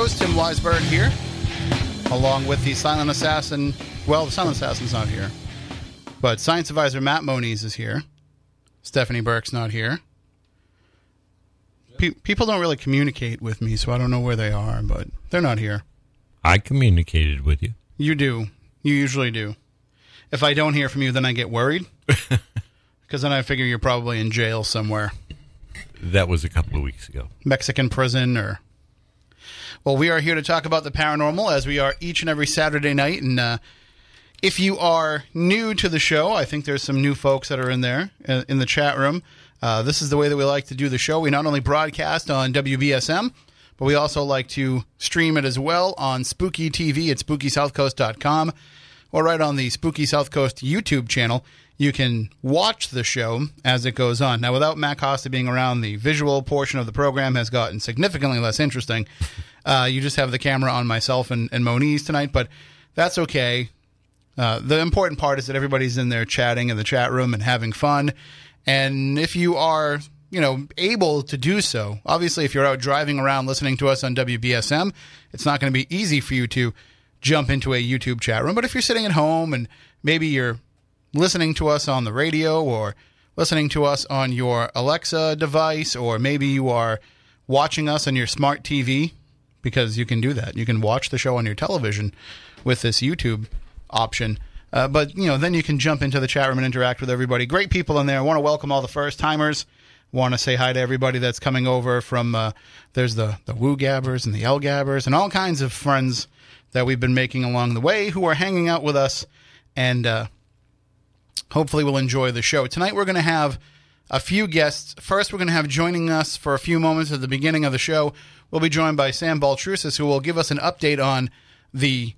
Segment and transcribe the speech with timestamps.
[0.00, 0.62] welcome to Spooky South Coast.
[0.62, 1.12] Tim Weisberg here,
[2.10, 3.74] along with the silent assassin.
[4.06, 5.30] Well, the silent assassin's not here,
[6.20, 8.04] but science advisor Matt Moniz is here.
[8.82, 10.00] Stephanie Burke's not here.
[11.98, 15.08] Pe- people don't really communicate with me, so I don't know where they are, but
[15.28, 15.82] they're not here.
[16.42, 17.74] I communicated with you.
[17.98, 18.46] You do.
[18.82, 19.56] You usually do.
[20.32, 21.86] If I don't hear from you, then I get worried.
[23.02, 25.10] Because then I figure you're probably in jail somewhere.
[26.00, 27.26] That was a couple of weeks ago.
[27.44, 28.60] Mexican prison or.
[29.82, 32.46] Well, we are here to talk about the paranormal as we are each and every
[32.46, 33.22] Saturday night.
[33.22, 33.58] And uh,
[34.42, 37.70] if you are new to the show, I think there's some new folks that are
[37.70, 39.22] in there uh, in the chat room.
[39.62, 41.18] Uh, this is the way that we like to do the show.
[41.18, 43.32] We not only broadcast on WBSM,
[43.78, 48.52] but we also like to stream it as well on Spooky TV at SpookySouthCoast.com
[49.12, 51.42] or right on the Spooky South Coast YouTube channel.
[51.78, 54.42] You can watch the show as it goes on.
[54.42, 58.38] Now, without Matt Costa being around, the visual portion of the program has gotten significantly
[58.38, 59.06] less interesting.
[59.64, 62.48] Uh, you just have the camera on myself and, and Moniz tonight, but
[62.94, 63.70] that's okay.
[64.36, 67.42] Uh, the important part is that everybody's in there chatting in the chat room and
[67.42, 68.12] having fun.
[68.66, 70.00] And if you are,
[70.30, 74.04] you know, able to do so, obviously, if you're out driving around listening to us
[74.04, 74.92] on WBSM,
[75.32, 76.72] it's not going to be easy for you to
[77.20, 78.54] jump into a YouTube chat room.
[78.54, 79.68] But if you're sitting at home and
[80.02, 80.58] maybe you're
[81.12, 82.94] listening to us on the radio or
[83.36, 87.00] listening to us on your Alexa device, or maybe you are
[87.46, 89.12] watching us on your smart TV,
[89.62, 90.56] because you can do that.
[90.56, 92.12] You can watch the show on your television
[92.64, 93.46] with this YouTube
[93.90, 94.38] option.
[94.72, 97.10] Uh, but you know, then you can jump into the chat room and interact with
[97.10, 97.46] everybody.
[97.46, 98.18] Great people in there.
[98.18, 99.66] I want to welcome all the first timers.
[100.12, 102.34] Want to say hi to everybody that's coming over from.
[102.34, 102.52] Uh,
[102.94, 106.26] there's the the Woo Gabbers and the L Gabbers and all kinds of friends
[106.72, 109.24] that we've been making along the way who are hanging out with us,
[109.76, 110.26] and uh,
[111.52, 112.94] hopefully we'll enjoy the show tonight.
[112.94, 113.58] We're going to have
[114.10, 114.94] a few guests.
[115.00, 117.72] First, we're going to have joining us for a few moments at the beginning of
[117.72, 118.12] the show.
[118.50, 121.30] We'll be joined by Sam Baltrusis, who will give us an update on
[121.72, 122.14] the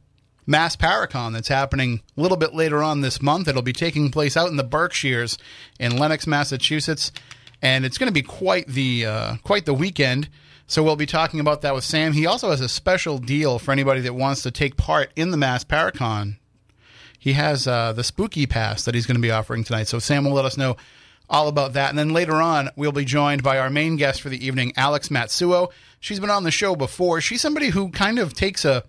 [0.46, 3.48] Mass Paracon that's happening a little bit later on this month.
[3.48, 5.38] It'll be taking place out in the Berkshires
[5.78, 7.12] in Lenox, Massachusetts,
[7.60, 10.28] and it's going to be quite the uh, quite the weekend.
[10.66, 12.12] So we'll be talking about that with Sam.
[12.12, 15.36] He also has a special deal for anybody that wants to take part in the
[15.36, 16.38] Mass Paracon.
[17.18, 19.86] He has uh, the Spooky Pass that he's going to be offering tonight.
[19.86, 20.76] So Sam will let us know
[21.32, 21.88] all about that.
[21.88, 25.08] And then later on, we'll be joined by our main guest for the evening, Alex
[25.08, 25.72] Matsuo.
[25.98, 27.20] She's been on the show before.
[27.20, 28.84] She's somebody who kind of takes a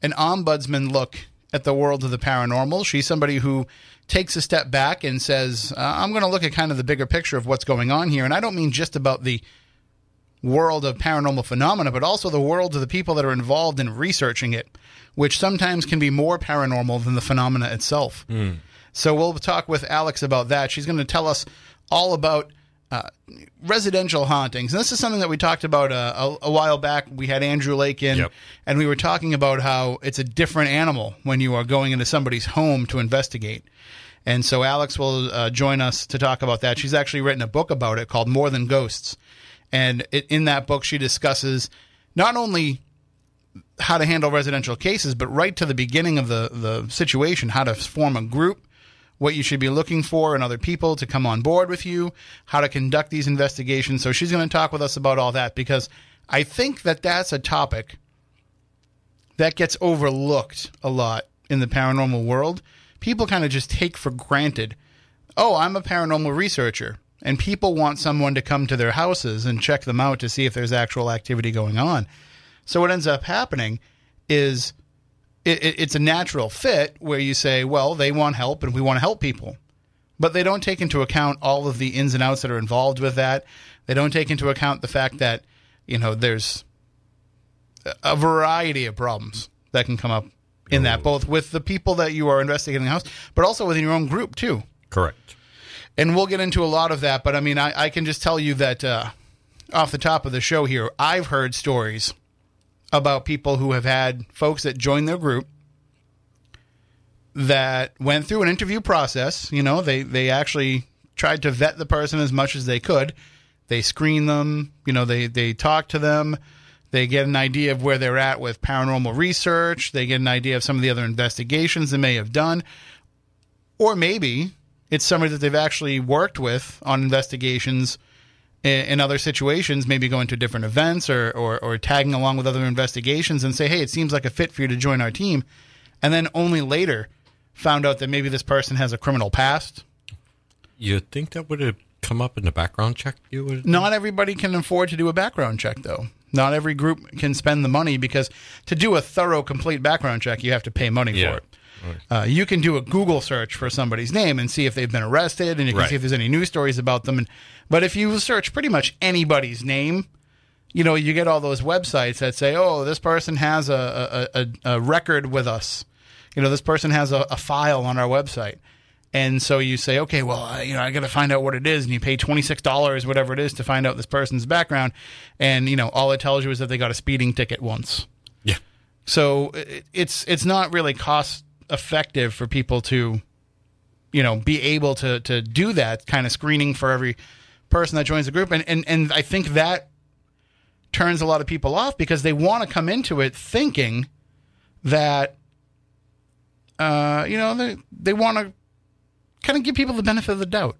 [0.00, 1.16] an ombudsman look
[1.52, 2.86] at the world of the paranormal.
[2.86, 3.66] She's somebody who
[4.06, 6.84] takes a step back and says, uh, I'm going to look at kind of the
[6.84, 8.24] bigger picture of what's going on here.
[8.24, 9.42] And I don't mean just about the
[10.42, 13.94] world of paranormal phenomena, but also the world of the people that are involved in
[13.94, 14.68] researching it,
[15.16, 18.24] which sometimes can be more paranormal than the phenomena itself.
[18.98, 20.72] So we'll talk with Alex about that.
[20.72, 21.46] She's going to tell us
[21.88, 22.50] all about
[22.90, 23.02] uh,
[23.64, 24.72] residential hauntings.
[24.72, 27.06] And this is something that we talked about uh, a, a while back.
[27.14, 28.32] We had Andrew Lake in, Yep.
[28.66, 32.04] and we were talking about how it's a different animal when you are going into
[32.04, 33.62] somebody's home to investigate.
[34.26, 36.76] And so Alex will uh, join us to talk about that.
[36.78, 39.16] She's actually written a book about it called More Than Ghosts.
[39.70, 41.70] And it, in that book, she discusses
[42.16, 42.80] not only
[43.78, 47.62] how to handle residential cases, but right to the beginning of the, the situation, how
[47.64, 48.66] to form a group,
[49.18, 52.12] what you should be looking for in other people to come on board with you,
[52.46, 54.02] how to conduct these investigations.
[54.02, 55.88] So she's going to talk with us about all that because
[56.28, 57.96] I think that that's a topic
[59.36, 62.62] that gets overlooked a lot in the paranormal world.
[63.00, 64.76] People kind of just take for granted,
[65.36, 66.98] oh, I'm a paranormal researcher.
[67.22, 70.46] And people want someone to come to their houses and check them out to see
[70.46, 72.06] if there's actual activity going on.
[72.64, 73.80] So what ends up happening
[74.28, 74.72] is
[75.48, 78.80] it, it, it's a natural fit where you say, well, they want help and we
[78.80, 79.56] want to help people.
[80.20, 83.00] But they don't take into account all of the ins and outs that are involved
[83.00, 83.44] with that.
[83.86, 85.44] They don't take into account the fact that,
[85.86, 86.64] you know, there's
[88.02, 90.26] a variety of problems that can come up
[90.70, 93.04] in that, both with the people that you are investigating the house,
[93.34, 94.64] but also within your own group too.
[94.90, 95.36] Correct.
[95.96, 98.22] And we'll get into a lot of that, but I mean, I, I can just
[98.22, 99.10] tell you that uh,
[99.72, 102.12] off the top of the show here, I've heard stories
[102.92, 105.46] about people who have had folks that join their group
[107.34, 109.50] that went through an interview process.
[109.52, 113.14] You know, they they actually tried to vet the person as much as they could.
[113.68, 114.72] They screen them.
[114.86, 116.36] You know, they they talk to them.
[116.90, 119.92] They get an idea of where they're at with paranormal research.
[119.92, 122.64] They get an idea of some of the other investigations they may have done,
[123.76, 124.52] or maybe
[124.90, 127.98] it's somebody that they've actually worked with on investigations
[128.64, 132.46] in, in other situations, maybe going to different events or, or, or tagging along with
[132.46, 135.10] other investigations and say, hey, it seems like a fit for you to join our
[135.10, 135.44] team.
[136.02, 137.08] And then only later
[137.52, 139.84] found out that maybe this person has a criminal past.
[140.76, 143.16] You think that would have come up in the background check?
[143.30, 143.66] You would.
[143.66, 146.06] Not everybody can afford to do a background check, though.
[146.32, 148.30] Not every group can spend the money because
[148.66, 151.32] to do a thorough, complete background check, you have to pay money Yeah.
[151.32, 151.44] for it.
[152.10, 155.02] Uh, you can do a Google search for somebody's name and see if they've been
[155.02, 155.88] arrested, and you can Right.
[155.90, 157.18] see if there's any news stories about them.
[157.18, 157.28] And
[157.70, 160.06] but if you search pretty much anybody's name,
[160.72, 164.40] you know you get all those websites that say, "Oh, this person has a a,
[164.40, 165.84] a, a record with us."
[166.36, 168.56] You know, this person has a, a file on our website.
[169.14, 171.66] And so you say, okay, well, you know, I got to find out what it
[171.66, 174.44] is, and you pay twenty six dollars, whatever it is, to find out this person's
[174.44, 174.92] background,
[175.40, 178.06] and you know, all it tells you is that they got a speeding ticket once.
[178.44, 178.58] Yeah.
[179.06, 183.20] So it- it's it's not really cost effective for people to,
[184.12, 187.16] you know, be able to to do that kind of screening for every
[187.70, 189.88] person that joins the group, and and and I think that
[190.92, 194.08] turns a lot of people off because they want to come into it thinking
[194.84, 195.36] that,
[196.78, 198.52] uh, you know, they they want to
[199.42, 200.76] kind of give people the benefit of the doubt.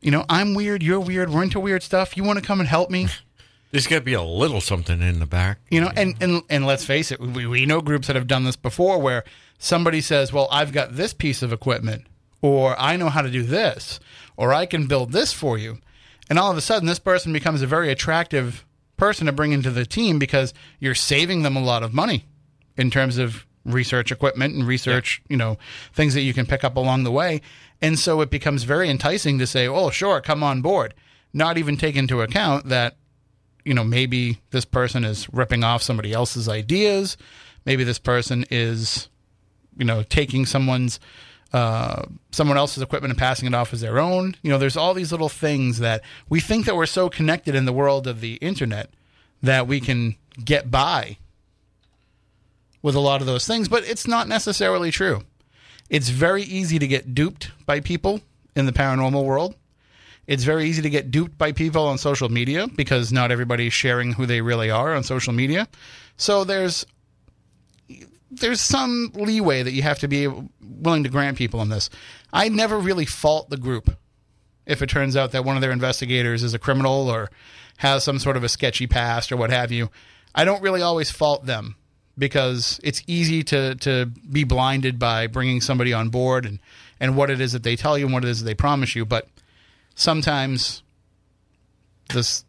[0.00, 2.16] You know, I'm weird, you're weird, we're into weird stuff.
[2.16, 3.08] You want to come and help me?
[3.70, 5.58] There's got to be a little something in the back.
[5.70, 8.44] You know, and, and and let's face it, we, we know groups that have done
[8.44, 9.24] this before where
[9.58, 12.06] somebody says, Well, I've got this piece of equipment,
[12.42, 14.00] or I know how to do this,
[14.36, 15.78] or I can build this for you.
[16.28, 18.64] And all of a sudden, this person becomes a very attractive
[18.96, 22.26] person to bring into the team because you're saving them a lot of money
[22.76, 25.58] in terms of research equipment and research, you know,
[25.92, 27.40] things that you can pick up along the way.
[27.82, 30.94] And so it becomes very enticing to say, Oh, sure, come on board.
[31.32, 32.96] Not even take into account that
[33.70, 37.16] you know, maybe this person is ripping off somebody else's ideas.
[37.64, 39.08] Maybe this person is,
[39.78, 40.98] you know, taking someone's,
[41.52, 42.02] uh,
[42.32, 44.34] someone else's equipment and passing it off as their own.
[44.42, 47.64] You know, there's all these little things that we think that we're so connected in
[47.64, 48.90] the world of the internet
[49.40, 51.18] that we can get by
[52.82, 55.22] with a lot of those things, but it's not necessarily true.
[55.88, 58.20] It's very easy to get duped by people
[58.56, 59.54] in the paranormal world.
[60.30, 64.12] It's very easy to get duped by people on social media because not everybody's sharing
[64.12, 65.66] who they really are on social media.
[66.16, 66.86] So there's
[68.30, 70.28] there's some leeway that you have to be
[70.60, 71.90] willing to grant people on this.
[72.32, 73.90] I never really fault the group
[74.66, 77.28] if it turns out that one of their investigators is a criminal or
[77.78, 79.90] has some sort of a sketchy past or what have you.
[80.32, 81.74] I don't really always fault them
[82.16, 86.60] because it's easy to to be blinded by bringing somebody on board and
[87.00, 88.94] and what it is that they tell you and what it is that they promise
[88.94, 89.26] you, but
[90.00, 90.82] sometimes
[92.12, 92.44] this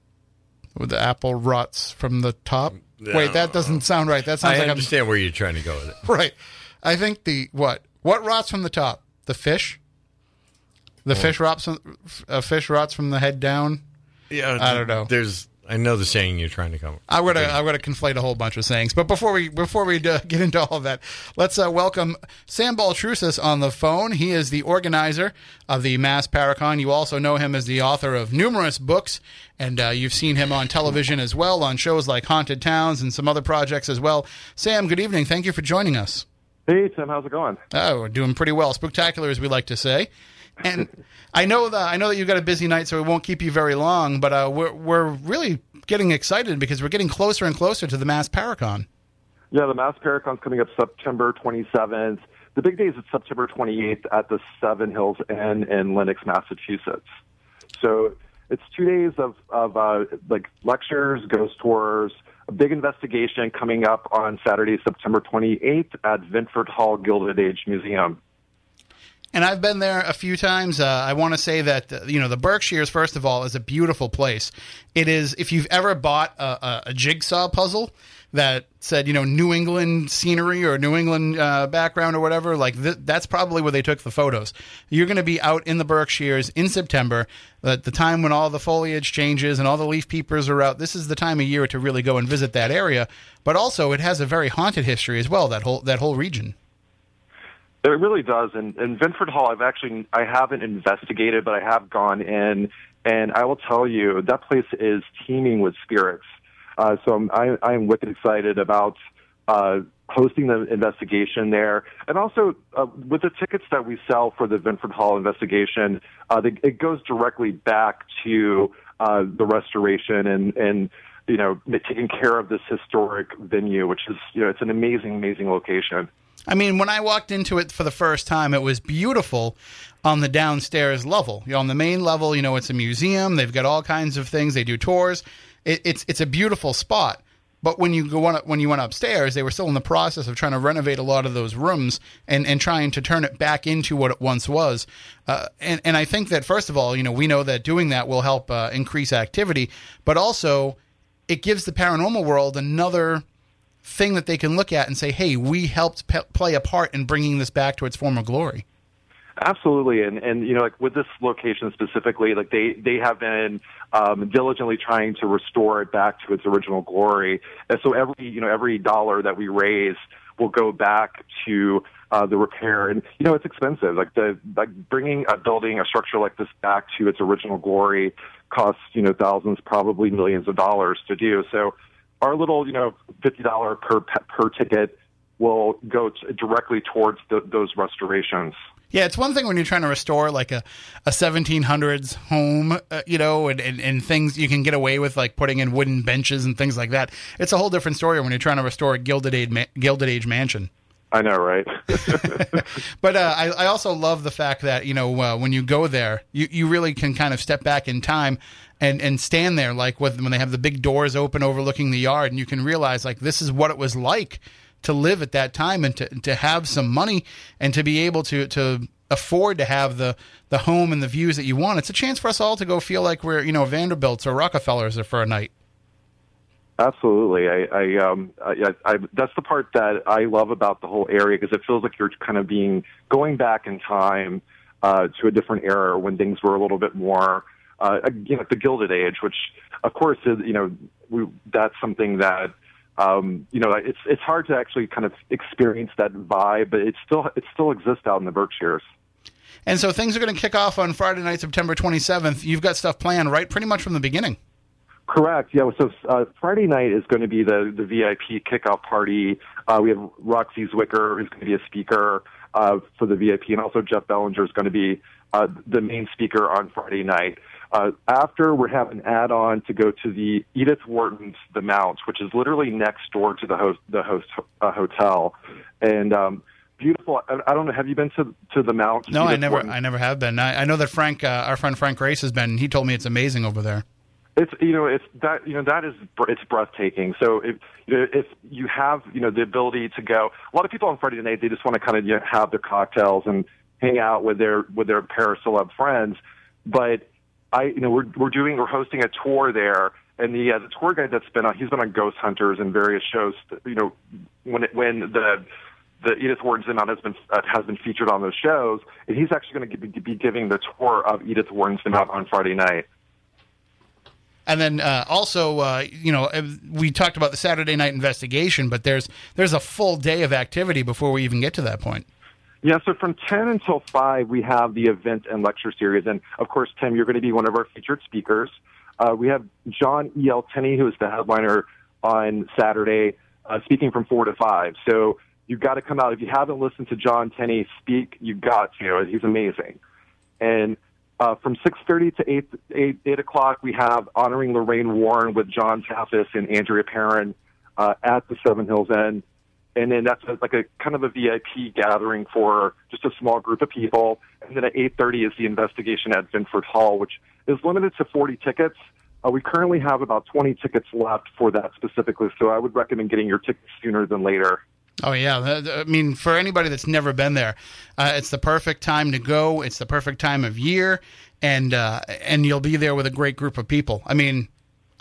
[0.78, 2.74] with the apple rots from the top.
[3.00, 4.24] Wait, that uh, doesn't sound right.
[4.24, 5.96] That sounds I like I'm understand where you're trying to go with it.
[6.08, 6.34] right.
[6.82, 9.04] I think the what what rots from the top?
[9.26, 9.80] The fish.
[11.04, 11.16] The oh.
[11.16, 11.66] fish rots.
[11.66, 13.82] From, a fish rots from the head down.
[14.30, 15.06] Yeah, I don't know.
[15.06, 16.98] There's, I know the saying you're trying to come.
[17.08, 18.94] I'm gonna I'm gonna conflate a whole bunch of sayings.
[18.94, 21.02] But before we before we uh, get into all of that,
[21.38, 24.14] let's uh, welcome Sam Baltrusis on the phone.
[24.14, 25.34] He is the organizer
[25.70, 26.80] of the Mass Paracon.
[26.80, 29.22] You also know him as the author of numerous books,
[29.60, 33.14] and uh, you've seen him on television as well on shows like Haunted Towns and
[33.14, 34.26] some other projects as well.
[34.56, 35.26] Sam, good evening.
[35.26, 36.26] Thank you for joining us.
[36.68, 37.58] Hey Tim, how's it going?
[37.74, 38.74] Oh, we're doing pretty well.
[38.74, 40.10] Spectacular, as we like to say.
[40.64, 40.88] And
[41.34, 43.42] I know that I know that you've got a busy night, so we won't keep
[43.42, 44.20] you very long.
[44.20, 48.06] But uh, we're we're really getting excited because we're getting closer and closer to the
[48.06, 48.88] Mass Paracon.
[49.52, 52.20] Yeah, the Mass Paracon's coming up September 27th.
[52.56, 57.08] The big day is September 28th at the Seven Hills Inn in Lenox, Massachusetts.
[57.82, 58.16] So
[58.50, 62.12] it's two days of, of uh, like lectures, ghost tours,
[62.48, 68.22] a big investigation coming up on Saturday, September 28th at Ventfort Hall Gilded Age Museum.
[69.34, 70.80] And I've been there a few times.
[70.80, 73.56] Uh, I want to say that uh, you know the Berkshires, first of all, is
[73.56, 74.52] a beautiful place.
[74.94, 75.34] It is.
[75.38, 77.92] If you've ever bought a, a, a jigsaw puzzle
[78.34, 82.82] that said you know New England scenery or New England uh, background or whatever, like
[82.82, 84.54] th- that's probably where they took the photos.
[84.90, 87.26] You're going to be out in the Berkshires in September,
[87.64, 90.78] at the time when all the foliage changes and all the leaf peepers are out.
[90.78, 93.08] This is the time of year to really go and visit that area.
[93.46, 95.48] But also, it has a very haunted history as well.
[95.48, 96.56] That whole that whole region.
[97.84, 98.52] It really does.
[98.54, 102.70] And in Ventfort Hall, I've actually I haven't investigated, but I have gone in,
[103.06, 106.26] and I will tell you that place is teeming with spirits.
[106.78, 108.98] Uh, so I'm I, I'm wicked excited about
[109.48, 114.48] uh, hosting the investigation there, and also uh, with the tickets that we sell for
[114.48, 120.90] the Ventfort Hall investigation, uh, it goes directly back to uh, the restoration and and
[121.28, 125.16] you know taking care of this historic venue, which is you know it's an amazing
[125.16, 126.08] amazing location.
[126.48, 129.56] I mean, when I walked into it for the first time, it was beautiful
[130.04, 131.44] on the downstairs level.
[131.46, 133.36] You know, on the main level, you know, it's a museum.
[133.36, 134.54] They've got all kinds of things.
[134.54, 135.24] They do tours.
[135.66, 137.22] It, it's it's a beautiful spot.
[137.64, 140.28] But when you go on, when you went upstairs, they were still in the process
[140.28, 143.38] of trying to renovate a lot of those rooms and, and trying to turn it
[143.38, 144.88] back into what it once was.
[145.28, 147.90] Uh, and and I think that first of all, you know, we know that doing
[147.90, 149.70] that will help uh, increase activity,
[150.06, 150.78] but also
[151.28, 153.24] it gives the paranormal world another
[153.84, 156.94] thing that they can look at and say, "Hey, we helped pe- play a part
[156.94, 158.66] in bringing this back to its former glory."
[159.44, 163.60] Absolutely, and and you know, like with this location specifically, like they they have been
[163.94, 167.42] um, diligently trying to restore it back to its original glory.
[167.70, 169.96] And so every you know every dollar that we raise
[170.38, 172.90] will go back to uh, the repair.
[172.90, 173.96] And you know, it's expensive.
[173.96, 178.14] Like the like bringing a building, a structure like this back to its original glory
[178.50, 181.44] costs you know thousands, probably millions of dollars to do.
[181.52, 181.74] So
[182.22, 184.98] our little you know fifty dollar per per ticket
[185.40, 188.54] will go t- directly towards the, those restorations.
[188.92, 190.62] Yeah, it's one thing when you're trying to restore like a,
[191.06, 195.16] a 1700s home, uh, you know, and, and, and things you can get away with,
[195.16, 197.10] like putting in wooden benches and things like that.
[197.40, 200.10] It's a whole different story when you're trying to restore a Gilded Age, ma- Gilded
[200.10, 200.70] Age mansion.
[201.14, 201.66] I know, right?
[203.02, 205.88] but uh, I, I also love the fact that you know uh, when you go
[205.88, 208.38] there, you, you really can kind of step back in time
[208.82, 212.00] and and stand there like with when they have the big doors open overlooking the
[212.00, 214.40] yard, and you can realize like this is what it was like
[214.82, 217.24] to live at that time and to to have some money
[217.60, 220.16] and to be able to to afford to have the
[220.50, 221.80] the home and the views that you want.
[221.80, 224.34] It's a chance for us all to go feel like we're you know Vanderbilts or
[224.34, 225.52] Rockefellers for a night.
[226.80, 231.08] Absolutely, I, I, um, I, I, that's the part that I love about the whole
[231.12, 234.42] area because it feels like you're kind of being going back in time
[234.82, 237.44] uh, to a different era when things were a little bit more,
[237.82, 239.36] uh, you know, the Gilded Age, which
[239.84, 240.72] of course is, you know,
[241.10, 242.54] we, that's something that
[242.98, 246.96] um, you know, it's it's hard to actually kind of experience that vibe, but it
[247.06, 248.84] still it still exists out in the Berkshires.
[249.66, 252.44] And so things are going to kick off on Friday night, September 27th.
[252.44, 253.50] You've got stuff planned, right?
[253.50, 254.38] Pretty much from the beginning.
[255.08, 255.50] Correct.
[255.54, 255.70] Yeah.
[255.78, 259.40] So uh, Friday night is going to be the the VIP kickoff party.
[259.68, 262.24] Uh, we have Roxie Zwicker who's going to be a speaker
[262.54, 265.02] uh, for the VIP, and also Jeff Belanger is going to be
[265.34, 267.40] uh, the main speaker on Friday night.
[267.72, 272.20] Uh, after we have an add-on to go to the Edith Wharton's The Mount, which
[272.20, 274.28] is literally next door to the host the host
[274.60, 275.36] uh, hotel,
[275.82, 276.44] and um,
[276.78, 277.22] beautiful.
[277.30, 277.72] I, I, don't know.
[277.72, 279.10] Have you been to to the Mount?
[279.10, 279.54] No, Edith I never.
[279.54, 279.72] Wharton?
[279.72, 280.38] I never have been.
[280.38, 282.58] I, I know that Frank, uh, our friend Frank Grace, has been.
[282.58, 283.86] He told me it's amazing over there.
[284.36, 285.94] It's you know it's that you know that is
[286.28, 287.14] it's breathtaking.
[287.24, 287.56] So if
[287.88, 290.90] you know, if you have you know the ability to go, a lot of people
[290.90, 293.46] on Friday night they just want to kind of you know, have their cocktails and
[293.78, 296.18] hang out with their with their pair celeb friends,
[296.66, 297.10] but
[297.52, 300.70] I, you know, we're we're doing we're hosting a tour there, and the uh, the
[300.80, 303.34] tour guide that's been on, he's been on Ghost Hunters and various shows.
[303.66, 303.94] You know,
[304.44, 305.44] when it, when the
[306.04, 309.32] the Edith Wharton's Mount has been uh, has been featured on those shows, and he's
[309.32, 312.86] actually going to be giving the tour of Edith Wharton's Mount on Friday night.
[314.48, 316.30] And then uh, also, uh, you know,
[316.72, 320.82] we talked about the Saturday night investigation, but there's there's a full day of activity
[320.82, 322.08] before we even get to that point.
[322.64, 326.06] Yeah, so from 10 until 5, we have the event and lecture series.
[326.06, 328.52] And of course, Tim, you're going to be one of our featured speakers.
[329.00, 330.46] Uh, we have John E.L.
[330.54, 331.66] Tenney, who is the headliner
[332.04, 334.76] on Saturday, uh, speaking from 4 to 5.
[334.88, 336.14] So you've got to come out.
[336.14, 339.06] If you haven't listened to John Tenney speak, you've got to.
[339.10, 339.80] He's amazing.
[340.40, 340.78] And
[341.20, 345.84] uh, from 6.30 to 8, 8, 8 o'clock, we have Honoring Lorraine Warren with John
[345.84, 347.34] Zaffis and Andrea Perron
[347.78, 349.24] uh, at the Seven Hills Inn
[349.76, 353.40] and then that's a, like a kind of a VIP gathering for just a small
[353.40, 354.20] group of people.
[354.46, 357.14] And then at 8:30 is the investigation at Ventfort Hall, which
[357.48, 358.76] is limited to 40 tickets.
[359.24, 363.10] Uh, we currently have about 20 tickets left for that specifically, so I would recommend
[363.10, 364.62] getting your tickets sooner than later.
[365.04, 367.56] Oh yeah, I mean, for anybody that's never been there,
[367.98, 369.62] uh, it's the perfect time to go.
[369.62, 371.02] It's the perfect time of year,
[371.42, 374.04] and uh, and you'll be there with a great group of people.
[374.06, 374.48] I mean,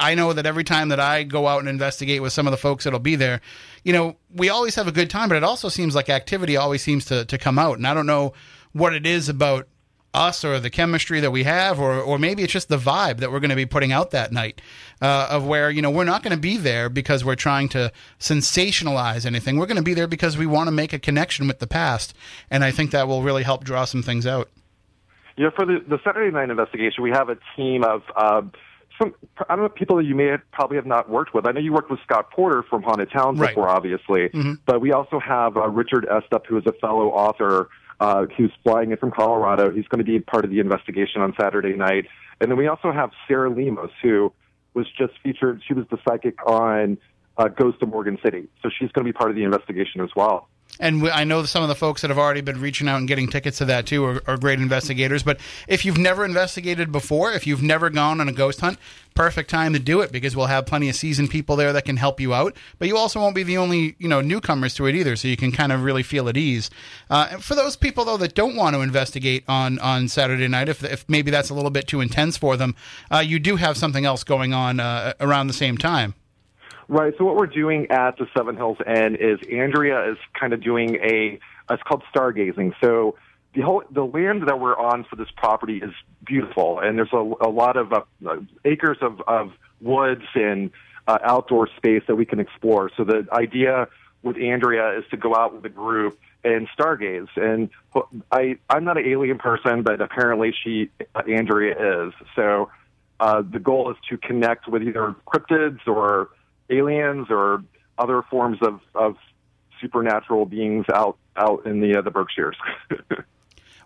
[0.00, 2.57] I know that every time that I go out and investigate with some of the
[2.57, 3.40] folks that'll be there,
[3.85, 6.83] you know, we always have a good time, but it also seems like activity always
[6.83, 7.76] seems to, to come out.
[7.76, 8.33] And I don't know
[8.73, 9.69] what it is about
[10.12, 13.30] us or the chemistry that we have, or, or maybe it's just the vibe that
[13.30, 14.61] we're going to be putting out that night
[15.00, 17.92] uh, of where, you know, we're not going to be there because we're trying to
[18.19, 19.57] sensationalize anything.
[19.57, 22.14] We're going to be there because we want to make a connection with the past.
[22.50, 24.50] And I think that will really help draw some things out.
[25.37, 28.42] Yeah, for the, the Saturday night investigation, we have a team of, uh,
[29.00, 29.14] some
[29.49, 31.47] I don't know people that you may have, probably have not worked with.
[31.47, 33.49] I know you worked with Scott Porter from Haunted Towns right.
[33.49, 34.54] before, obviously, mm-hmm.
[34.66, 37.69] but we also have uh, Richard Estep, who is a fellow author
[38.00, 39.71] uh, who's flying in from Colorado.
[39.71, 42.07] He's going to be part of the investigation on Saturday night,
[42.40, 44.33] and then we also have Sarah Lemos, who
[44.75, 45.62] was just featured.
[45.66, 46.99] She was the psychic on
[47.37, 50.11] uh, Ghost of Morgan City, so she's going to be part of the investigation as
[50.14, 50.49] well.
[50.81, 53.29] And I know some of the folks that have already been reaching out and getting
[53.29, 55.23] tickets to that too are, are, great investigators.
[55.23, 58.79] But if you've never investigated before, if you've never gone on a ghost hunt,
[59.15, 61.99] perfect time to do it because we'll have plenty of seasoned people there that can
[61.99, 62.57] help you out.
[62.79, 65.37] But you also won't be the only you know newcomers to it either, so you
[65.37, 66.71] can kind of really feel at ease.
[67.11, 70.83] Uh, for those people though that don't want to investigate on on Saturday night, if
[70.83, 72.75] if maybe that's a little bit too intense for them,
[73.13, 76.15] uh, you do have something else going on uh, around the same time.
[76.90, 77.14] Right.
[77.18, 80.97] So what we're doing at the Seven Hills Inn is Andrea is kind of doing
[80.97, 81.38] a
[81.70, 82.75] it's called stargazing.
[82.80, 83.14] So
[83.54, 85.92] the whole the land that we're on for this property is
[86.26, 88.00] beautiful, and there's a, a lot of uh,
[88.64, 90.73] acres of, of woods and
[91.06, 92.90] uh, outdoor space that we can explore.
[92.97, 93.87] So the idea
[94.25, 97.28] with Andrea is to go out with a group and stargaze.
[97.37, 97.70] And
[98.32, 102.14] I I'm not an alien person, but apparently she uh, Andrea is.
[102.35, 102.68] So
[103.20, 106.30] uh, the goal is to connect with either cryptids or
[106.71, 107.62] aliens or
[107.99, 109.17] other forms of, of
[109.81, 112.57] supernatural beings out out in the uh, the Berkshires.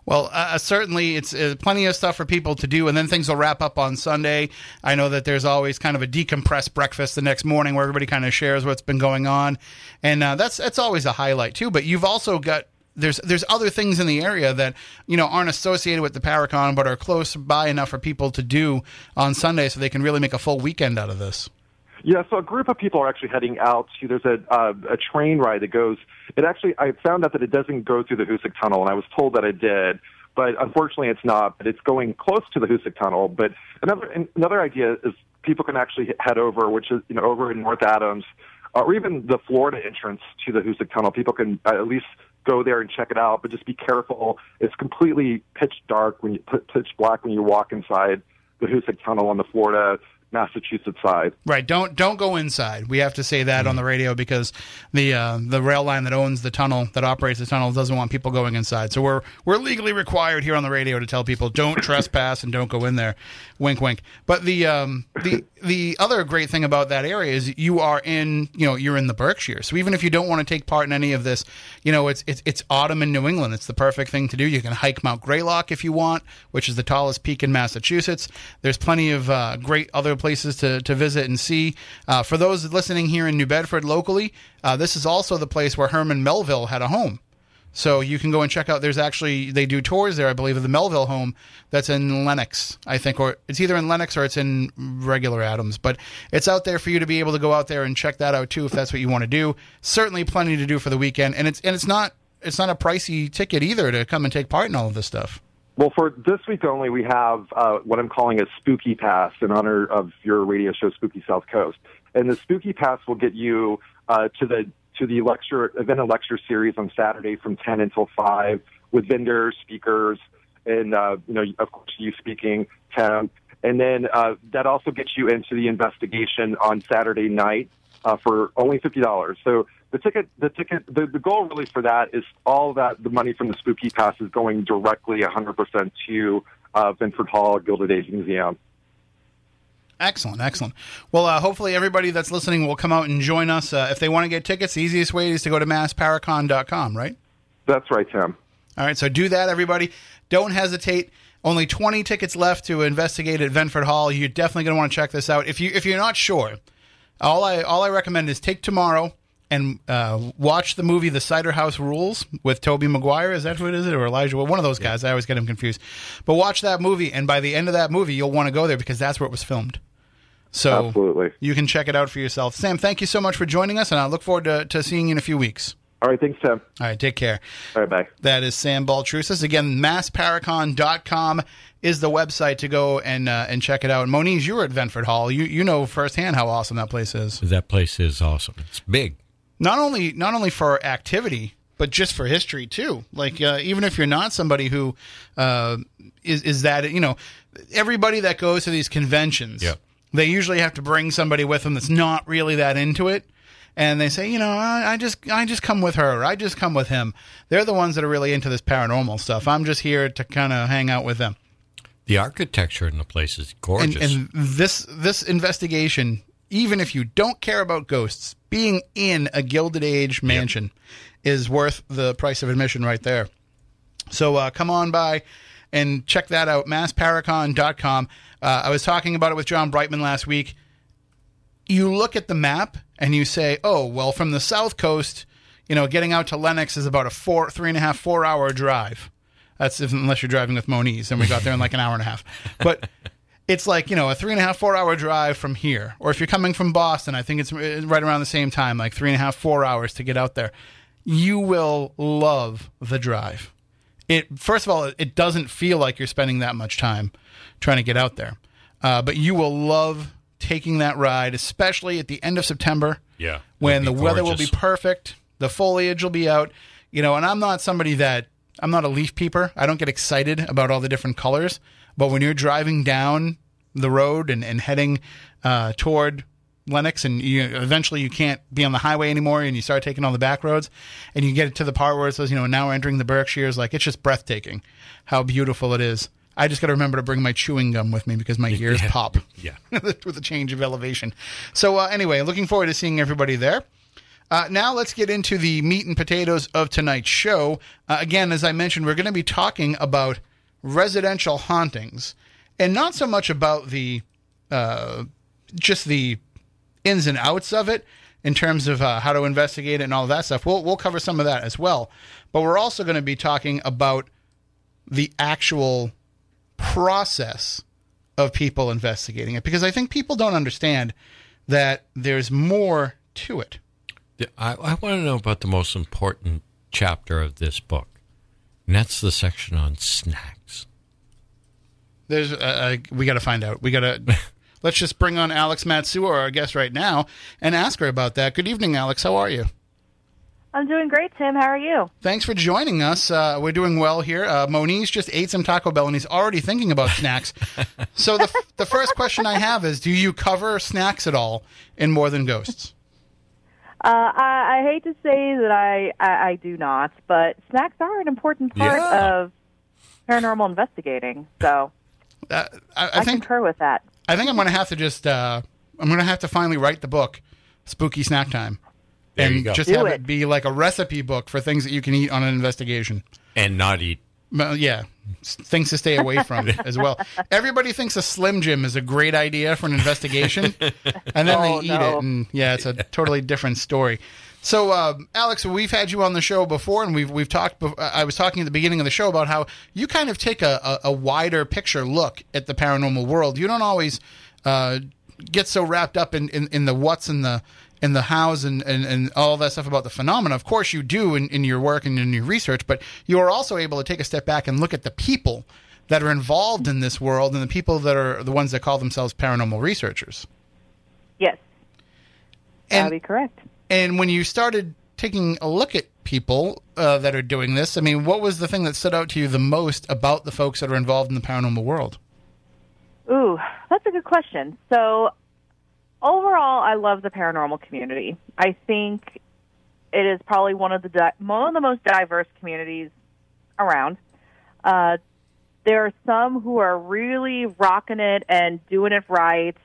[0.05, 3.07] Well, uh, uh, certainly, it's uh, plenty of stuff for people to do, and then
[3.07, 4.49] things will wrap up on Sunday.
[4.83, 8.05] I know that there's always kind of a decompressed breakfast the next morning where everybody
[8.05, 9.57] kind of shares what's been going on,
[10.03, 11.71] and uh, that's that's always a highlight too.
[11.71, 12.65] But you've also got
[12.95, 14.75] there's there's other things in the area that
[15.07, 18.43] you know aren't associated with the Paracon, but are close by enough for people to
[18.43, 18.81] do
[19.17, 21.49] on Sunday, so they can really make a full weekend out of this.
[22.03, 24.07] Yeah, so a group of people are actually heading out to.
[24.07, 25.97] There's a uh, a train ride that goes.
[26.35, 28.93] It actually, I found out that it doesn't go through the Hoosac Tunnel, and I
[28.93, 29.99] was told that it did,
[30.35, 31.57] but unfortunately, it's not.
[31.57, 33.29] But it's going close to the Hoosac Tunnel.
[33.29, 37.51] But another another idea is people can actually head over, which is you know over
[37.51, 38.25] in North Adams,
[38.73, 41.11] or even the Florida entrance to the Hoosac Tunnel.
[41.11, 42.05] People can at least
[42.45, 44.37] go there and check it out, but just be careful.
[44.59, 46.39] It's completely pitch dark when you
[46.73, 48.21] pitch black when you walk inside
[48.59, 49.99] the Hoosac Tunnel on the Florida
[50.31, 51.33] Massachusetts side.
[51.45, 51.65] Right.
[51.65, 52.87] Don't don't go inside.
[52.87, 53.69] We have to say that mm-hmm.
[53.69, 54.51] on the radio because
[54.93, 58.11] the uh, the rail line that owns the tunnel that operates the tunnel doesn't want
[58.11, 58.91] people going inside.
[58.91, 62.51] So we're we're legally required here on the radio to tell people don't trespass and
[62.51, 63.15] don't go in there.
[63.59, 64.01] Wink, wink.
[64.25, 68.49] But the um, the the other great thing about that area is you are in
[68.53, 69.63] you know you're in the Berkshire.
[69.63, 71.43] So even if you don't want to take part in any of this,
[71.83, 73.53] you know it's it's it's autumn in New England.
[73.53, 74.45] It's the perfect thing to do.
[74.45, 78.27] You can hike Mount Greylock if you want, which is the tallest peak in Massachusetts.
[78.61, 81.75] There's plenty of uh, great other places to, to visit and see.
[82.07, 85.77] Uh, for those listening here in New Bedford locally, uh, this is also the place
[85.77, 87.19] where Herman Melville had a home.
[87.75, 88.81] So you can go and check out.
[88.81, 91.35] There's actually they do tours there, I believe, of the Melville home
[91.71, 95.77] that's in Lenox, I think, or it's either in Lenox or it's in regular Adams.
[95.77, 95.97] But
[96.31, 98.33] it's out there for you to be able to go out there and check that
[98.33, 99.57] out too, if that's what you want to do.
[99.81, 102.75] Certainly, plenty to do for the weekend, and it's and it's not it's not a
[102.75, 105.41] pricey ticket either to come and take part in all of this stuff.
[105.75, 109.51] Well, for this week only, we have uh, what I'm calling a spooky pass in
[109.51, 111.77] honor of your radio show, Spooky South Coast.
[112.13, 116.09] And the spooky pass will get you uh, to the to the lecture event and
[116.09, 120.19] lecture series on Saturday from 10 until 5 with vendors, speakers,
[120.65, 123.29] and uh, you know, of course, you speaking, Tim.
[123.63, 127.69] And then uh, that also gets you into the investigation on Saturday night
[128.03, 129.37] uh, for only fifty dollars.
[129.43, 133.09] So the ticket, the ticket, the, the goal really for that is all that the
[133.09, 138.09] money from the Spooky Pass is going directly 100% to uh, Ventfort Hall Gilded Age
[138.09, 138.57] Museum.
[139.99, 140.73] Excellent, excellent.
[141.11, 143.71] Well, uh, hopefully everybody that's listening will come out and join us.
[143.71, 146.97] Uh, if they want to get tickets, the easiest way is to go to massparacon.com,
[146.97, 147.15] right?
[147.65, 148.37] That's right, Tim.
[148.77, 149.91] All right, so do that, everybody.
[150.29, 151.11] Don't hesitate.
[151.45, 154.11] Only 20 tickets left to investigate at Ventfort Hall.
[154.11, 155.47] You're definitely going to want to check this out.
[155.47, 156.55] If you if you're not sure,
[157.21, 159.13] all I all I recommend is take tomorrow
[159.55, 163.31] and uh, watch the movie The Cider House Rules with Tobey Maguire.
[163.31, 163.87] Is that who it is?
[163.87, 164.37] Or Elijah?
[164.37, 165.03] One of those guys.
[165.03, 165.81] I always get him confused.
[166.25, 168.67] But watch that movie, and by the end of that movie, you'll want to go
[168.67, 169.79] there because that's where it was filmed.
[170.51, 171.31] So Absolutely.
[171.39, 172.55] you can check it out for yourself.
[172.55, 175.07] Sam, thank you so much for joining us, and I look forward to, to seeing
[175.07, 175.75] you in a few weeks.
[176.01, 176.61] All right, thanks, Sam.
[176.79, 177.39] All right, take care.
[177.75, 178.07] All right, bye.
[178.21, 179.43] That is Sam Baltrusis.
[179.43, 181.41] Again, massparacon.com
[181.81, 184.07] is the website to go and uh, and check it out.
[184.07, 185.31] Moniz, you were at Ventfort Hall.
[185.31, 187.39] You you know firsthand how awesome that place is.
[187.39, 188.55] That place is awesome.
[188.69, 189.15] It's big.
[189.59, 193.05] Not only not only for activity, but just for history too.
[193.13, 194.95] Like uh, even if you're not somebody who
[195.37, 195.77] uh,
[196.23, 197.17] is is that you know
[197.73, 199.63] everybody that goes to these conventions.
[199.63, 199.75] Yeah
[200.13, 203.25] they usually have to bring somebody with them that's not really that into it
[203.77, 206.57] and they say, you know, I, I, just I just come with her, I just
[206.57, 207.13] come with him.
[207.49, 209.47] They're the ones that are really into this paranormal stuff.
[209.47, 211.35] I'm just here to kind of hang out with them.
[212.05, 213.95] The architecture in the place is gorgeous.
[213.95, 219.43] And, and this this investigation, even if you don't care about ghosts, being in a
[219.43, 220.71] Gilded Age mansion
[221.23, 221.33] yep.
[221.33, 223.27] is worth the price of admission right there.
[224.11, 225.23] So uh, come on by
[225.73, 228.07] and check that out, massparacon.com.
[228.41, 230.55] Uh, I was talking about it with John Brightman last week.
[231.67, 235.25] You look at the map and you say, oh, well, from the south coast,
[235.67, 238.23] you know, getting out to Lenox is about a four, three and a half, four
[238.23, 239.11] hour drive.
[239.57, 241.91] That's if, unless you're driving with Moniz, and we got there in like an hour
[241.91, 242.23] and a half.
[242.59, 242.87] But
[243.47, 245.95] it's like you know a three and a half, four hour drive from here.
[245.99, 248.93] Or if you're coming from Boston, I think it's right around the same time, like
[248.93, 250.51] three and a half, four hours to get out there.
[251.03, 253.51] You will love the drive
[254.07, 257.11] it first of all it doesn't feel like you're spending that much time
[257.59, 258.37] trying to get out there
[258.83, 262.99] uh, but you will love taking that ride, especially at the end of September.
[263.17, 263.39] Yeah.
[263.59, 266.51] when the it'd weather will be perfect, the foliage will be out.
[266.91, 268.27] You know, and I'm not somebody that
[268.59, 269.51] I'm not a leaf peeper.
[269.55, 271.59] I don't get excited about all the different colors.
[271.97, 273.37] But when you're driving down
[273.73, 274.99] the road and, and heading
[275.43, 276.23] uh, toward
[276.67, 280.03] Lenox, and you, eventually you can't be on the highway anymore, and you start taking
[280.03, 280.69] all the back roads,
[281.13, 283.05] and you get to the part where it says, you know, now we're entering the
[283.05, 284.61] Berkshires, like it's just breathtaking
[285.05, 286.09] how beautiful it is.
[286.37, 288.81] I just got to remember to bring my chewing gum with me because my ears
[288.81, 288.89] Yeah.
[288.91, 289.55] pop Yeah.
[289.71, 291.13] with a change of elevation.
[291.53, 293.63] So uh, anyway, looking forward to seeing everybody there.
[294.31, 297.59] Uh, now let's get into the meat and potatoes of tonight's show.
[297.87, 300.19] Uh, again, as I mentioned, we're going to be talking about
[300.65, 302.15] residential hauntings,
[302.59, 304.01] and not so much about the
[304.51, 305.03] uh,
[305.53, 306.17] just the
[306.83, 307.85] ins and outs of it
[308.23, 310.45] in terms of uh, how to investigate it and all that stuff.
[310.45, 311.89] We'll we'll cover some of that as well,
[312.31, 314.09] but we're also going to be talking about
[314.89, 315.91] the actual
[316.57, 317.63] process
[318.17, 320.93] of people investigating it because I think people don't understand
[321.47, 323.59] that there's more to it.
[324.37, 327.87] I, I want to know about the most important chapter of this book,
[328.65, 330.34] and that's the section on snacks.
[332.07, 333.61] There's uh, uh, we got to find out.
[333.61, 334.01] We got to
[334.61, 337.05] let's just bring on Alex Matsuo, our guest right now,
[337.41, 338.35] and ask her about that.
[338.35, 339.03] Good evening, Alex.
[339.03, 339.45] How are you?
[340.53, 341.35] I'm doing great, Tim.
[341.35, 341.89] How are you?
[342.01, 343.11] Thanks for joining us.
[343.11, 344.23] Uh, we're doing well here.
[344.23, 347.33] Uh, Moniz just ate some Taco Bell and he's already thinking about snacks.
[347.95, 351.43] so the the first question I have is: Do you cover snacks at all
[351.75, 352.73] in More Than Ghosts?
[353.83, 357.99] Uh, I, I hate to say that I, I, I do not, but snacks are
[358.01, 359.15] an important part Yeah.
[359.23, 359.31] of
[360.09, 361.27] paranormal investigating.
[361.41, 361.71] So
[362.31, 363.83] I, I I, think concur with that.
[364.07, 365.41] I think I'm going to have to just uh,
[365.79, 367.21] I'm going to have to finally write the book,
[367.65, 368.59] Spooky Snack Time,
[369.15, 369.53] There and you go.
[369.53, 369.93] just Do have it.
[369.93, 373.03] it be like a recipe book for things that you can eat on an investigation.
[373.35, 373.99] And not eat.
[374.31, 374.83] Well, yeah,
[375.23, 376.99] things to stay away from as well.
[377.31, 380.53] Everybody thinks a Slim Jim is a great idea for an investigation,
[381.13, 381.97] and then Oh, they eat no.
[381.97, 383.99] it, and yeah, it's a totally different story.
[384.45, 387.59] So, uh, Alex, we've had you on the show before, and we've we've talked.
[387.59, 390.19] bef- I was talking at the beginning of the show about how you kind of
[390.19, 393.39] take a, a, a wider picture look at the paranormal world.
[393.39, 393.99] You don't always
[394.45, 394.81] uh,
[395.31, 397.41] get so wrapped up in, in, in the what's and the
[397.81, 400.35] and the hows and, and, and all that stuff about the phenomena.
[400.35, 403.31] Of course, you do in, in your work and in your research, but you are
[403.31, 405.43] also able to take a step back and look at the people
[405.87, 408.77] that are involved in this world and the people that are the ones that call
[408.77, 410.27] themselves paranormal researchers.
[411.17, 411.37] Yes,
[412.69, 413.39] And that'd be correct.
[413.69, 417.81] And when you started taking a look at people uh, that are doing this, I
[417.81, 420.59] mean, what was the thing that stood out to you the most about the folks
[420.59, 421.97] that are involved in the paranormal world?
[423.11, 423.37] Ooh,
[423.69, 424.57] that's a good question.
[424.71, 425.09] So,
[426.01, 428.17] overall, I love the paranormal community.
[428.37, 429.19] I think
[429.93, 432.89] it is probably one of the di- one of the most diverse communities
[433.57, 433.97] around.
[434.63, 434.97] Uh,
[435.65, 439.55] there are some who are really rocking it and doing it right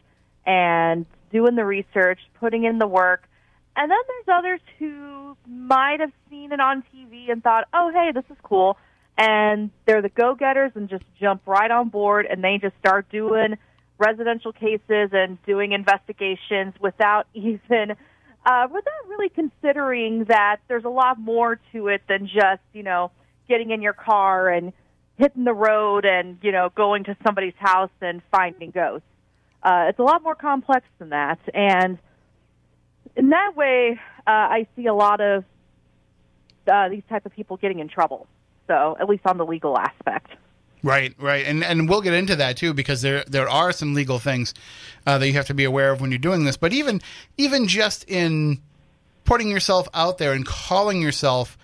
[0.47, 3.25] and doing the research, putting in the work.
[3.81, 8.11] And then there's others who might have seen it on TV and thought, oh, hey,
[8.13, 8.77] this is cool.
[9.17, 13.09] And they're the go getters and just jump right on board and they just start
[13.11, 13.57] doing
[13.97, 17.97] residential cases and doing investigations without even,
[18.45, 23.11] uh, without really considering that there's a lot more to it than just, you know,
[23.49, 24.75] getting in your car and
[25.17, 29.07] hitting the road and, you know, going to somebody's house and finding ghosts.
[29.63, 31.39] Uh, it's a lot more complex than that.
[31.55, 31.99] And
[33.17, 35.45] in that way, uh, I see a lot of
[36.71, 38.27] uh, these type of people getting in trouble.
[38.67, 40.31] So at least on the legal aspect.
[40.83, 44.19] Right, right, and and we'll get into that too because there there are some legal
[44.19, 44.55] things
[45.07, 46.57] uh, that you have to be aware of when you're doing this.
[46.57, 47.03] But even
[47.37, 48.63] even just in
[49.25, 51.59] putting yourself out there and calling yourself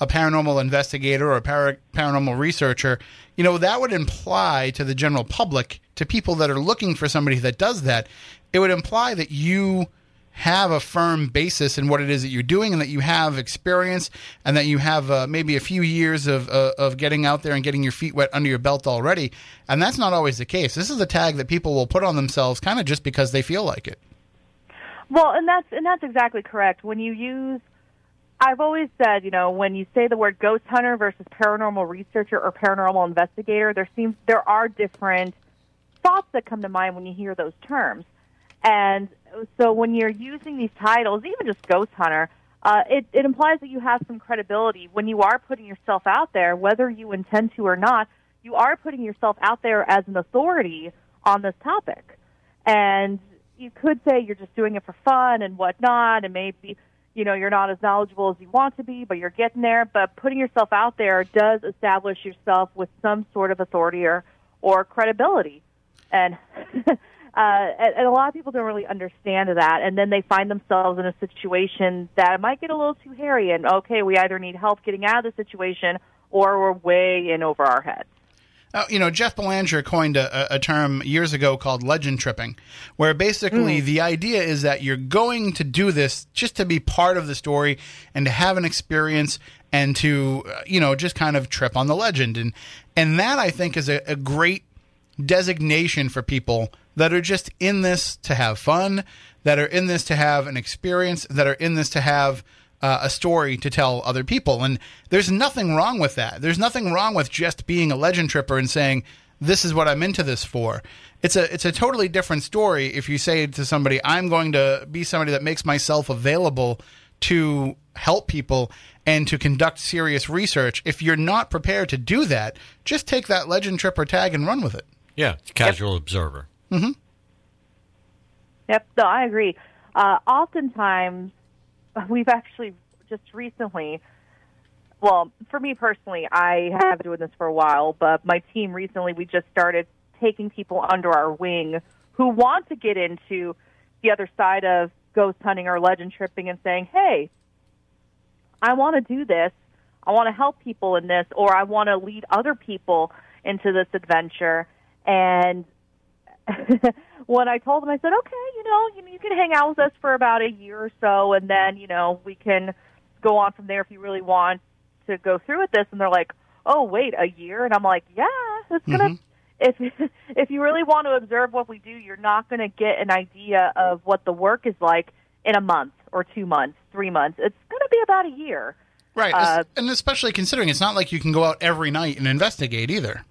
[0.00, 2.98] a paranormal investigator or a para- paranormal researcher,
[3.36, 7.08] you know that would imply to the general public, to people that are looking for
[7.08, 8.08] somebody that does that,
[8.54, 9.86] it would imply that you
[10.32, 13.38] have a firm basis in what it is that you're doing and that you have
[13.38, 14.10] experience
[14.44, 17.54] and that you have uh, maybe a few years of, uh, of getting out there
[17.54, 19.30] and getting your feet wet under your belt already.
[19.68, 20.74] And that's not always the case.
[20.74, 23.42] This is a tag that people will put on themselves kind of just because they
[23.42, 23.98] feel like it.
[25.10, 26.82] Well, and that's and that's exactly correct.
[26.82, 27.60] When you use,
[28.40, 32.40] I've always said, you know, when you say the word ghost hunter versus paranormal researcher
[32.40, 35.34] or paranormal investigator, there seems there are different
[36.02, 38.06] thoughts that come to mind when you hear those terms.
[38.62, 39.08] And
[39.58, 42.28] so when you're using these titles, even just ghost hunter,
[42.62, 46.32] uh, it, it implies that you have some credibility when you are putting yourself out
[46.32, 48.08] there, whether you intend to or not.
[48.44, 50.90] You are putting yourself out there as an authority
[51.24, 52.18] on this topic,
[52.66, 53.20] and
[53.56, 56.76] you could say you're just doing it for fun and whatnot, and maybe
[57.14, 59.84] you know you're not as knowledgeable as you want to be, but you're getting there.
[59.84, 64.24] But putting yourself out there does establish yourself with some sort of authority or
[64.60, 65.62] or credibility,
[66.10, 66.36] and
[67.34, 70.50] Uh, and, and a lot of people don't really understand that, and then they find
[70.50, 73.50] themselves in a situation that might get a little too hairy.
[73.50, 75.98] And okay, we either need help getting out of the situation,
[76.30, 78.08] or we're way in over our heads.
[78.74, 82.56] Uh, you know, Jeff Belanger coined a, a, term years ago called legend tripping,
[82.96, 83.84] where basically mm.
[83.84, 87.34] the idea is that you're going to do this just to be part of the
[87.34, 87.78] story
[88.14, 89.38] and to have an experience
[89.72, 92.38] and to, uh, you know, just kind of trip on the legend.
[92.38, 92.54] And,
[92.96, 94.64] and that I think is a, a great
[95.22, 99.04] designation for people that are just in this to have fun,
[99.44, 102.44] that are in this to have an experience, that are in this to have
[102.80, 104.64] uh, a story to tell other people.
[104.64, 104.78] And
[105.10, 106.42] there's nothing wrong with that.
[106.42, 109.04] There's nothing wrong with just being a legend tripper and saying,
[109.40, 110.82] this is what I'm into this for.
[111.20, 114.86] It's a it's a totally different story if you say to somebody, I'm going to
[114.90, 116.80] be somebody that makes myself available
[117.22, 118.70] to help people
[119.04, 120.82] and to conduct serious research.
[120.84, 124.60] If you're not prepared to do that, just take that legend tripper tag and run
[124.60, 124.86] with it.
[125.16, 126.02] Yeah, casual yep.
[126.02, 126.48] observer.
[126.72, 126.92] Mm-hmm.
[128.68, 129.56] Yep, no, I agree.
[129.94, 131.30] Uh, oftentimes,
[132.08, 132.74] we've actually
[133.10, 134.00] just recently,
[135.02, 138.72] well, for me personally, I have been doing this for a while, but my team
[138.72, 139.86] recently, we just started
[140.18, 141.80] taking people under our wing
[142.12, 143.54] who want to get into
[144.02, 147.28] the other side of ghost hunting or legend tripping and saying, hey,
[148.62, 149.52] I want to do this.
[150.04, 153.12] I want to help people in this, or I want to lead other people
[153.44, 154.66] into this adventure.
[155.04, 155.64] And
[157.26, 159.78] when I told them, I said, okay, you know, you, you can hang out with
[159.78, 162.74] us for about a year or so, and then, you know, we can
[163.20, 164.60] go on from there if you really want
[165.06, 165.86] to go through with this.
[165.90, 166.32] And they're like,
[166.66, 167.64] oh, wait, a year?
[167.64, 168.26] And I'm like, yeah,
[168.70, 169.04] it's going to.
[169.04, 169.14] Mm-hmm.
[169.60, 169.76] If
[170.30, 173.12] if you really want to observe what we do, you're not going to get an
[173.12, 175.12] idea of what the work is like
[175.44, 177.38] in a month or two months, three months.
[177.40, 178.74] It's going to be about a year.
[179.14, 182.26] Right, uh, and especially considering it's not like you can go out every night and
[182.26, 183.24] investigate either.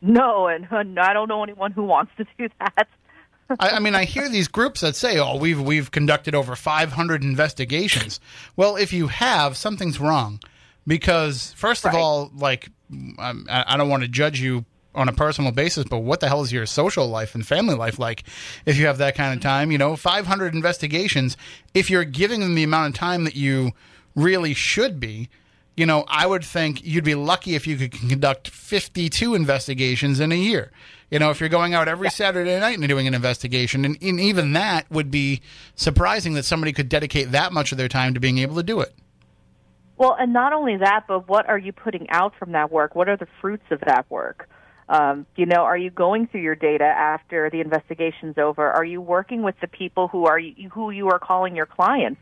[0.00, 2.88] No, and, and I don't know anyone who wants to do that.
[3.58, 7.22] I, I, mean, I hear these groups that say, "Oh, we've we've conducted over 500
[7.22, 8.20] investigations."
[8.56, 10.40] Well, if you have, something's wrong,
[10.86, 12.70] because first of all, like
[13.18, 16.42] I, I don't want to judge you on a personal basis, but what the hell
[16.42, 18.24] is your social life and family life like
[18.66, 19.70] if you have that kind of time?
[19.70, 21.36] You know, 500 investigations.
[21.72, 23.72] If you're giving them the amount of time that you
[24.14, 25.28] really should be,
[25.78, 30.32] you know, I would think you'd be lucky if you could conduct 52 investigations in
[30.32, 30.72] a year.
[31.10, 32.10] You know, if you're going out every yeah.
[32.10, 35.40] Saturday night and doing an investigation, and, and even that would be
[35.74, 38.80] surprising that somebody could dedicate that much of their time to being able to do
[38.80, 38.92] it.
[39.96, 42.94] Well, and not only that, but what are you putting out from that work?
[42.94, 44.48] What are the fruits of that work?
[44.88, 48.70] Um, you know, are you going through your data after the investigation's over?
[48.70, 50.40] Are you working with the people who are
[50.72, 52.20] who you are calling your clients?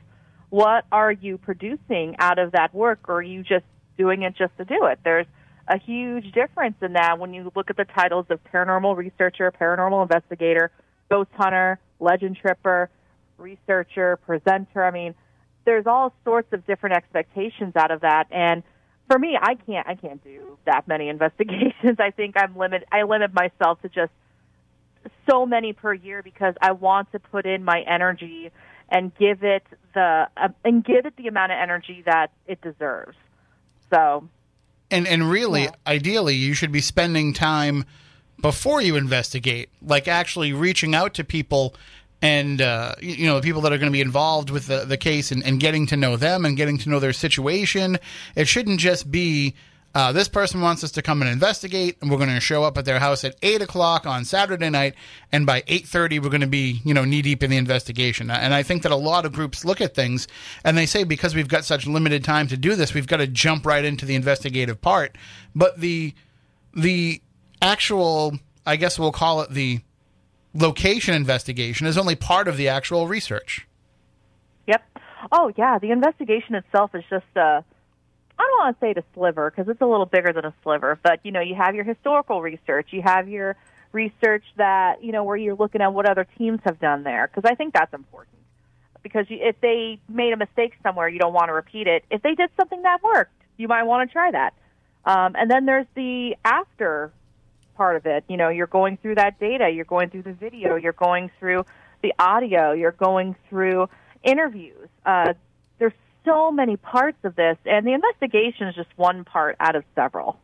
[0.57, 3.01] What are you producing out of that work?
[3.09, 3.67] Or are you just
[3.99, 4.99] doing it just to do it?
[5.05, 5.27] There's
[5.69, 10.01] a huge difference in that when you look at the titles of paranormal researcher paranormal
[10.01, 10.71] investigator
[11.11, 12.89] ghost hunter legend tripper
[13.37, 15.13] researcher presenter i mean
[15.65, 18.29] there's all sorts of different expectations out of that.
[18.31, 18.63] And
[19.11, 21.99] for me i can't i can't do that many investigations.
[21.99, 24.13] I think i'm limit i limit myself to just
[25.29, 28.51] so many per year because i want to put in my energy
[28.89, 33.17] and give it the uh, and give it the amount of energy that it deserves.
[33.93, 34.29] So,
[34.91, 35.71] and and really, yeah.
[35.87, 37.85] ideally, you should be spending time
[38.41, 41.75] before you investigate, like actually reaching out to people
[42.23, 44.97] and uh, you know the people that are going to be involved with the, the
[44.97, 47.99] case and, and getting to know them and getting to know their situation.
[48.35, 49.55] It shouldn't just be
[49.97, 52.77] uh, this person wants us to come and investigate, and we're going to show up
[52.77, 54.95] at their house at eight o'clock on Saturday night,
[55.33, 58.31] and by eight thirty, we're going to be you know knee deep in the investigation.
[58.31, 60.29] And I think that a lot of groups look at things
[60.65, 63.27] and they say because we've got such limited time to do this, we've got to
[63.27, 65.17] jump right into the investigative part.
[65.55, 66.13] But the
[66.75, 67.23] the
[67.63, 69.81] actual, I guess we'll call it the
[70.53, 73.67] location investigation, is only part of the actual research.
[74.67, 74.85] Yep.
[75.33, 77.41] Oh yeah, the investigation itself is just a.
[77.41, 77.63] Uh
[78.39, 80.99] I don't want to say the sliver because it's a little bigger than a sliver,
[81.03, 83.57] but you know, you have your historical research, you have your
[83.93, 87.51] research that you know where you're looking at what other teams have done there because
[87.51, 88.37] I think that's important.
[89.03, 92.05] Because if they made a mistake somewhere, you don't want to repeat it.
[92.11, 94.53] If they did something that worked, you might want to try that.
[95.05, 97.13] Um, and then there's the after
[97.77, 98.25] part of it.
[98.29, 101.65] You know, you're going through that data, you're going through the video, you're going through
[102.03, 103.89] the audio, you're going through
[104.25, 104.89] interviews.
[105.05, 105.35] Uh,
[106.27, 110.39] so many parts of this, and the investigation is just one part out of several.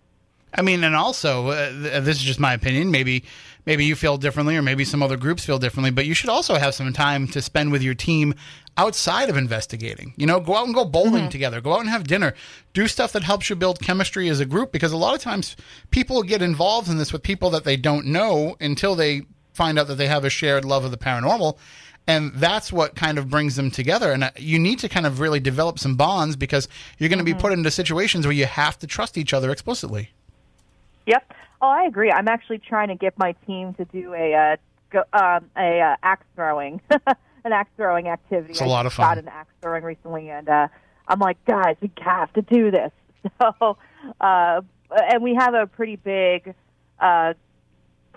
[0.55, 2.91] I mean, and also, uh, this is just my opinion.
[2.91, 3.25] Maybe,
[3.65, 5.91] maybe you feel differently, or maybe some other groups feel differently.
[5.91, 8.35] But you should also have some time to spend with your team
[8.77, 10.13] outside of investigating.
[10.17, 11.29] You know, go out and go bowling mm-hmm.
[11.29, 11.61] together.
[11.63, 12.35] Go out and have dinner.
[12.75, 14.73] Do stuff that helps you build chemistry as a group.
[14.73, 15.57] Because a lot of times,
[15.91, 19.23] people get involved in this with people that they don't know until they
[19.55, 21.57] find out that they have a shared love of the paranormal.
[22.07, 24.13] And that's what kind of brings them together.
[24.13, 26.67] And uh, you need to kind of really develop some bonds because
[26.99, 30.11] you're going to be put into situations where you have to trust each other explicitly.
[31.07, 31.33] Yep.
[31.61, 32.11] Oh, I agree.
[32.11, 34.57] I'm actually trying to get my team to do a uh,
[34.91, 38.53] go, um, a uh, axe throwing, an axe throwing activity.
[38.53, 39.07] It's a I lot of fun.
[39.07, 40.69] Got an axe throwing recently, and uh,
[41.07, 42.91] I'm like, guys, we have to do this.
[43.41, 43.77] So,
[44.21, 46.57] uh, and we have a pretty big
[46.99, 47.35] uh,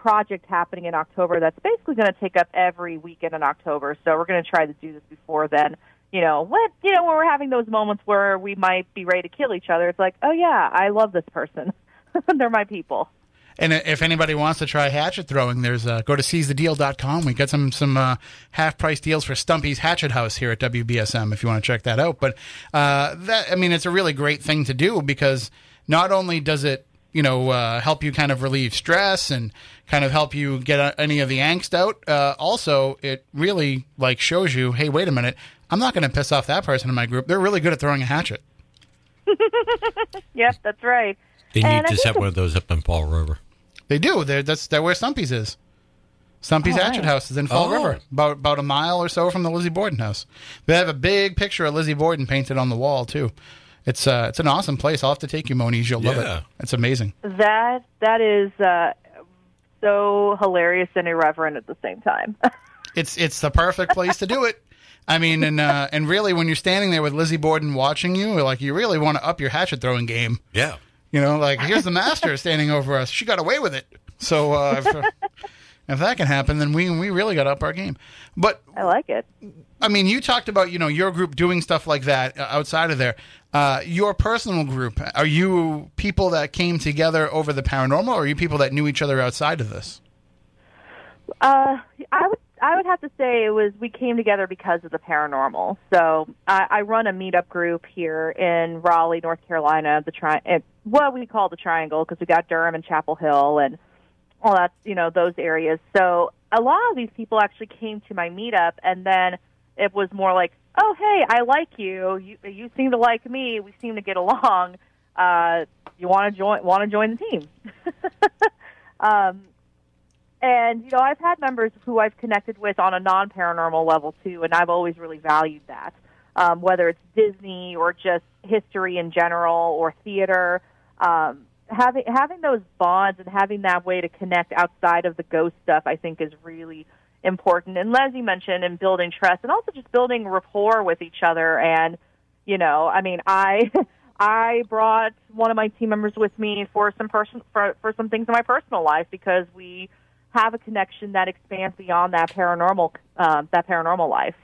[0.06, 3.98] project happening in October that's basically going to take up every weekend in October.
[4.06, 5.78] So we're going to try to do this before then.
[6.12, 9.24] You know, what you know, when we're having those moments where we might be ready
[9.24, 11.74] to kill each other, it's like, oh yeah, I love this person.
[12.38, 13.10] They're my people.
[13.58, 17.26] And if anybody wants to try hatchet throwing, there's uh, go to seizethedeal.com.
[17.26, 18.18] We got some some uh,
[18.52, 21.82] half price deals for Stumpy's Hatchet House here at WBSM if you want to check
[21.82, 22.20] that out.
[22.20, 22.38] But
[22.76, 25.50] uh, that I mean, it's a really great thing to do because
[25.88, 26.86] not only does it
[27.16, 29.52] you know uh, help you kind of relieve stress and
[29.88, 32.04] kind of help you get uh, any of the angst out.
[32.08, 35.36] Uh, also, it really like shows you, hey, wait a minute,
[35.72, 37.28] I'm not going to piss off that person in my group.
[37.28, 38.42] They're really good at throwing a hatchet.
[40.34, 41.18] Yep, that's right.
[41.54, 43.40] They need And to think set one of those up in Fall River.
[43.88, 44.24] They do.
[44.26, 45.58] They're, that's they're where Stumpy's is.
[46.42, 47.06] Stumpy's Oh, Hatchet right.
[47.06, 47.72] House is in Fall Oh.
[47.74, 50.26] River, about about a mile or so from the Lizzie Borden house.
[50.66, 53.32] They have a big picture of Lizzie Borden painted on the wall too.
[53.86, 55.04] It's uh, it's an awesome place.
[55.04, 55.90] I'll have to take you, Moniz.
[55.90, 56.38] You'll love Yeah.
[56.40, 56.44] it.
[56.62, 57.14] It's amazing.
[57.22, 58.94] That that is uh,
[59.82, 62.36] so hilarious and irreverent at the same time.
[62.96, 64.64] It's it's the perfect place to do it.
[65.06, 68.42] I mean, and uh, and really, when you're standing there with Lizzie Borden watching you,
[68.42, 70.40] like you really want to up your hatchet throwing game.
[70.54, 70.78] Yeah.
[71.12, 73.10] You know, like here's the master standing over us.
[73.10, 73.86] She got away with it.
[74.18, 74.96] So uh, if,
[75.88, 77.98] if that can happen, then we we really got to up our game.
[78.36, 79.26] But I like it.
[79.82, 82.92] I mean, you talked about you know your group doing stuff like that uh, outside
[82.92, 83.16] of there.
[83.54, 88.28] Uh, your personal group are you people that came together over the paranormal, or are
[88.28, 90.02] you people that knew each other outside of this?
[91.42, 91.78] Uh,
[92.12, 94.98] I would I would have to say it was we came together because of the
[94.98, 95.78] paranormal.
[95.94, 100.02] So I, I run a meetup group here in Raleigh, North Carolina.
[100.04, 100.42] The tri-
[100.84, 103.78] what we call the Triangle because we got Durham and Chapel Hill and
[104.42, 105.80] all that's, you know those areas.
[105.96, 109.38] So a lot of these people actually came to my meetup, and then
[109.78, 112.18] it was more like, oh hey, I like you.
[112.18, 113.60] You you seem to like me.
[113.60, 114.78] We seem to get along.
[115.16, 115.66] Uh,
[115.98, 116.64] you want to join?
[116.64, 117.48] Want to join the team?
[119.00, 119.44] um,
[120.42, 124.44] and you know, I've had members who I've connected with on a non-paranormal level too,
[124.44, 125.94] and I've always really valued that.
[126.36, 130.62] Um, whether it's Disney or just history in general or theater,
[131.00, 135.56] um, having having those bonds and having that way to connect outside of the ghost
[135.64, 136.86] stuff, I think, is really
[137.24, 137.78] important.
[137.78, 141.60] And Leslie mentioned in building trust, and also just building rapport with each other.
[141.60, 141.98] And
[142.46, 143.72] you know, I mean, I
[144.20, 148.10] I brought one of my team members with me for some person for for some
[148.10, 149.90] things in my personal life because we
[150.32, 154.36] have a connection that expands beyond that paranormal um, that paranormal life.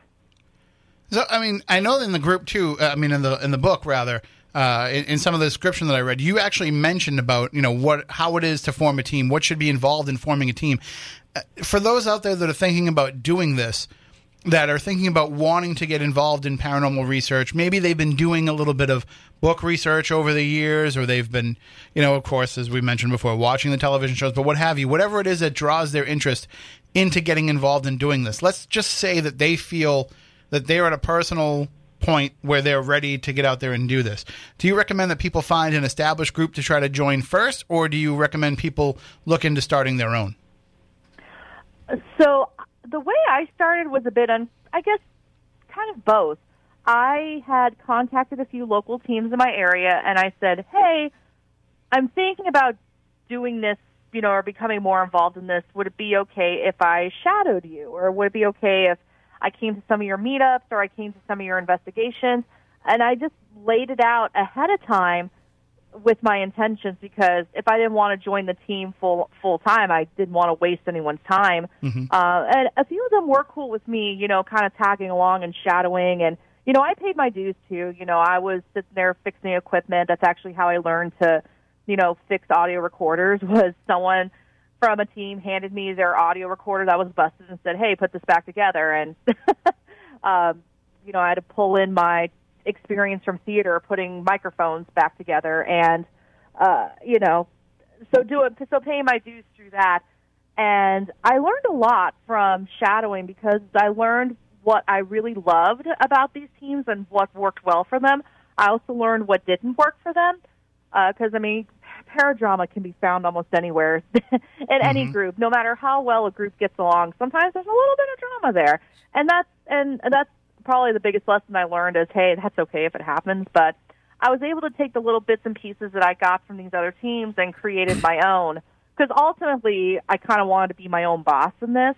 [1.12, 2.78] So, I mean, I know in the group too.
[2.80, 4.22] uh, I mean, in the in the book rather,
[4.54, 7.62] uh, in, in some of the description that I read, you actually mentioned about you
[7.62, 10.50] know what how it is to form a team, what should be involved in forming
[10.50, 10.80] a team.
[11.36, 13.88] Uh, for those out there that are thinking about doing this,
[14.46, 18.50] that are thinking about wanting to get involved in paranormal research, maybe they've been doing
[18.50, 19.06] a little bit of
[19.40, 21.58] book research over the years, or they've been,
[21.94, 24.78] you know, of course, as we mentioned before, watching the television shows, but what have
[24.78, 26.48] you, whatever it is that draws their interest
[26.94, 28.42] into getting involved in doing this.
[28.42, 30.10] Let's just say that they feel
[30.50, 31.70] that they're at a personal
[32.02, 34.26] point where they're ready to get out there and do this.
[34.58, 37.88] Do you recommend that people find an established group to try to join first, or
[37.88, 40.36] do you recommend people look into starting their own?
[42.20, 42.50] So
[42.90, 45.00] the way I started was a bit, un- I guess,
[45.74, 46.38] kind of both.
[46.86, 51.12] I had contacted a few local teams in my area, and I said, "Hey,
[51.92, 52.76] I'm thinking about
[53.30, 53.78] doing this,
[54.12, 55.64] you know, or becoming more involved in this.
[55.74, 58.98] Would it be okay if I shadowed you, or would it be okay if
[59.42, 62.44] I came to some of your meetups or I came to some of your investigations?"
[62.86, 63.34] And I just
[63.64, 65.30] laid it out ahead of time
[66.04, 69.92] with my intentions because if I didn't want to join the team full full time,
[69.92, 71.68] I didn't want to waste anyone's time.
[72.12, 75.10] Uh, and a few of them were cool with me, you know, kind of tagging
[75.10, 76.24] along and shadowing.
[76.24, 77.94] And you know, I paid my dues too.
[77.98, 80.08] You know, I was sitting there fixing equipment.
[80.08, 81.44] That's actually how I learned to,
[81.88, 83.42] you know, fix audio recorders.
[83.44, 84.32] Was someone
[84.82, 88.12] from a team handed me their audio recorder that was busted and said, "Hey, put
[88.12, 89.16] this back together." And
[90.24, 90.64] um,
[91.06, 92.30] you know, I had to pull in my
[92.66, 96.06] experience from theater, putting microphones back together, and
[96.60, 97.48] uh, you know,
[98.14, 98.54] so do it.
[98.72, 100.00] So paying my dues through that,
[100.58, 106.34] and I learned a lot from shadowing because I learned what I really loved about
[106.34, 108.24] these teams and what worked well for them.
[108.58, 110.40] I also learned what didn't work for them
[110.92, 111.68] because I mean,
[112.16, 115.12] paradrama can be found almost anywhere in any Mhm.
[115.14, 117.14] group, no matter how well a group gets along.
[117.20, 118.80] Sometimes there's a little bit of drama there,
[119.14, 120.30] and that's and that's
[120.64, 123.76] probably the biggest lesson I learned is, hey, that's okay if it happens, but
[124.20, 126.70] I was able to take the little bits and pieces that I got from these
[126.74, 128.62] other teams and created my own.
[128.96, 131.96] Because ultimately, I kind of wanted to be my own boss in this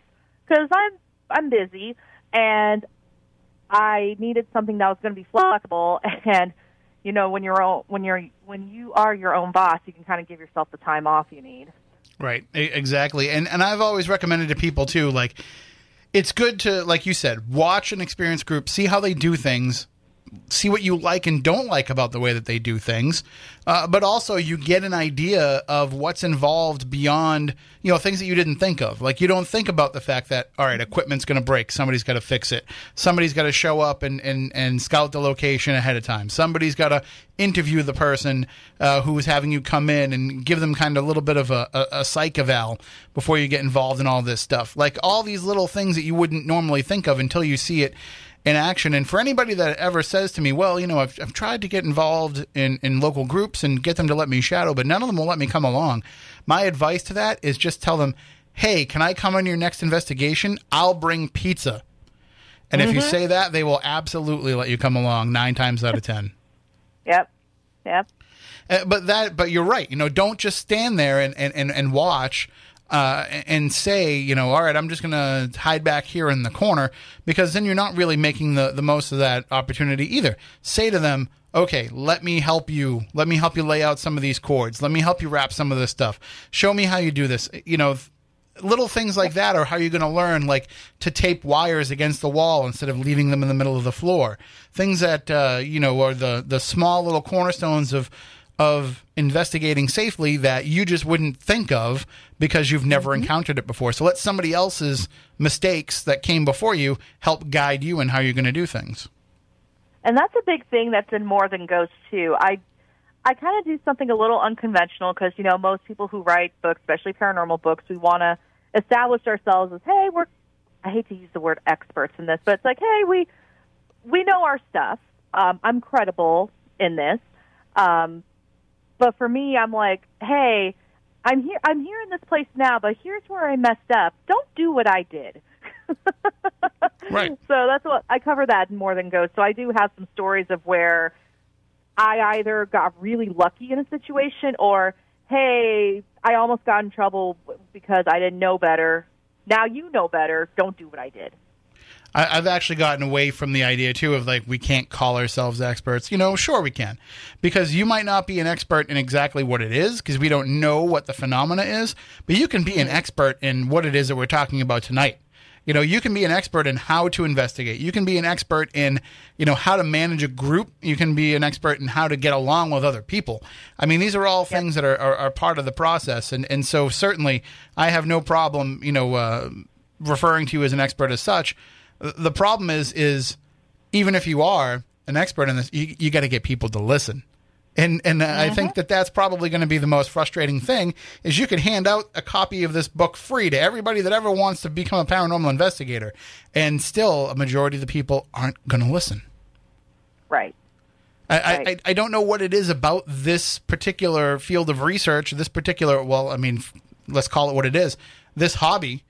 [0.47, 0.91] because I'm
[1.29, 1.95] I'm busy
[2.31, 2.85] and
[3.69, 6.53] I needed something that was going to be flexible and
[7.03, 10.03] you know when you're own, when you're when you are your own boss you can
[10.03, 11.71] kind of give yourself the time off you need
[12.19, 13.29] Right, exactly.
[13.29, 15.35] And and I've always recommended to people too like
[16.13, 19.87] it's good to like you said, watch an experienced group, see how they do things,
[20.49, 23.23] see what you like and don't like about the way that they do things.
[23.65, 28.25] Uh, but also you get an idea of what's involved beyond, you know, things that
[28.25, 29.01] you didn't think of.
[29.01, 32.03] Like you don't think about the fact that all right, equipment's going to break, somebody's
[32.03, 32.65] got to fix it.
[32.95, 36.29] Somebody's got to show up and, and and scout the location ahead of time.
[36.29, 37.03] Somebody's got to
[37.37, 38.45] interview the person
[38.79, 41.37] uh, who is having you come in and give them kind of a little bit
[41.37, 42.79] of a, a, a psych eval
[43.13, 44.75] before you get involved in all this stuff.
[44.75, 47.93] Like all these little things that you wouldn't normally think of until you see it
[48.45, 48.93] in action.
[48.93, 51.67] And for anybody that ever says to me, well, you know, I've, I've tried to
[51.67, 55.01] get involved in, in local groups and get them to let me shadow, but none
[55.01, 56.03] of them will let me come along.
[56.45, 58.15] My advice to that is just tell them,
[58.53, 60.59] hey, can I come on your next investigation?
[60.71, 61.83] I'll bring pizza.
[62.69, 65.95] And if you say that, they will absolutely let you come along nine times out
[65.95, 66.33] of ten.
[67.05, 67.29] yep
[67.85, 68.07] yep
[68.69, 69.89] Uh, but that, but you're right.
[69.91, 72.49] You know, don't just stand there and and and, and watch.
[72.93, 76.43] Uh, and say, you know, all right, I'm just going to hide back here in
[76.43, 76.91] the corner
[77.25, 80.37] because then you're not really making the, the most of that opportunity either.
[80.61, 83.01] Say to them, okay, let me help you.
[83.15, 84.79] Let me help you lay out some of these cords.
[84.79, 86.19] Let me help you wrap some of this stuff.
[86.51, 87.49] Show me how you do this.
[87.65, 87.97] You know,
[88.61, 90.67] little things like that are how you're going to learn like
[90.99, 93.91] to tape wires against the wall instead of leaving them in the middle of the
[93.91, 94.37] floor
[94.71, 98.11] things that uh, you know are the the small little cornerstones of
[98.63, 102.05] of investigating safely that you just wouldn't think of
[102.39, 103.91] because you've never encountered it before.
[103.93, 105.07] So let somebody else's
[105.37, 109.07] mistakes that came before you help guide you in how you're going to do things.
[110.03, 112.35] And that's a big thing that's in more than ghosts too.
[112.39, 112.59] I
[113.25, 116.51] i kind of do something a little unconventional because you know most people who write
[116.61, 118.37] books especially paranormal books we want to
[118.75, 120.25] establish ourselves as hey we're
[120.83, 123.25] i hate to use the word experts in this but it's like hey we
[124.03, 124.99] we know our stuff.
[125.33, 127.19] Um i'm credible in this.
[127.75, 128.23] Um
[129.03, 130.73] but for me i'm like hey
[131.25, 134.47] i'm here i'm here in this place now but here's where i messed up don't
[134.55, 135.41] do what i did
[137.11, 137.37] Right.
[137.47, 139.35] so that's what I cover that in more than ghosts.
[139.35, 141.13] So I do have some stories of where
[141.97, 144.95] I either got really lucky in a situation or
[145.29, 147.37] hey, I almost got in trouble
[147.71, 149.05] because I didn't know better.
[149.45, 150.49] Now you know better.
[150.57, 151.33] Don't do what I did.
[152.15, 155.61] I, I've actually gotten away from the idea too of like we can't call ourselves
[155.61, 156.11] experts.
[156.11, 156.97] You know, sure we can,
[157.41, 160.59] because you might not be an expert in exactly what it is because we don't
[160.59, 161.95] know what the phenomena is,
[162.25, 165.17] but you can be an expert in what it is that we're talking about tonight.
[165.65, 167.79] You know, you can be an expert in how to investigate.
[167.79, 168.99] You can be an expert in,
[169.37, 170.71] you know, how to manage a group.
[170.81, 173.41] You can be an expert in how to get along with other people.
[173.79, 176.33] I mean, these are all things that are, are, are part of the process.
[176.33, 177.43] And, and so certainly
[177.77, 179.51] I have no problem, you know, uh,
[180.01, 181.55] referring to you as an expert as such.
[181.99, 183.37] The problem is, is
[183.91, 186.79] even if you are an expert in this, you, you got to get people to
[186.79, 187.23] listen.
[187.75, 190.93] And and uh, I think that that's probably going to be the most frustrating thing
[191.23, 194.29] is you could hand out a copy of this book free to everybody that ever
[194.29, 196.13] wants to become a paranormal investigator,
[196.53, 199.23] and still a majority of the people aren't going to listen.
[200.29, 200.53] Right.
[201.29, 201.81] I, Right.
[201.85, 206.03] I, I don't know what it is about this particular field of research, this particular,
[206.03, 206.61] well, I mean,
[207.07, 207.97] let's call it what it is,
[208.35, 209.03] this hobby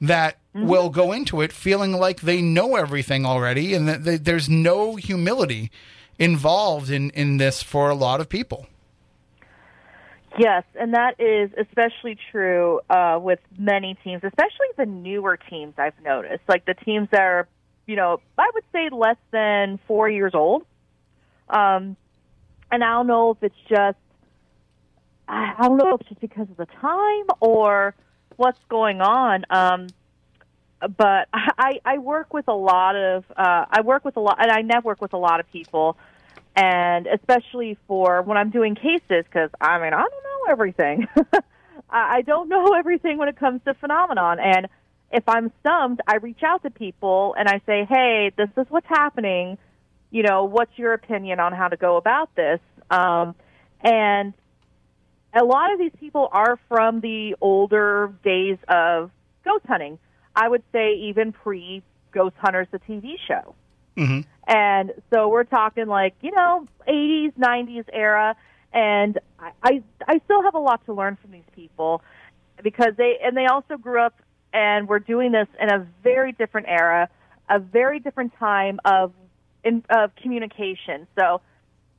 [0.00, 4.48] that will go into it feeling like they know everything already and that they, there's
[4.48, 5.70] no humility
[6.18, 8.66] involved in, in this for a lot of people.
[10.38, 15.98] Yes, and that is especially true uh, with many teams, especially the newer teams I've
[16.02, 16.42] noticed.
[16.46, 17.48] Like the teams that are,
[17.86, 20.64] you know, I would say less than four years old.
[21.48, 21.96] Um,
[22.70, 23.96] and I don't know if it's just,
[25.26, 27.94] I I don't know if it's just because of the time or
[28.36, 29.44] what's going on.
[29.48, 29.86] Um,
[30.80, 34.50] but I, I work with a lot of, uh, I work with a lot, and
[34.50, 35.96] I network with a lot of people
[36.56, 41.06] and especially for when I'm doing cases, because I mean I don't know everything.
[41.90, 44.66] I don't know everything when it comes to phenomenon, and
[45.12, 48.88] if I'm stumped, I reach out to people and I say, "Hey, this is what's
[48.88, 49.58] happening.
[50.10, 52.60] You know, what's your opinion on how to go about this?"
[52.90, 53.34] Um,
[53.82, 54.32] and
[55.34, 59.10] a lot of these people are from the older days of
[59.44, 59.98] ghost hunting.
[60.36, 61.82] I would say even pre
[62.12, 63.54] Ghost Hunters, the TV show.
[63.96, 64.20] Mm-hmm.
[64.46, 68.36] And so we're talking like, you know, 80s, 90s era.
[68.72, 72.02] and I, I I still have a lot to learn from these people
[72.62, 74.20] because they and they also grew up
[74.52, 77.08] and were doing this in a very different era,
[77.48, 79.12] a very different time of
[79.64, 81.06] in, of communication.
[81.18, 81.40] So,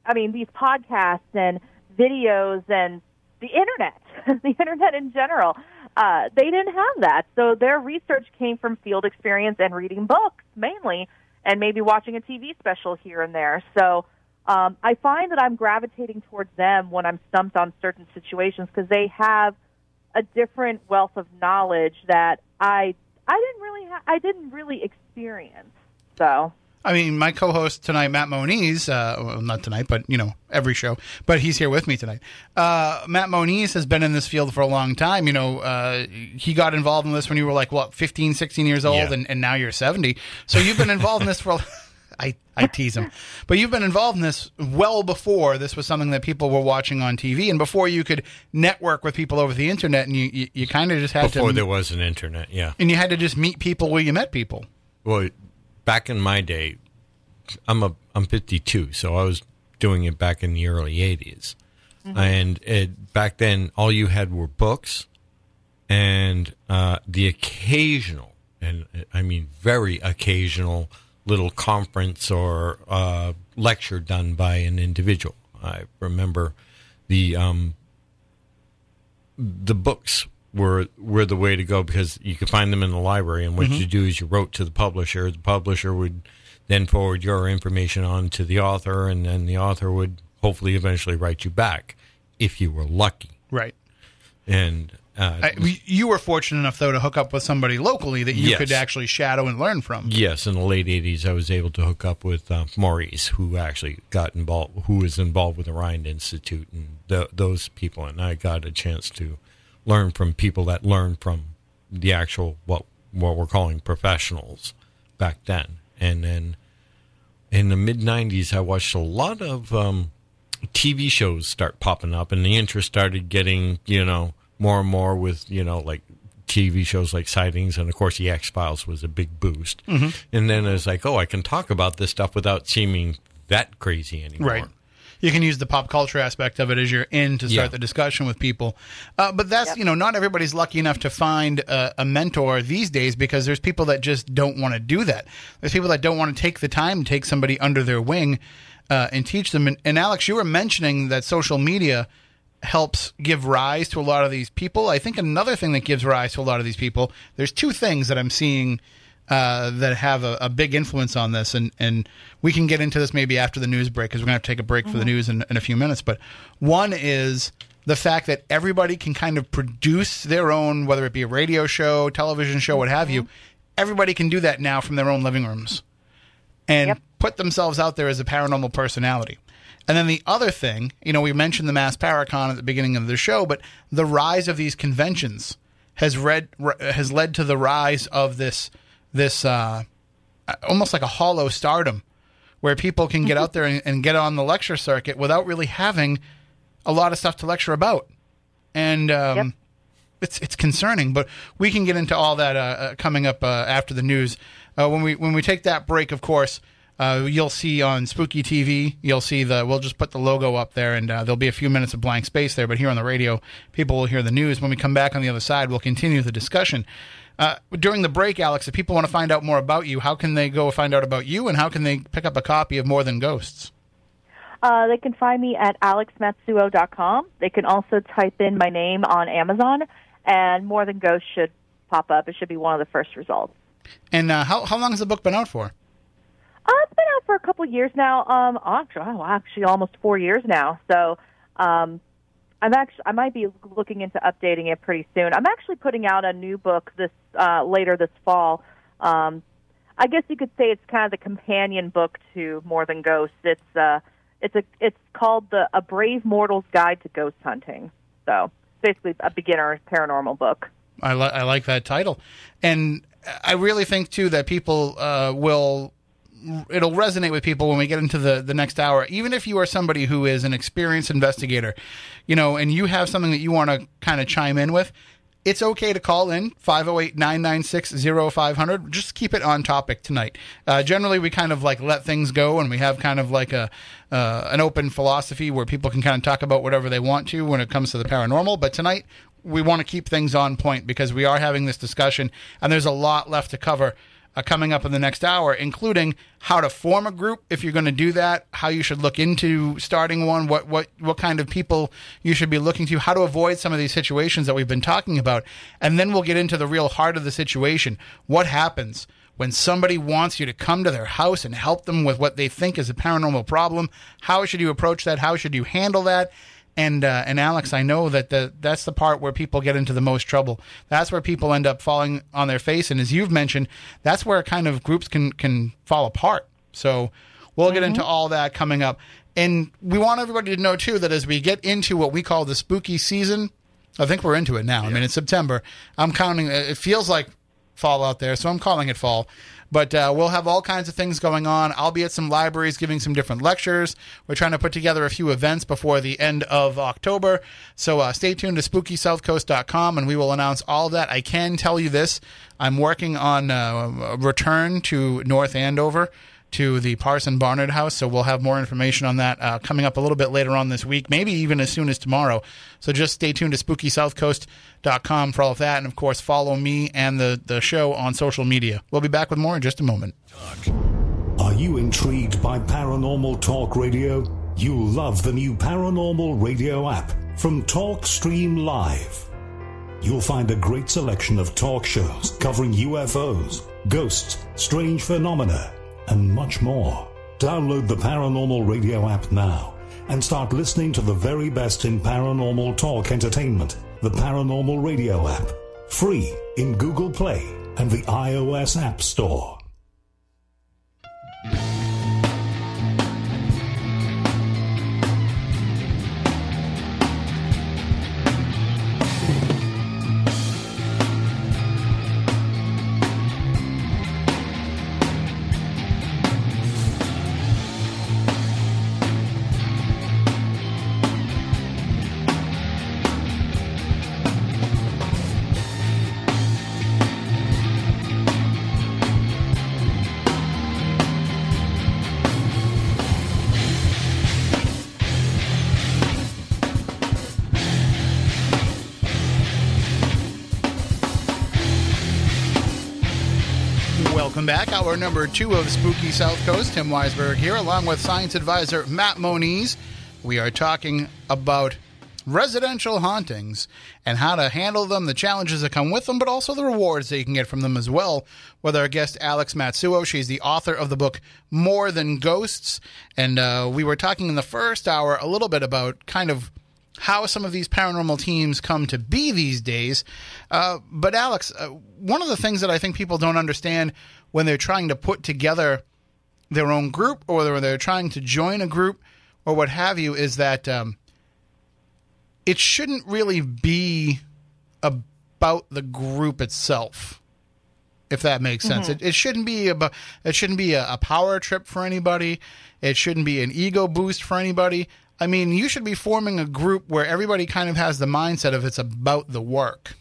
[0.06, 1.60] I mean, these podcasts and
[1.98, 3.02] videos and
[3.42, 4.02] the internet,
[4.44, 5.56] the internet in general,
[5.98, 7.24] uh, they didn't have that.
[7.36, 11.10] So their research came from field experience and reading books mainly,
[11.44, 13.64] and maybe watching a TV special here and there.
[13.76, 14.06] So
[14.46, 18.88] um, I find that I'm gravitating towards them when I'm stumped on certain situations because
[18.88, 19.56] they have
[20.14, 22.94] a different wealth of knowledge that I
[23.28, 25.74] I didn't really ha- I didn't really experience.
[26.20, 26.54] So
[26.88, 30.74] I mean, my co-host tonight, Matt Moniz, uh, well, not tonight, but you know, every
[30.74, 32.22] show, but he's here with me tonight.
[32.56, 35.28] Uh, Matt Moniz has been in this field for a long time.
[35.28, 38.66] You know, uh, he got involved in this when you were like what, 15, 16
[38.66, 39.14] years old, Yeah.
[39.14, 40.18] and, and now you're 70.
[40.46, 41.60] So you've been involved in this for.
[42.20, 43.12] I, I tease him,
[43.46, 47.04] but you've been involved in this well before this was something that people were watching
[47.04, 50.48] on TV, and before you could network with people over the internet, and you you,
[50.54, 52.74] you kind of just had Before to, Before there was an internet, yeah.
[52.80, 54.66] and you had to just meet people where you met people.
[55.04, 55.30] Well,
[55.88, 56.76] back in my day,
[57.66, 59.42] I'm a I'm 52, so I was
[59.80, 61.56] doing it back in the early 80s,
[62.16, 65.08] and it, back then all you had were books,
[65.88, 70.90] and uh, the occasional, and I mean very occasional,
[71.26, 75.36] little conference or uh, lecture done by an individual.
[75.64, 76.54] I remember
[77.08, 77.76] the um,
[79.38, 80.28] the books
[80.58, 83.46] were were the way to go because you could find them in the library.
[83.46, 85.32] And what you do is you wrote to the publisher.
[85.32, 86.22] The publisher would
[86.68, 91.16] then forward your information on to the author, and then the author would hopefully eventually
[91.16, 91.96] write you back
[92.40, 93.32] if you were lucky.
[93.52, 93.74] Right.
[94.46, 98.36] And uh, I, you were fortunate enough, though, to hook up with somebody locally that
[98.36, 98.60] you Yes.
[98.60, 100.06] could actually shadow and learn from.
[100.12, 103.58] Yes, in the late '80s, I was able to hook up with uh, Maurice, who
[103.58, 108.22] actually got involved, who was involved with the Rhine Institute and th- those people, and
[108.22, 109.38] I got a chance to
[109.88, 111.46] learn from people that learned from
[111.92, 114.74] the actual what what we're calling professionals
[115.18, 115.78] back then.
[116.00, 116.58] And then
[117.52, 120.12] in the mid '90s, I watched a lot of um,
[120.74, 125.16] TV shows start popping up, and the interest started getting you know more and more
[125.16, 126.02] with you know like
[126.48, 129.86] TV shows like Sightings, and of course the X Files was a big boost.
[129.88, 130.10] Mm-hmm.
[130.32, 133.18] And then it's like, oh, I can talk about this stuff without seeming
[133.48, 134.50] that crazy anymore.
[134.50, 134.66] Right.
[135.20, 137.68] You can use the pop culture aspect of it as you're in to start Yeah.
[137.70, 138.78] the discussion with people.
[139.18, 139.78] Uh, but that's, Yep.
[139.78, 143.60] you know, not everybody's lucky enough to find a, a mentor these days because there's
[143.60, 145.26] people that just don't want to do that.
[145.62, 148.40] There's people that don't want to take the time to take somebody under their wing
[148.90, 149.68] uh, and teach them.
[149.68, 152.08] And, and Alex, you were mentioning that social media
[152.64, 154.88] helps give rise to a lot of these people.
[154.90, 157.72] I think another thing that gives rise to a lot of these people, there's two
[157.72, 158.80] things that I'm seeing
[159.30, 162.08] uh, that have a, a big influence on this, and and
[162.42, 164.48] we can get into this maybe after the news break because we're gonna have to
[164.52, 166.02] take a break for the news in, in a few minutes.
[166.02, 166.20] But
[166.60, 167.52] one is
[167.86, 171.66] the fact that everybody can kind of produce their own, whether it be a radio
[171.68, 173.28] show, television show, what have you.
[173.78, 175.84] Everybody can do that now from their own living rooms
[176.68, 177.00] and Yep.
[177.20, 179.38] put themselves out there as a paranormal personality.
[179.88, 182.98] And then the other thing, you know, we mentioned the Mass Paracon at the beginning
[182.98, 183.62] of the show, but
[183.92, 185.58] the rise of these conventions
[185.96, 186.50] has read
[186.82, 188.70] has led to the rise of this
[189.14, 189.84] this uh,
[190.68, 192.04] almost like a hollow stardom,
[192.62, 195.66] where people can get out there and, and get on the lecture circuit without really
[195.68, 196.20] having
[196.86, 198.08] a lot of stuff to lecture about,
[198.74, 199.48] and um, Yep.
[200.22, 201.14] it's it's concerning.
[201.14, 201.28] But
[201.58, 204.38] we can get into all that uh, uh, coming up uh, after the news.
[204.78, 206.62] Uh, when we when we take that break, of course,
[207.00, 208.96] uh, you'll see on Spooky TV.
[209.02, 209.66] You'll see the.
[209.66, 212.00] We'll just put the logo up there, and uh, there'll be a few minutes of
[212.02, 212.68] blank space there.
[212.68, 213.42] But here on the radio,
[213.72, 214.62] people will hear the news.
[214.62, 216.86] When we come back on the other side, we'll continue the discussion.
[217.40, 220.16] Uh, during the break, Alex, if people want to find out more about you, how
[220.16, 222.78] can they go find out about you, and how can they pick up a copy
[222.78, 223.72] of More Than Ghosts?
[224.64, 227.28] Uh, they can find me at alexmatsuo.com.
[227.40, 229.84] They can also type in my name on Amazon,
[230.26, 231.52] and More Than Ghosts should
[231.92, 232.28] pop up.
[232.28, 233.54] It should be one of the first results.
[234.12, 235.66] And uh, how how long has the book been out for?
[235.66, 238.26] Uh, it's been out for a couple years now.
[238.26, 240.80] Um, actually, oh, actually, almost four years now.
[240.92, 241.18] So,
[241.56, 242.02] um,
[242.62, 245.34] I'm actually I might be looking into updating it pretty soon.
[245.34, 248.64] I'm actually putting out a new book this uh, later this fall.
[249.00, 249.44] Um,
[249.98, 253.36] I guess you could say it's kind of the companion book to More Than Ghosts.
[253.44, 254.00] It's uh,
[254.42, 257.92] it's a it's called the A Brave Mortal's Guide to Ghost Hunting.
[258.26, 258.52] So,
[258.82, 260.70] basically, a beginner paranormal book.
[261.02, 262.20] I, li- I like that title,
[262.62, 263.06] and
[263.44, 265.94] I really think too that people uh, will.
[266.70, 269.06] It'll resonate with people when we get into the the next hour.
[269.10, 271.74] Even if you are somebody who is an experienced investigator,
[272.26, 274.92] you know, and you have something that you want to kind of chime in with.
[275.46, 281.30] it's okay to call in 508-996-0500 just keep it on topic tonight uh, generally we
[281.30, 283.70] kind of like let things go and we have kind of like a
[284.12, 287.46] uh, an open philosophy where people can kind of talk about whatever they want to
[287.46, 289.06] when it comes to the paranormal but tonight
[289.44, 292.30] we want to keep things on point because we are having this discussion
[292.62, 293.96] and there's a lot left to cover
[294.38, 297.74] uh, coming up in the next hour, including how to form a group if you're
[297.74, 301.40] going to do that, how you should look into starting one, what what what kind
[301.40, 304.54] of people you should be looking to, how to avoid some of these situations that
[304.54, 305.44] we've been talking about,
[305.82, 307.98] and then we'll get into the real heart of the situation.
[308.28, 309.08] What happens?
[309.38, 312.48] When somebody wants you to come to their house and help them with what they
[312.48, 313.90] think is a paranormal problem,
[314.22, 315.20] how should you approach that?
[315.20, 316.32] How should you handle that?
[316.78, 319.94] And uh, and Alex, I know that the that's the part where people get into
[319.94, 320.62] the most trouble.
[320.90, 322.92] That's where people end up falling on their face.
[322.92, 323.68] And as you've mentioned,
[324.04, 326.48] that's where kind of groups can can fall apart.
[326.72, 327.12] So
[327.56, 329.00] we'll get into all that coming up.
[329.36, 332.46] And we want everybody to know too that as we get into what we call
[332.46, 333.50] the spooky season,
[333.98, 334.84] I think we're into it now.
[334.84, 335.64] I mean, it's September.
[335.98, 336.48] I'm counting.
[336.48, 337.28] It feels like
[337.74, 339.28] fall out there, so I'm calling it fall.
[339.72, 341.74] But uh, we'll have all kinds of things going on.
[341.76, 343.96] I'll be at some libraries giving some different lectures.
[344.28, 347.42] We're trying to put together a few events before the end of October.
[347.76, 351.12] So uh, stay tuned to spookysouthcoast.com and we will announce all that.
[351.12, 352.22] I can tell you this
[352.60, 356.10] I'm working on uh, a return to North Andover
[356.52, 357.96] to the Parson Barnard House.
[357.96, 360.70] So we'll have more information on that uh, coming up a little bit later on
[360.70, 362.42] this week, maybe even as soon as tomorrow.
[362.80, 365.78] So just stay tuned to spookysouthcoast.com for all of that.
[365.78, 368.82] And of course, follow me and the, the show on social media.
[368.92, 370.16] We'll be back with more in just a moment.
[371.40, 374.26] Are you intrigued by Paranormal Talk Radio?
[374.58, 379.28] You'll love the new Paranormal Radio app from TalkStream Live.
[380.02, 385.72] You'll find a great selection of talk shows covering UFOs, ghosts, strange phenomena,
[386.08, 387.08] and much more.
[387.40, 389.76] Download the Paranormal Radio app now
[390.10, 393.78] and start listening to the very best in paranormal talk entertainment.
[394.02, 395.52] The Paranormal Radio app,
[395.90, 397.46] free in Google Play
[397.78, 399.57] and the iOS App Store.
[444.38, 444.72] Welcome back.
[444.72, 446.76] Hour number two of Spooky South Coast.
[446.76, 449.76] Tim Weisberg here, along with science advisor Matt Moniz.
[450.22, 451.76] We are talking about
[452.28, 453.68] residential hauntings
[454.06, 457.10] and how to handle them, the challenges that come with them, but also the rewards
[457.10, 458.28] that you can get from them as well.
[458.62, 461.20] With our guest Alex Matsuo, she's the author of the book
[461.50, 462.80] More Than Ghosts,
[463.18, 466.52] and uh, we were talking in the first hour a little bit about kind of
[466.98, 470.04] how some of these paranormal teams come to be these days.
[470.50, 473.94] Uh, but Alex, uh, one of the things that I think people don't understand
[474.38, 475.82] when they're trying to put together
[476.52, 479.02] their own group or they're, they're trying to join a group
[479.48, 480.96] or what have you is that um,
[482.46, 484.20] it shouldn't really be
[484.84, 487.20] about the group itself.
[488.12, 489.92] If that makes sense, it, it shouldn't be about
[490.24, 492.40] it shouldn't be a, a power trip for anybody.
[492.80, 494.88] It shouldn't be an ego boost for anybody.
[495.20, 498.54] I mean, you should be forming a group where everybody kind of has the mindset
[498.54, 499.96] of it's about the work.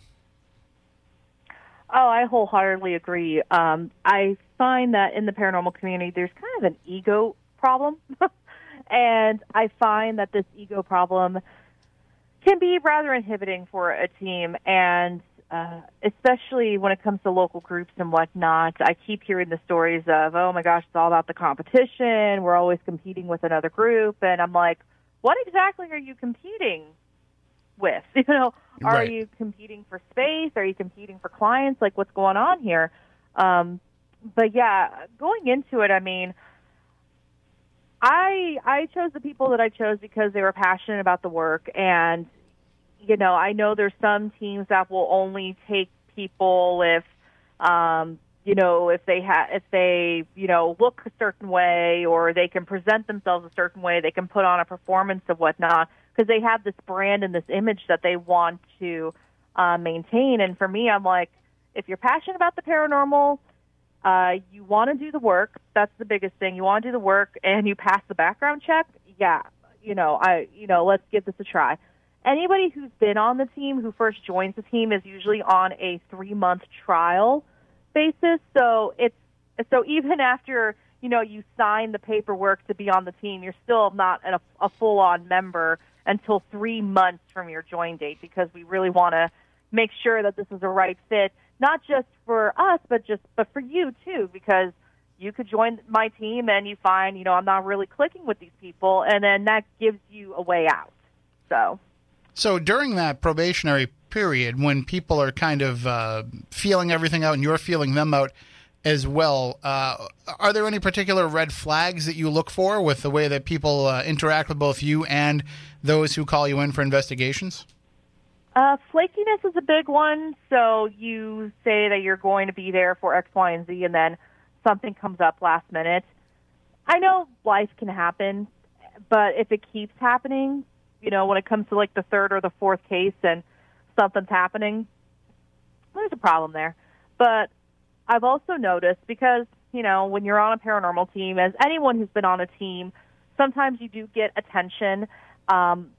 [1.89, 3.43] Oh, I wholeheartedly agree.
[3.51, 7.97] Um, I find that in the paranormal community, there's kind of an ego problem.
[8.91, 11.39] and I find that this ego problem
[12.45, 14.57] can be rather inhibiting for a team.
[14.67, 15.21] And
[15.51, 20.03] uh, especially when it comes to local groups and whatnot, I keep hearing the stories
[20.09, 22.43] of, oh my gosh, it's all about the competition.
[22.43, 24.17] We're always competing with another group.
[24.23, 24.81] And I'm like,
[25.21, 26.85] what exactly are you competing
[27.79, 28.03] with?
[28.17, 28.55] You know,
[28.85, 29.11] are Right.
[29.11, 30.53] you competing for space?
[30.57, 31.81] Are you competing for clients?
[31.81, 32.91] Like, what's going on here?
[33.37, 33.81] Um,
[34.35, 36.35] but yeah, going into it, I mean,
[38.03, 41.69] I I chose the people that I chose because they were passionate about the work,
[41.75, 42.27] and
[43.01, 47.05] you know, I know there's some teams that will only take people if,
[47.61, 52.33] um, you know, if they ha- if they you know look a certain way or
[52.33, 55.89] they can present themselves a certain way, they can put on a performance of whatnot
[56.17, 59.13] because they have this brand and this image that they want to
[59.55, 60.41] uh, maintain.
[60.41, 61.31] And for me, I'm like,
[61.75, 63.39] if you're passionate about the paranormal,
[64.05, 65.61] uh, you want to do the work.
[65.75, 66.57] That's the biggest thing.
[66.57, 68.87] You want to do the work, and you pass the background check.
[69.19, 69.43] Yeah,
[69.83, 71.77] you know, I, you know, let's give this a try.
[72.25, 76.01] anybody who's been on the team, who first joins the team, is usually on a
[76.11, 77.45] three month trial
[77.95, 78.41] basis.
[78.57, 79.15] So it's
[79.71, 83.55] so even after you know you sign the paperwork to be on the team, you're
[83.65, 88.49] still not a, a full on member until three months from your join date because
[88.55, 89.31] we really want to
[89.73, 93.49] make sure that this is a right fit, not just for us, but just but
[93.53, 94.73] for you too, because
[95.19, 98.39] you could join my team and you find you know I'm not really clicking with
[98.39, 100.93] these people, and then that gives you a way out.
[101.49, 101.79] So.
[102.35, 107.43] So during that probationary period, when people are kind of uh, feeling everything out and
[107.43, 108.31] you're feeling them out
[108.85, 110.07] as well, uh,
[110.39, 113.87] are there any particular red flags that you look for with the way that people
[113.87, 115.43] uh, interact with both you and
[115.87, 117.67] those who call you in for investigations?
[118.55, 120.35] Uh, flakiness is a big one.
[120.51, 123.95] So you say that you're going to be there for X, Y, and Z, and
[123.95, 124.17] then
[124.67, 126.05] something comes up last minute.
[126.87, 128.47] I know life can happen,
[129.09, 130.65] but if it keeps happening,
[131.03, 133.43] you know, when it comes to like the third or the fourth case and
[133.99, 134.87] something's happening,
[135.95, 136.75] there's a problem there.
[137.19, 137.51] But
[138.09, 142.09] I've also noticed because, you know, when you're on a paranormal team, as anyone who's
[142.09, 142.93] been on a team,
[143.37, 145.09] sometimes you do get attention.
[145.49, 145.91] Um,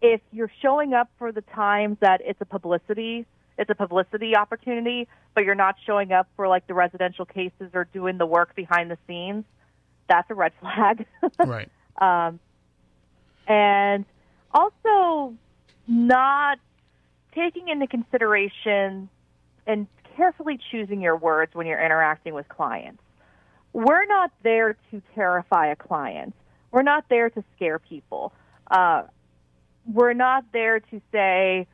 [0.00, 3.24] if you're showing up for the times that it's a publicity,
[3.56, 7.84] it's a publicity opportunity, but you're not showing up for like the residential cases or
[7.92, 9.44] doing the work behind the scenes,
[10.08, 11.06] that's a red flag.
[11.38, 11.68] right.
[12.00, 12.40] Um,
[13.46, 14.06] and
[14.50, 15.34] also
[15.86, 16.58] not
[17.34, 19.10] taking into consideration
[19.66, 19.86] and
[20.16, 23.02] carefully choosing your words when you're interacting with clients.
[23.74, 26.34] We're not there to terrify a client.
[26.70, 28.32] We're not there to scare people.
[28.70, 29.04] Uh,
[29.86, 31.66] we're not there to say,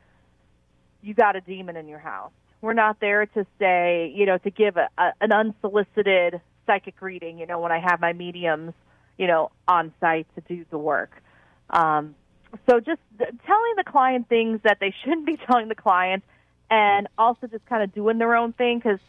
[1.01, 2.31] you got a demon in your house.
[2.61, 7.39] We're not there to say, you know, to give a, a, an unsolicited psychic reading,
[7.39, 8.73] you know, when I have my mediums,
[9.17, 11.11] you know, on site to do the work.
[11.69, 12.15] Um,
[12.67, 16.23] so just telling the client things that they shouldn't be telling the client
[16.69, 18.99] and also just kind of doing their own thing because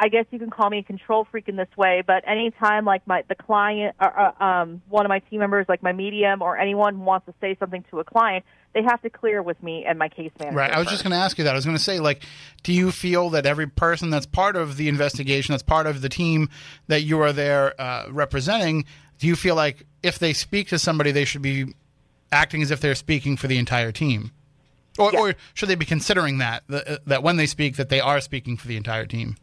[0.00, 3.04] I guess you can call me a control freak in this way, but anytime like
[3.06, 6.56] my the client or uh, um, one of my team members, like my medium or
[6.56, 8.44] anyone wants to say something to a client,
[8.74, 10.56] they have to clear with me and my case manager.
[10.56, 10.70] Right.
[10.70, 10.94] I was first.
[10.94, 11.50] just going to ask you that.
[11.50, 12.22] I was going to say, like,
[12.62, 16.08] do you feel that every person that's part of the investigation, that's part of the
[16.08, 16.48] team
[16.86, 18.84] that you are there uh, representing,
[19.18, 21.74] do you feel like if they speak to somebody, they should be
[22.30, 24.30] acting as if they're speaking for the entire team?
[24.96, 28.20] Or, or should they be considering that, that that when they speak, that they are
[28.20, 29.36] speaking for the entire team?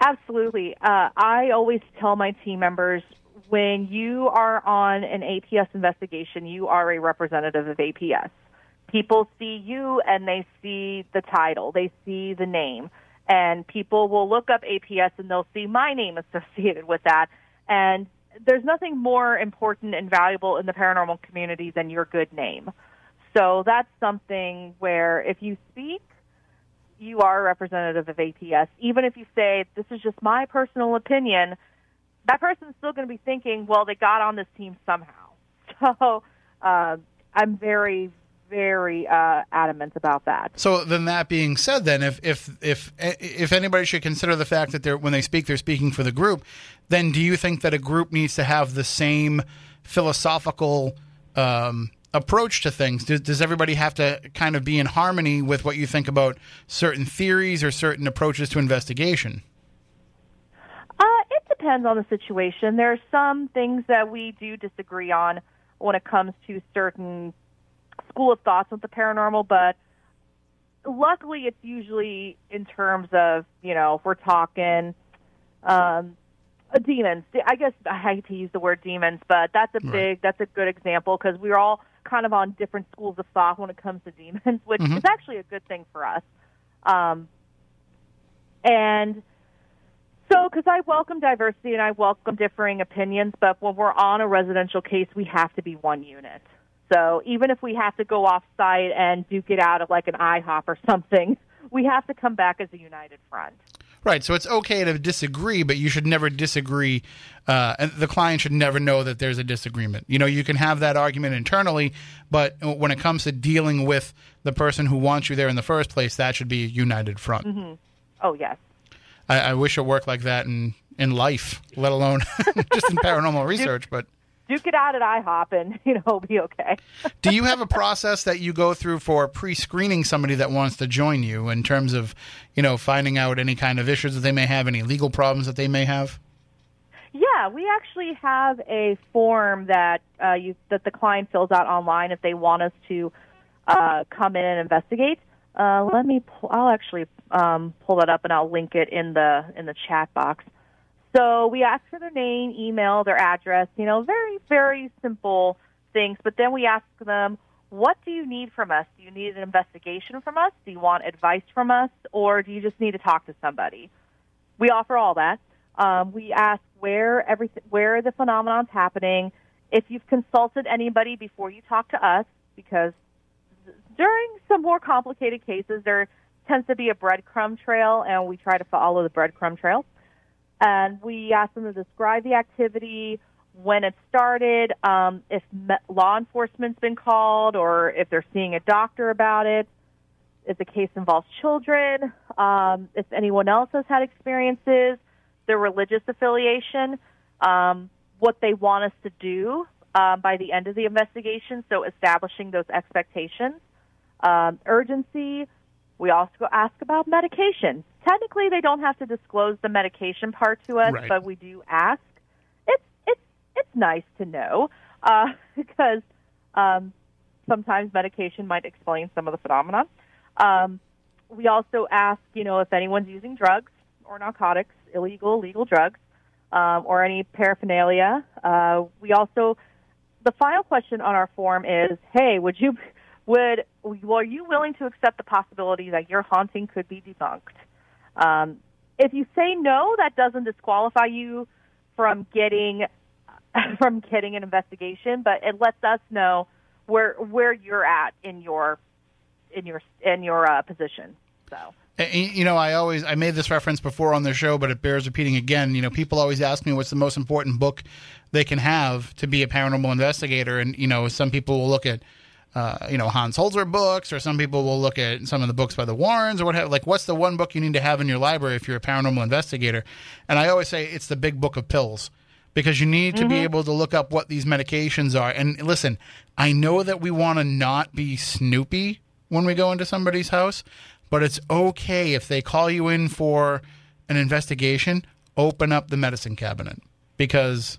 [0.00, 0.74] Absolutely.
[0.80, 3.02] Uh, I always tell my team members
[3.48, 8.30] when you are on an APS investigation, you are a representative of APS.
[8.90, 12.90] People see you and they see the title, they see the name,
[13.28, 17.26] and people will look up APS and they'll see my name associated with that.
[17.68, 18.06] And
[18.46, 22.70] there's nothing more important and valuable in the paranormal community than your good name.
[23.36, 26.02] So that's something where if you speak,
[26.98, 28.68] you are a representative of APS.
[28.78, 31.56] Even if you say, this is just my personal opinion,
[32.26, 35.10] that person's still going to be thinking, well, they got on this team somehow.
[36.00, 36.22] So
[36.62, 36.96] uh,
[37.34, 38.10] I'm very,
[38.48, 40.52] very uh, adamant about that.
[40.56, 44.72] So then, that being said, then if if if if anybody should consider the fact
[44.72, 46.44] that they're when they speak, they're speaking for the group,
[46.90, 49.42] then do you think that a group needs to have the same
[49.82, 50.96] philosophical
[51.34, 53.04] um, approach to things?
[53.04, 56.38] Does, does everybody have to kind of be in harmony with what you think about
[56.66, 59.42] certain theories or certain approaches to investigation?
[60.98, 62.76] Uh, it depends on the situation.
[62.76, 65.40] There are some things that we do disagree on
[65.78, 67.34] when it comes to certain
[68.08, 69.76] school of thoughts with the paranormal, but
[70.86, 74.94] luckily it's usually in terms of, you know, if we're talking
[75.64, 76.16] um,
[76.72, 77.24] uh, demons.
[77.46, 79.92] I guess I hate to use the word demons, but that's a Right.
[79.92, 83.58] big, that's a good example because we're all kind of on different schools of thought
[83.58, 84.96] when it comes to demons, which Mhm.
[84.98, 86.22] is actually a good thing for us.
[86.84, 87.28] Um,
[88.62, 89.22] and
[90.32, 94.26] so, because I welcome diversity and I welcome differing opinions, but when we're on a
[94.26, 96.40] residential case, we have to be one unit.
[96.92, 100.06] So even if we have to go off site and duke it out of like
[100.08, 101.36] an IHOP or something,
[101.70, 103.54] we have to come back as a united front.
[104.04, 104.22] Right.
[104.22, 107.02] So it's okay to disagree, but you should never disagree.
[107.48, 110.04] Uh, and the client should never know that there's a disagreement.
[110.08, 111.94] You know, you can have that argument internally,
[112.30, 115.62] but when it comes to dealing with the person who wants you there in the
[115.62, 117.78] first place, that should be a united front.
[118.22, 118.56] Oh yes.
[119.28, 122.20] I, I wish it worked like that in, in life, let alone
[122.72, 123.88] just in paranormal research.
[123.88, 124.06] But
[124.48, 126.76] Duke it out at IHOP and, you know, be okay.
[127.22, 130.86] do you have a process that you go through for pre-screening somebody that wants to
[130.86, 132.14] join you in terms of,
[132.54, 135.46] you know, finding out any kind of issues that they may have, any legal problems
[135.46, 136.18] that they may have?
[137.12, 141.66] Yeah, Yeah, we actually have a form that uh, you that the client fills out
[141.66, 143.12] online if they want us to
[143.66, 145.18] uh, come in and investigate.
[145.58, 146.20] Uh, let me.
[146.20, 149.74] Pull, I'll actually um, pull that up and I'll link it in the in the
[149.88, 150.44] chat box.
[151.16, 153.68] So we ask for their name, email, their address.
[153.76, 155.58] You know, very very simple
[155.92, 156.18] things.
[156.22, 157.38] But then we ask them,
[157.70, 158.86] what do you need from us?
[158.96, 160.52] Do you need an investigation from us?
[160.64, 163.90] Do you want advice from us, or do you just need to talk to somebody?
[164.58, 165.38] We offer all that.
[165.76, 169.32] Um, we ask where everything, where the phenomenon's happening.
[169.72, 172.92] If you've consulted anybody before you talk to us, because
[173.96, 176.06] during some more complicated cases, there
[176.46, 179.84] tends to be a breadcrumb trail, and we try to follow the breadcrumb trail.
[180.60, 183.20] And we ask them to describe the activity,
[183.62, 185.42] when it started, um, if
[185.88, 189.68] law enforcement's been called, or if they're seeing a doctor about it,
[190.46, 194.98] if the case involves children, um, if anyone else has had experiences,
[195.46, 196.98] their religious affiliation,
[197.40, 197.88] um,
[198.18, 202.50] what they want us to do um, by the end of the investigation, so establishing
[202.50, 203.54] those expectations,
[204.20, 205.46] um, urgency.
[205.98, 207.84] We also ask about medication.
[208.06, 211.08] Technically, they don't have to disclose the medication part to us, Right.
[211.08, 212.00] but we do ask.
[212.66, 213.20] It's it's
[213.56, 214.70] it's nice to know
[215.02, 216.02] uh, because
[216.54, 216.92] um,
[217.48, 219.86] sometimes medication might explain some of the phenomenon.
[220.36, 220.80] Um,
[221.28, 223.72] we also ask, you know, if anyone's using drugs
[224.04, 225.98] or narcotics, illegal, legal drugs,
[226.52, 228.24] um, or any paraphernalia.
[228.42, 229.56] Uh, we also,
[230.24, 232.76] the final question on our form is, hey, would you,
[233.26, 237.40] would, are you willing to accept the possibility that your haunting could be debunked?
[238.16, 238.58] Um,
[238.98, 241.48] if you say no, that doesn't disqualify you
[241.96, 242.86] from getting
[243.78, 246.46] from getting an investigation, but it lets us know
[246.86, 248.78] where where you're at in your
[249.54, 251.16] in your in your uh, position.
[251.50, 251.56] So
[252.12, 255.06] You know, I always I made this reference before on the show, but it bears
[255.06, 255.74] repeating again.
[255.74, 257.82] You know, people always ask me what's the most important book
[258.32, 261.86] they can have to be a paranormal investigator, and you know, some people will look
[261.86, 262.02] at.
[262.54, 265.54] Uh, you know Hans Holzer books, or some people will look at some of the
[265.54, 266.70] books by the Warrens, or what have.
[266.70, 268.80] Like, what's the one book you need to have in your library if you're a
[268.80, 269.82] paranormal investigator?
[270.28, 272.10] And I always say it's the Big Book of Pills,
[272.54, 275.30] because you need to be able to look up what these medications are.
[275.30, 275.98] And listen,
[276.38, 280.62] I know that we want to not be snoopy when we go into somebody's house,
[281.10, 283.62] but it's okay if they call you in for
[284.08, 285.04] an investigation,
[285.36, 286.80] open up the medicine cabinet
[287.16, 287.78] because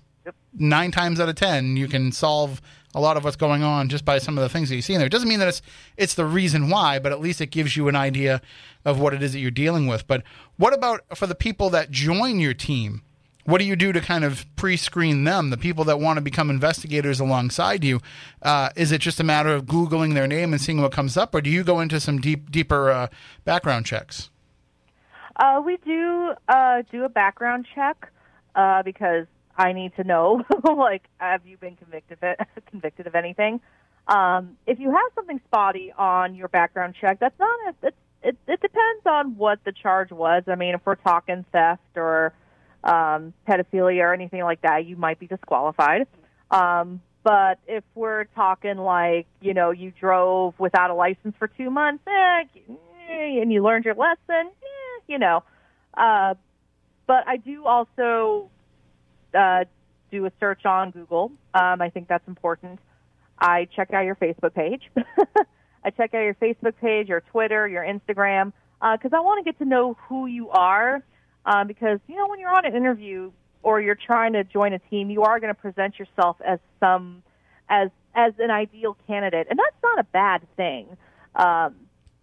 [0.54, 2.60] nine times out of ten you can solve
[2.96, 4.94] a lot of what's going on just by some of the things that you see
[4.94, 5.06] in there.
[5.06, 5.62] It doesn't mean that it's
[5.96, 8.40] it's the reason why, but at least it gives you an idea
[8.84, 10.06] of what it is that you're dealing with.
[10.06, 10.24] But
[10.56, 13.02] what about for the people that join your team?
[13.44, 16.50] What do you do to kind of pre-screen them, the people that want to become
[16.50, 18.00] investigators alongside you?
[18.42, 21.32] Uh, is it just a matter of googling their name and seeing what comes up,
[21.32, 23.06] or do you go into some deep, deeper uh,
[23.44, 24.30] background checks?
[25.38, 28.10] uh, we do uh, do a background check
[28.54, 29.26] uh, because
[29.56, 33.60] I need to know, like, have you been convicted of, it, convicted of anything?
[34.08, 38.36] Um, if you have something spotty on your background check, that's not a, it's, it.
[38.46, 40.44] It depends on what the charge was.
[40.46, 42.32] I mean, if we're talking theft or
[42.84, 46.06] um, pedophilia or anything like that, you might be disqualified.
[46.50, 51.70] Um, but if we're talking like, you know, you drove without a license for two
[51.70, 52.44] months, eh,
[53.10, 55.42] eh, and you learned your lesson, eh, you know.
[55.94, 56.34] Uh,
[57.08, 58.50] but I do also
[59.36, 59.64] uh,
[60.10, 61.32] do a search on Google.
[61.54, 62.80] Um, I think that's important.
[63.38, 64.90] I check out your Facebook page.
[65.84, 69.58] I check out your Facebook page, your Twitter, your Instagram, because I want to get
[69.58, 71.02] to know who you are.
[71.44, 73.30] Um, because you know, when you're on an interview
[73.62, 77.22] or you're trying to join a team, you are going to present yourself as some
[77.68, 80.96] as as an ideal candidate, and that's not a bad thing.
[81.34, 81.76] Um,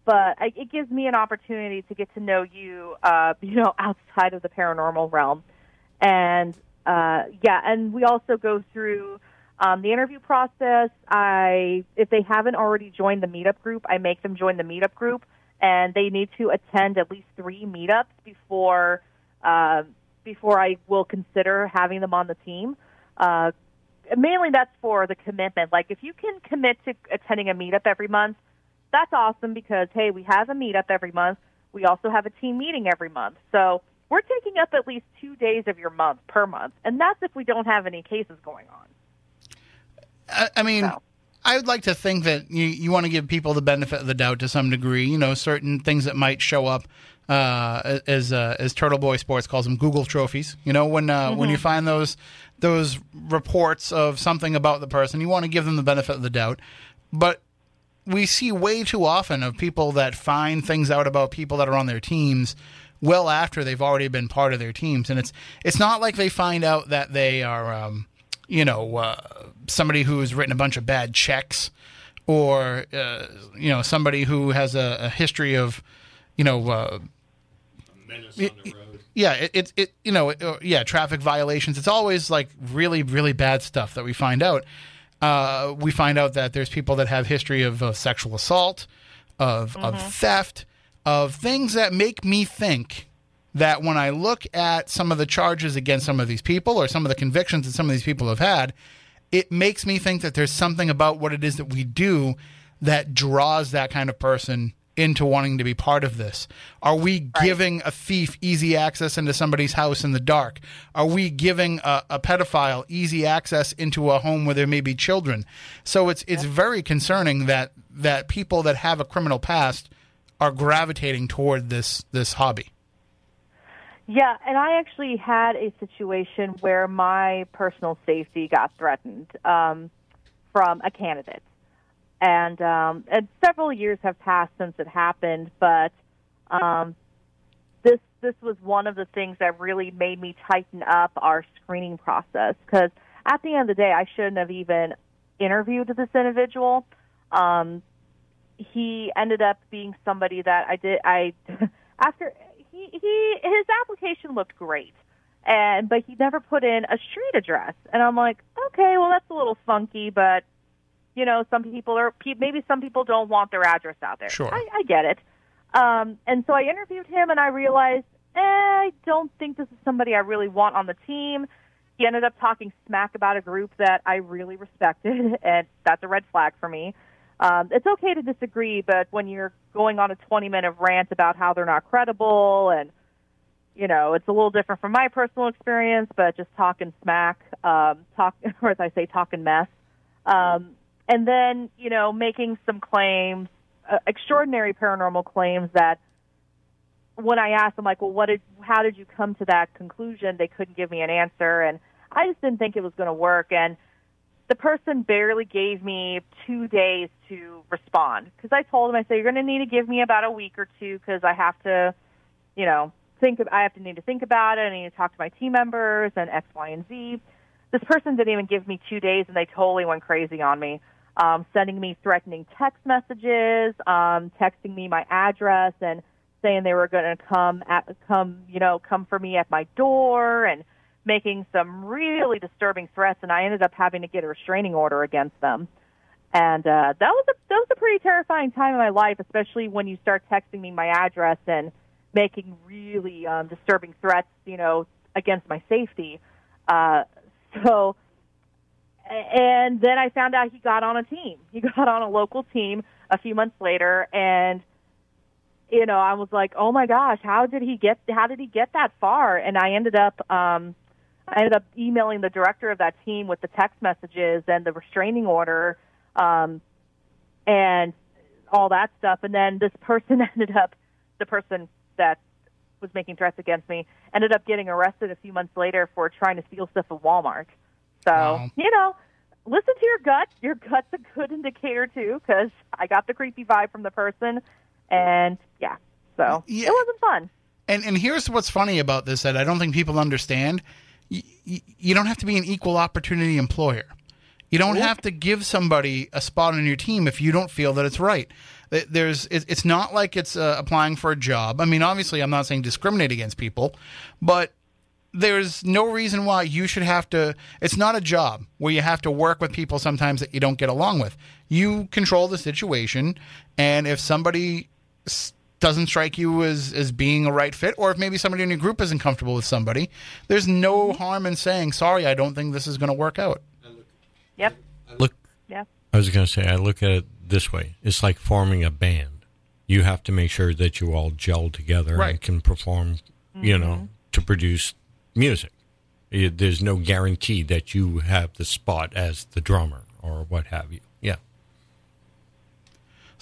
[0.05, 3.73] but I, it gives me an opportunity to get to know you, uh, you know,
[3.77, 5.43] outside of the paranormal realm.
[6.01, 9.19] And uh, yeah, and we also go through
[9.59, 10.89] um, the interview process.
[11.07, 14.93] I, if they haven't already joined the meetup group, I make them join the meetup
[14.93, 15.25] group,
[15.61, 19.01] and they need to attend at least three meetups before
[19.43, 19.83] uh,
[20.23, 22.77] before I will consider having them on the team.
[23.17, 23.51] Uh,
[24.17, 25.71] mainly, that's for the commitment.
[25.71, 28.37] Like, if you can commit to attending a meetup every month,
[28.91, 31.39] that's awesome because hey, we have a meetup every month.
[31.73, 33.35] We also have a team meeting every month.
[33.51, 33.81] So
[34.13, 37.33] we're taking up at least two days of your month per month, and that's if
[37.33, 38.85] we don't have any cases going on.
[40.29, 41.01] I, I mean, So.
[41.43, 44.05] I would like to think that you, you want to give people the benefit of
[44.05, 45.07] the doubt to some degree.
[45.07, 46.87] You know, certain things that might show up
[47.27, 50.57] uh, as uh, as Turtleboy Sports calls them Google trophies.
[50.63, 52.15] You know, when uh, when you find those
[52.59, 56.21] those reports of something about the person, you want to give them the benefit of
[56.21, 56.59] the doubt.
[57.11, 57.41] But
[58.05, 61.75] we see way too often of people that find things out about people that are
[61.75, 62.55] on their teams
[63.03, 65.33] well after they've already been part of their teams, and it's
[65.63, 68.07] it's not like they find out that they are, um,
[68.47, 69.21] you know, uh,
[69.67, 71.69] somebody who has written a bunch of bad checks,
[72.25, 73.27] or uh,
[73.57, 75.83] you know, somebody who has a, a history of,
[76.37, 76.69] you know.
[76.69, 76.99] Uh,
[79.15, 81.77] yeah, it, it, it you know, uh, yeah, traffic violations.
[81.77, 84.63] It's always like really, really bad stuff that we find out.
[85.21, 88.87] Uh, we find out that there's people that have history of uh, sexual assault,
[89.39, 90.65] of of theft,
[91.05, 93.07] of things that make me think
[93.55, 96.87] that when I look at some of the charges against some of these people or
[96.87, 98.73] some of the convictions that some of these people have had,
[99.31, 102.35] it makes me think that there's something about what it is that we do
[102.81, 106.47] that draws that kind of person into wanting to be part of this?
[106.81, 110.59] Are we giving a thief easy access into somebody's house in the dark?
[110.93, 114.93] Are we giving a, a pedophile easy access into a home where there may be
[114.95, 115.45] children?
[115.83, 119.89] So it's it's very concerning that that people that have a criminal past
[120.43, 122.67] are gravitating toward this this hobby.
[124.07, 129.89] Yeah, and I actually had a situation where my personal safety got threatened um,
[130.51, 131.41] from a candidate,
[132.19, 135.93] and um, and several years have passed since it happened, but
[136.51, 136.93] um,
[137.83, 141.97] this this was one of the things that really made me tighten up our screening
[141.97, 142.91] process because
[143.25, 144.95] at the end of the day, I shouldn't have even
[145.39, 146.85] interviewed this individual.
[147.31, 147.81] Um,
[148.73, 151.33] he ended up being somebody that I did I
[151.99, 152.33] after
[152.71, 154.93] he he his application looked great.
[155.45, 157.73] And but he never put in a street address.
[157.91, 160.43] And I'm like okay well that's a little funky but
[161.15, 164.29] you know some people are maybe some people don't want their address out there.
[164.29, 164.53] Sure.
[164.53, 165.19] I, I get it.
[165.73, 168.05] Um and so I interviewed him and I realized
[168.35, 171.45] eh, I don't think this is somebody I really want on the team.
[171.97, 176.07] He ended up talking smack about a group that I really respected and that's a
[176.07, 176.93] red flag for me
[177.43, 181.35] um, it's okay to disagree, but when you're going on a 20 minute rant about
[181.35, 182.89] how they're not credible and
[183.75, 188.05] you know, it's a little different from my personal experience, but just talking smack, um,
[188.15, 189.67] talk, or as I say, talking mess.
[190.25, 190.75] Um,
[191.07, 193.49] and then, you know, making some claims,
[193.91, 195.99] uh, extraordinary paranormal claims that
[197.15, 200.37] when I asked them, like, well, what did, how did you come to that conclusion?
[200.37, 201.61] They couldn't give me an answer.
[201.61, 201.79] And
[202.11, 203.51] I just didn't think it was going to work.
[203.51, 203.75] And
[204.49, 209.15] the person barely gave me two days to respond because I told him, I said,
[209.15, 211.61] you're going to need to give me about a week or two because I have
[211.63, 211.93] to,
[212.55, 213.39] you know, think.
[213.51, 214.61] I have to need to think about it.
[214.61, 217.21] I need to talk to my team members and X, Y, and Z.
[217.71, 220.81] This person didn't even give me two days, and they totally went crazy on me,
[221.17, 226.03] um, sending me threatening text messages, um, texting me my address, and
[226.41, 229.63] saying they were going to come at come, you know, come for me at my
[229.75, 230.63] door, and
[231.05, 233.19] making some really disturbing threats.
[233.21, 235.67] And I ended up having to get a restraining order against them.
[236.33, 239.67] And uh, that was a that was a pretty terrifying time in my life, especially
[239.67, 241.71] when you start texting me my address and
[242.13, 246.19] making really um, disturbing threats, you know, against my safety.
[246.67, 247.03] Uh,
[247.63, 247.95] so,
[249.07, 251.37] and then I found out he got on a team.
[251.51, 254.61] He got on a local team a few months later, and
[255.69, 257.99] you know, I was like, oh my gosh, how did he get?
[258.09, 259.37] How did he get that far?
[259.37, 260.19] And I ended up.
[260.31, 260.73] Um,
[261.27, 264.71] I ended up emailing the director of that team with the text messages and the
[264.73, 265.77] restraining order
[266.15, 266.61] um,
[267.47, 267.93] and
[268.51, 269.19] all that stuff.
[269.23, 270.75] And then this person ended up,
[271.19, 271.67] the person
[271.97, 272.19] that
[272.81, 276.35] was making threats against me, ended up getting arrested a few months later for trying
[276.35, 277.45] to steal stuff at Walmart.
[278.05, 278.51] So, Wow.
[278.57, 278.95] you know,
[279.45, 280.27] listen to your gut.
[280.41, 284.41] Your gut's a good indicator, too, because I got the creepy vibe from the person.
[284.89, 285.77] And yeah,
[286.17, 286.67] so Yeah.
[286.67, 287.29] it wasn't fun.
[287.69, 290.61] And and here's what's funny about this that I don't think people understand.
[291.45, 293.85] You, you don't have to be an equal opportunity employer.
[294.49, 297.73] You don't have to give somebody a spot on your team if you don't feel
[297.73, 298.29] that it's right.
[298.69, 301.59] There's it's not like it's uh, applying for a job.
[301.59, 303.75] I mean, obviously, I'm not saying discriminate against people,
[304.21, 304.53] but
[305.13, 309.01] there's no reason why you should have to it's not a job where you have
[309.03, 311.15] to work with people sometimes that you don't get along with
[311.49, 313.15] you control the situation
[313.55, 314.69] and if somebody
[315.05, 315.33] s-
[315.63, 318.59] doesn't strike you as as being a right fit or if maybe somebody in your
[318.59, 319.89] group isn't comfortable with somebody
[320.27, 320.97] there's no mm-hmm.
[320.97, 323.41] harm in saying sorry i don't think this is going to work out
[324.37, 324.57] Yep.
[324.99, 325.13] Look,
[325.47, 325.65] Yeah.
[325.91, 328.71] I was going to say, I look at it this way: it's like forming a
[328.71, 329.25] band.
[329.67, 332.11] You have to make sure that you all gel together Right.
[332.11, 332.97] and can perform,
[333.35, 333.85] you know, mm-hmm.
[334.11, 334.73] to produce
[335.15, 335.51] music.
[336.09, 340.73] You- There's no guarantee that you have the spot as the drummer or what have
[340.73, 340.81] you.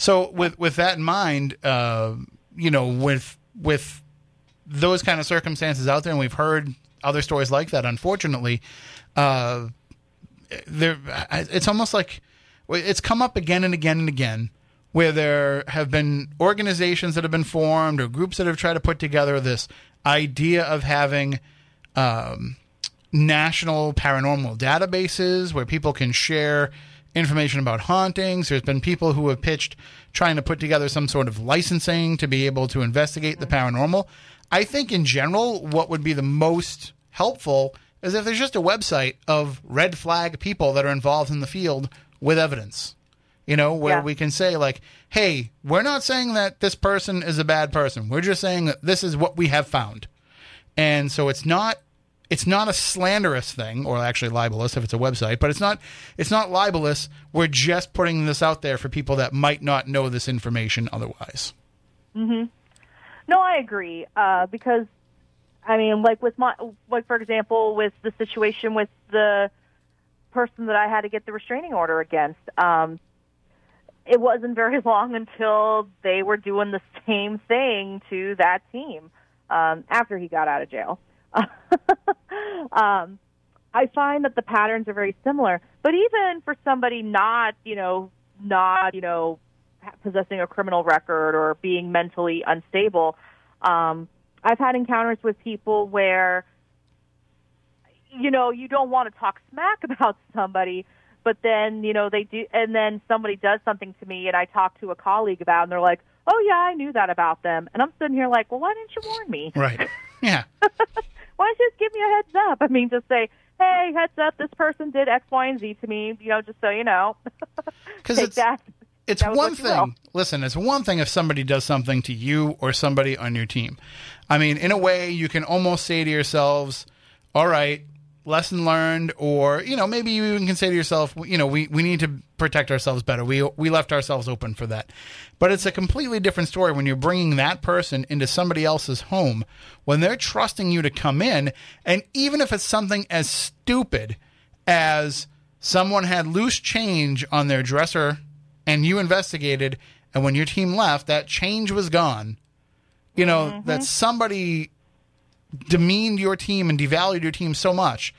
[0.02, 2.16] So with with that in mind, uh,
[2.56, 4.02] you know, with with
[4.66, 6.74] those kind of circumstances out there, and we've heard
[7.04, 7.86] other stories like that.
[7.86, 8.64] Unfortunately,
[9.16, 9.68] uh,
[10.66, 10.98] there
[11.30, 12.22] it's almost like
[12.68, 14.50] it's come up again and again and again
[14.92, 18.80] where there have been organizations that have been formed or groups that have tried to
[18.80, 19.68] put together this
[20.04, 21.40] idea of having
[21.96, 22.56] um,
[23.12, 26.72] national paranormal databases where people can share
[27.14, 28.50] information about hauntings.
[28.50, 29.76] There's been people who have pitched
[30.14, 33.76] trying to put together some sort of licensing to be able to investigate the mm-hmm.
[33.76, 34.08] paranormal.
[34.52, 38.62] I think in general, what would be the most helpful is if there's just a
[38.62, 41.90] website of red flag people that are involved in the field
[42.20, 42.96] with evidence.
[43.46, 44.04] You know, where Yeah.
[44.04, 48.08] we can say, like, hey, we're not saying that this person is a bad person.
[48.08, 50.08] We're just saying that this is what we have found.
[50.78, 51.78] And so it's not
[52.32, 55.82] it's not a slanderous thing or actually libelous if it's a website, but it's not
[56.18, 57.10] it's not libelous.
[57.34, 61.54] We're just putting this out there for people that might not know this information otherwise.
[63.28, 64.06] No, I agree.
[64.16, 64.86] Uh, because,
[65.68, 66.56] I mean, like with my,
[66.90, 69.52] like for example, with the situation with the
[70.32, 72.98] person that I had to get the restraining order against, um,
[74.06, 79.12] it wasn't very long until they were doing the same thing to that team
[79.50, 80.98] um, after he got out of jail.
[82.72, 83.20] um,
[83.74, 85.62] I find that the patterns are very similar.
[85.82, 88.12] But even for somebody not, you know,
[88.44, 89.40] not, you know,
[90.04, 93.18] possessing a criminal record or being mentally unstable,
[93.62, 94.08] um,
[94.44, 96.46] I've had encounters with people where,
[98.12, 100.86] you know, you don't want to talk smack about somebody,
[101.24, 104.46] but then, you know, they do, and then somebody does something to me and I
[104.46, 107.44] talk to a colleague about it and they're like, oh, yeah, I knew that about
[107.44, 107.70] them.
[107.74, 109.52] And I'm sitting here like, well, why didn't you warn me?
[109.56, 109.90] Right.
[110.24, 110.44] Yeah.
[111.42, 112.58] Why don't you just give me a heads up?
[112.62, 113.28] I mean, just say,
[113.60, 116.62] hey, heads up, this person did X, Y, and Z to me, you know, just
[116.62, 117.18] so you know.
[117.98, 118.60] Because it's that.
[119.06, 119.96] it's That one thing.
[120.14, 123.78] Listen, it's one thing if somebody does something to you or somebody on your team.
[124.28, 126.88] I mean, in a way, you can almost say to yourselves,
[127.36, 127.84] "All right,
[128.26, 131.68] lesson learned," or you know, maybe you even can say to yourself, "You know, we
[131.68, 133.24] we need to protect ourselves better.
[133.24, 134.92] We we left ourselves open for that."
[135.40, 139.46] But it's a completely different story when you're bringing that person into somebody else's home
[139.86, 141.52] when they're trusting you to come in,
[141.86, 144.18] and even if it's something as stupid
[144.68, 145.28] as
[145.60, 148.20] someone had loose change on their dresser
[148.66, 149.78] and you investigated
[150.14, 152.38] and when your team left that change was gone
[153.16, 153.84] you know that mm-hmm.
[153.84, 154.72] somebody
[155.70, 158.14] demeaned your team and devalued your team so much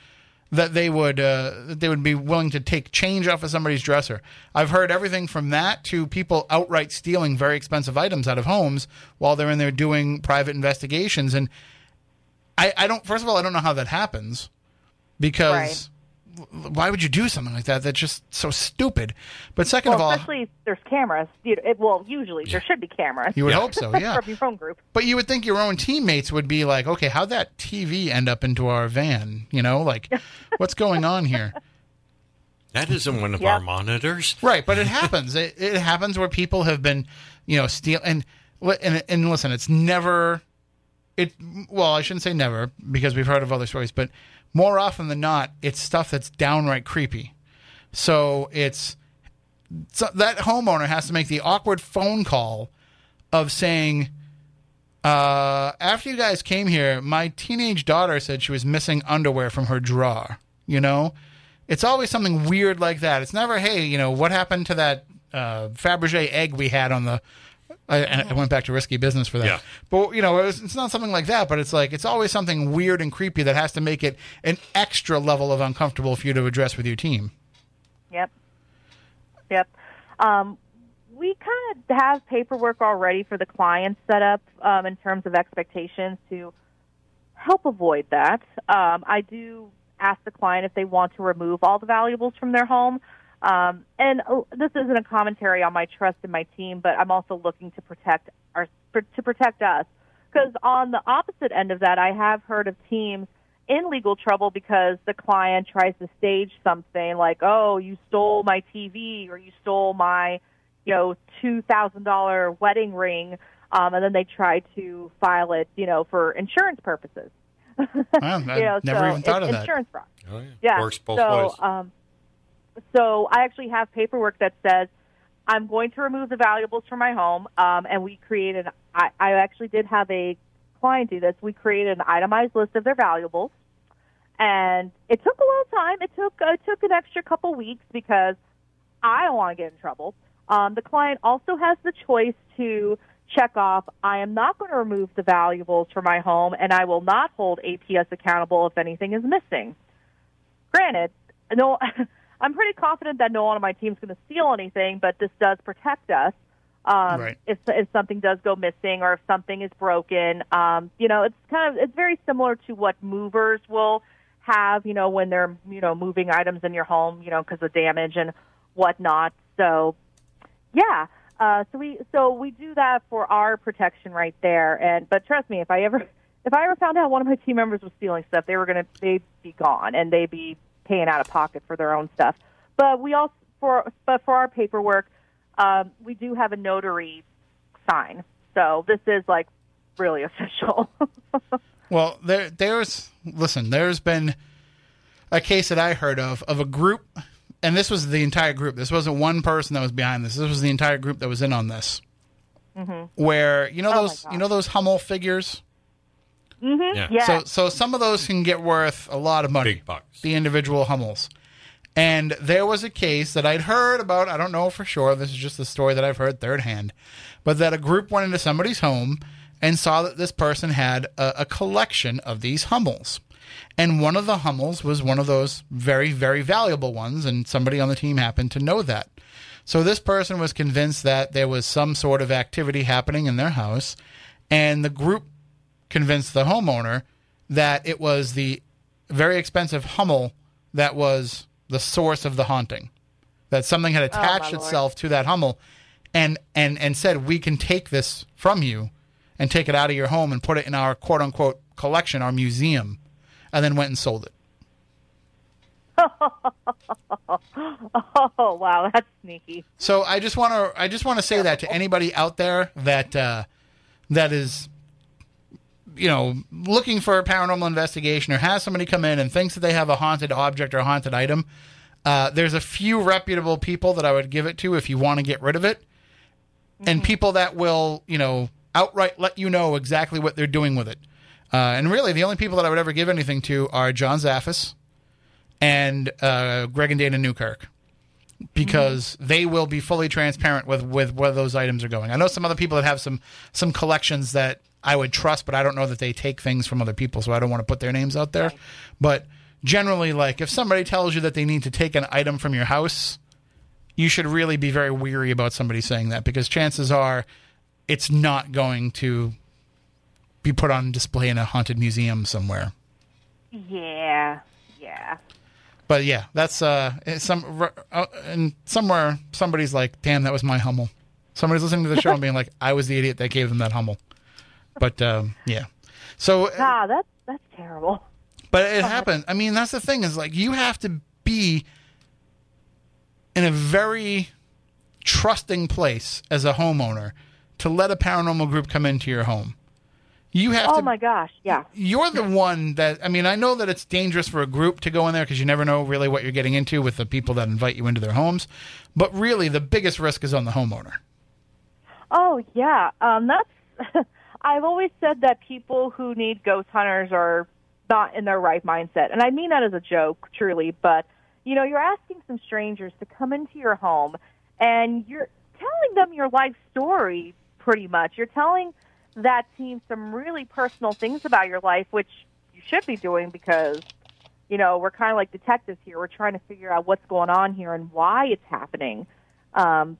[0.51, 3.81] that they would uh, that they would be willing to take change off of somebody's
[3.81, 4.21] dresser.
[4.53, 8.87] I've heard everything from that to people outright stealing very expensive items out of homes
[9.17, 11.33] while they're in there doing private investigations.
[11.33, 11.49] And
[12.55, 13.03] I, I don't.
[13.03, 14.49] First of all, I don't know how that happens
[15.19, 15.89] because.
[16.51, 17.83] Why would you do something like that?
[17.83, 19.13] That's just so stupid.
[19.55, 21.27] But second Well, of all, especially there's cameras.
[21.43, 23.37] You know, it, well, usually there should be cameras.
[23.37, 23.95] you would hope so.
[23.95, 24.19] Yeah.
[24.19, 24.79] From your phone group.
[24.93, 28.27] But you would think your own teammates would be like, okay, how'd that TV end
[28.27, 29.47] up into our van?
[29.51, 30.09] You know, like,
[30.57, 31.53] what's going on here?
[32.73, 33.53] That isn't one of Yeah.
[33.55, 34.35] our monitors.
[34.41, 35.35] Right, but it happens.
[35.35, 37.05] It, it happens where people have been,
[37.45, 38.25] you know, steal and
[38.81, 40.41] and and listen, it's never.
[41.15, 41.33] It
[41.69, 44.09] well, I shouldn't say never because we've heard of other stories, but
[44.53, 47.33] more often than not, it's stuff that's downright creepy.
[47.91, 48.95] So it's
[49.91, 52.69] so that homeowner has to make the awkward phone call
[53.31, 54.09] of saying,
[55.03, 59.67] uh, "After you guys came here, my teenage daughter said she was missing underwear from
[59.67, 61.13] her drawer." You know,
[61.67, 63.21] it's always something weird like that.
[63.21, 67.05] It's never, "Hey, you know, what happened to that uh, Fabergé egg we had on
[67.05, 67.21] the."
[67.89, 69.45] I, and I went back to risky business for that.
[69.45, 69.59] Yeah.
[69.89, 71.49] But you know, it's, it's not something like that.
[71.49, 74.57] But it's like it's always something weird and creepy that has to make it an
[74.73, 77.31] extra level of uncomfortable for you to address with your team.
[78.11, 78.31] Yep.
[79.51, 79.67] Yep.
[80.19, 80.57] Um,
[81.13, 85.35] we kind of have paperwork already for the clients set up um, in terms of
[85.35, 86.53] expectations to
[87.33, 88.41] help avoid that.
[88.69, 89.69] Um, I do
[89.99, 92.99] ask the client if they want to remove all the valuables from their home.
[93.43, 97.11] Um, and uh, this isn't a commentary on my trust in my team, but I'm
[97.11, 99.85] also looking to protect our to protect us.
[100.31, 103.27] Because on the opposite end of that, I have heard of teams
[103.67, 108.63] in legal trouble because the client tries to stage something like, "Oh, you stole my
[108.73, 110.39] TV or you stole my,
[110.85, 113.37] you know, two thousand dollar wedding ring,"
[113.73, 117.29] um, and then they try to file it, you know, for insurance purposes.
[117.77, 119.61] I you know, never so even thought of that.
[119.61, 120.05] Insurance fraud.
[120.31, 120.45] Oh, yeah.
[120.61, 120.79] Yeah.
[120.79, 121.51] Works both so, ways.
[121.59, 121.91] Um,
[122.95, 124.87] so I actually have paperwork that says
[125.47, 128.67] I'm going to remove the valuables from my home, um, and we created.
[128.95, 130.37] I, I actually did have a
[130.79, 131.35] client do this.
[131.41, 133.51] We created an itemized list of their valuables,
[134.39, 135.97] and it took a long time.
[136.01, 138.35] It took it took an extra couple weeks because
[139.01, 140.13] I don't want to get in trouble.
[140.47, 142.97] Um, the client also has the choice to
[143.33, 146.85] check off I am not going to remove the valuables from my home, and I
[146.85, 149.75] will not hold APS accountable if anything is missing.
[150.71, 151.11] Granted,
[151.55, 151.77] no,
[152.43, 155.17] I'm pretty confident that no one on my team is going to steal anything, but
[155.17, 156.33] this does protect us.
[156.85, 157.37] Um, Right.
[157.47, 161.35] If if something does go missing or if something is broken, um, you know, it's
[161.49, 164.03] kind of it's very similar to what movers will
[164.41, 167.61] have, you know, when they're you know moving items in your home, you know, because
[167.61, 168.33] of damage and
[168.73, 169.31] whatnot.
[169.55, 169.95] So,
[170.73, 171.07] yeah.
[171.39, 174.75] Uh, so we so we do that for our protection right there.
[174.75, 176.05] And but trust me, if I ever
[176.45, 178.65] if I ever found out one of my team members was stealing stuff, they were
[178.65, 182.35] gonna they'd be gone and they'd be paying out of pocket for their own stuff.
[182.77, 185.09] But we also for but for our paperwork,
[185.57, 187.23] um, we do have a notary
[187.89, 188.23] sign.
[188.53, 189.47] So this is like
[189.97, 190.89] really official.
[191.89, 193.69] Well, there, there's listen.
[193.69, 194.35] There's been
[195.31, 197.05] a case that I heard of of a group,
[197.61, 198.75] and this was the entire group.
[198.75, 200.35] This wasn't one person that was behind this.
[200.35, 202.01] This was the entire group that was in on this.
[203.15, 205.61] Where you know Oh those you know those Hummel figures.
[206.63, 206.95] Mm-hmm.
[206.95, 207.07] Yeah.
[207.11, 207.25] yeah.
[207.25, 209.75] So so some of those can get worth a lot of money.
[209.75, 210.21] Big bucks.
[210.21, 211.29] The individual Hummels.
[211.95, 214.27] And there was a case that I'd heard about.
[214.27, 215.15] I don't know for sure.
[215.15, 216.93] This is just a story that I've heard third hand.
[217.43, 219.19] But that a group went into somebody's home
[219.61, 223.19] and saw that this person had a, a collection of these Hummels.
[223.77, 227.25] And one of the Hummels was one of those very, very valuable ones.
[227.25, 229.09] And somebody on the team happened to know that.
[229.65, 233.51] So this person was convinced that there was some sort of activity happening in their
[233.51, 233.95] house.
[234.49, 235.25] And the group
[235.93, 237.03] convinced the homeowner
[237.49, 238.61] that it was the
[239.09, 240.33] very expensive Hummel
[240.73, 242.89] that was the source of the haunting.
[243.51, 244.55] That something had attached Lord.
[244.55, 245.59] itself to that Hummel
[246.11, 248.89] and, and, and said, We can take this from you
[249.37, 252.23] and take it out of your home and put it in our quote unquote collection,
[252.23, 252.97] our museum,
[253.51, 254.33] and then went and sold it.
[258.39, 259.63] oh wow, that's sneaky.
[259.77, 262.71] So I just want to I just want to say that to anybody out there
[262.77, 263.43] that uh,
[264.09, 264.69] that is
[265.95, 269.59] you know looking for a paranormal investigation or has somebody come in and thinks that
[269.59, 271.45] they have a haunted object or a haunted item.
[272.05, 275.19] Uh, there's a few reputable people that I would give it to if you want
[275.19, 275.83] to get rid of it,
[276.85, 280.87] and people that will you know outright let you know exactly what they're doing with
[280.87, 280.99] it.
[281.51, 284.17] Uh, and really, the only people that I would ever give anything to are John
[284.19, 284.73] Zaffis
[285.61, 287.67] and uh, Greg and Dana Newkirk
[288.53, 292.11] because they will be fully transparent with with where those items are going.
[292.11, 295.55] I know some other people that have some some collections that I would trust, but
[295.55, 297.65] I don't know that they take things from other people, so I don't want to
[297.65, 298.51] put their names out there.
[298.99, 299.25] But
[299.63, 302.65] generally, like if somebody tells you that they need to take an item from your
[302.65, 303.17] house,
[303.95, 307.25] you should really be very weary about somebody saying that because chances are
[307.87, 309.33] it's not going to
[310.41, 312.73] be put on display in a haunted museum somewhere.
[313.51, 314.39] Yeah,
[314.79, 315.17] yeah.
[315.93, 317.61] But yeah, that's uh some
[317.91, 320.89] uh, and somewhere somebody's like, "Damn, that was my Hummel."
[321.35, 323.59] Somebody's listening to the show and being like, "I was the idiot that gave them
[323.59, 323.99] that Hummel."
[324.79, 325.65] But um, yeah,
[326.17, 328.03] so Ah, that's that's terrible.
[328.49, 329.25] but it happened.
[329.27, 331.63] I mean, that's the thing is like you have to be
[333.35, 334.29] in a very
[335.03, 337.11] trusting place as a homeowner
[337.59, 339.53] to let a paranormal group come into your home.
[340.33, 341.63] You have Oh to my gosh, yeah.
[341.73, 344.89] you're the one that I mean I know that it's dangerous for a group to
[344.89, 347.35] go in there because you never know really what you're getting into with the people
[347.35, 348.47] that invite you into their homes
[348.95, 350.93] but really the biggest risk is on the homeowner
[352.11, 354.05] Oh yeah, um, that's.
[354.41, 357.47] I've always said that people who need ghost hunters are
[357.89, 360.75] not in their right mindset, and I mean that as a joke, truly.
[360.81, 361.05] But
[361.43, 364.15] you know, you're asking some strangers to come into your home,
[364.59, 365.27] and you're
[365.57, 367.33] telling them your life story.
[367.57, 368.73] Pretty much, you're telling
[369.15, 372.09] that team some really personal things about your life, which
[372.53, 373.81] you should be doing because
[374.49, 375.97] you know we're kind of like detectives here.
[375.97, 379.05] We're trying to figure out what's going on here and why it's happening.
[379.53, 379.97] Um,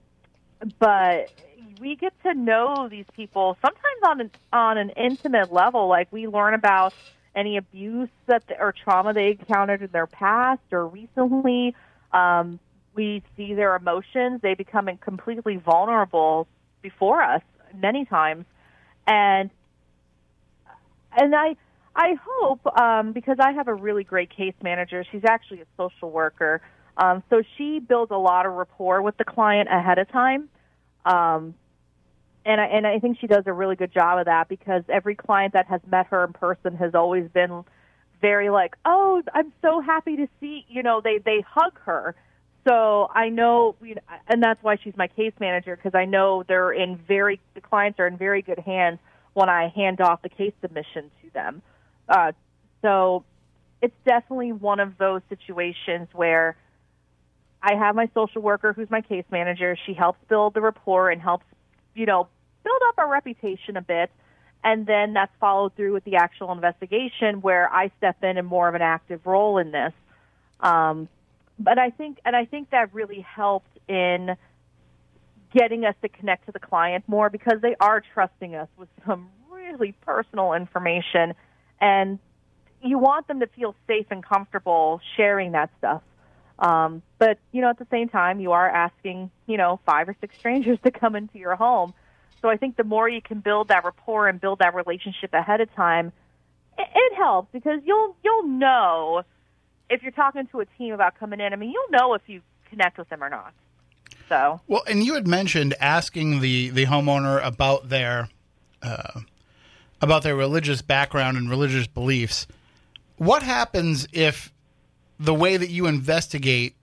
[0.79, 1.31] but
[1.79, 5.87] we get to know these people sometimes on an on an intimate level.
[5.87, 6.93] Like we learn about
[7.35, 11.75] any abuse that or trauma they encountered in their past or recently.
[12.11, 12.59] Um,
[12.95, 16.47] we see their emotions; they become completely vulnerable
[16.81, 17.41] before us
[17.73, 18.45] many times,
[19.07, 19.49] and
[21.15, 21.55] and I
[21.95, 25.05] I hope um, because I have a really great case manager.
[25.11, 26.61] She's actually a social worker,
[26.97, 30.49] um, so she builds a lot of rapport with the client ahead of time.
[31.05, 31.53] Um,
[32.45, 35.15] and I, and I think she does a really good job of that because every
[35.15, 37.63] client that has met her in person has always been
[38.21, 40.65] very like, oh, I'm so happy to see.
[40.67, 42.15] You know, they they hug her.
[42.67, 43.75] So I know,
[44.27, 47.99] and that's why she's my case manager because I know they're in very the clients
[47.99, 48.99] are in very good hands
[49.33, 51.61] when I hand off the case submission to them.
[52.07, 52.31] Uh,
[52.81, 53.25] so
[53.81, 56.55] it's definitely one of those situations where
[57.61, 59.77] I have my social worker who's my case manager.
[59.85, 61.45] She helps build the rapport and helps,
[61.95, 62.27] you know,
[62.63, 64.09] build up our reputation a bit.
[64.63, 68.69] And then that's followed through with the actual investigation where I step in in more
[68.69, 69.91] of an active role in this.
[70.61, 71.09] Um,
[71.59, 74.35] but I think, and I think that really helped in
[75.53, 79.29] getting us to connect to the client more because they are trusting us with some
[79.51, 81.35] really personal information
[81.79, 82.19] and
[82.83, 86.01] you want them to feel safe and comfortable sharing that stuff.
[86.59, 90.15] Um, but you know, at the same time, you are asking you know five or
[90.21, 91.93] six strangers to come into your home.
[92.41, 95.61] So I think the more you can build that rapport and build that relationship ahead
[95.61, 96.11] of time,
[96.77, 99.23] it, it helps because you'll you'll know
[99.93, 101.53] if you're talking to a team about coming in.
[101.53, 103.53] I mean, you'll know if you connect with them or not.
[104.27, 108.29] So well, and you had mentioned asking the the homeowner about their
[108.81, 109.21] uh,
[110.01, 112.47] about their religious background and religious beliefs.
[113.17, 114.51] What happens if
[115.19, 116.75] the way that you investigate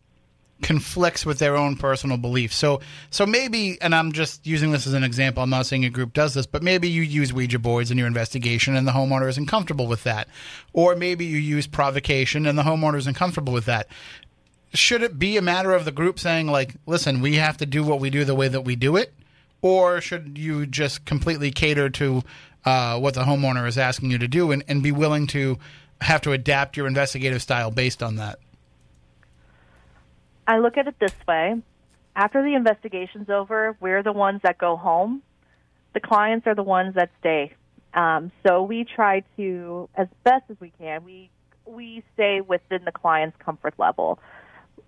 [0.62, 2.56] conflicts with their own personal beliefs.
[2.56, 2.80] So
[3.10, 5.42] so maybe and I'm just using this as an example.
[5.42, 8.06] I'm not saying a group does this, but maybe you use Ouija boards in your
[8.06, 10.28] investigation and the homeowner isn't comfortable with that.
[10.72, 13.88] Or maybe you use provocation and the homeowner isn't comfortable with that.
[14.72, 17.82] Should it be a matter of the group saying like, "Listen, we have to do
[17.82, 19.12] what we do the way that we do it?"
[19.62, 22.22] Or should you just completely cater to
[22.64, 25.58] uh, what the homeowner is asking you to do and, and be willing to
[26.00, 28.38] have to adapt your investigative style based on that?
[30.50, 31.62] I look at it this way.
[32.16, 35.22] After the investigation's over, we're the ones that go home.
[35.94, 37.52] The clients are the ones that stay.
[37.94, 41.30] Um, so we try to, as best as we can, we
[41.66, 44.18] we stay within the client's comfort level.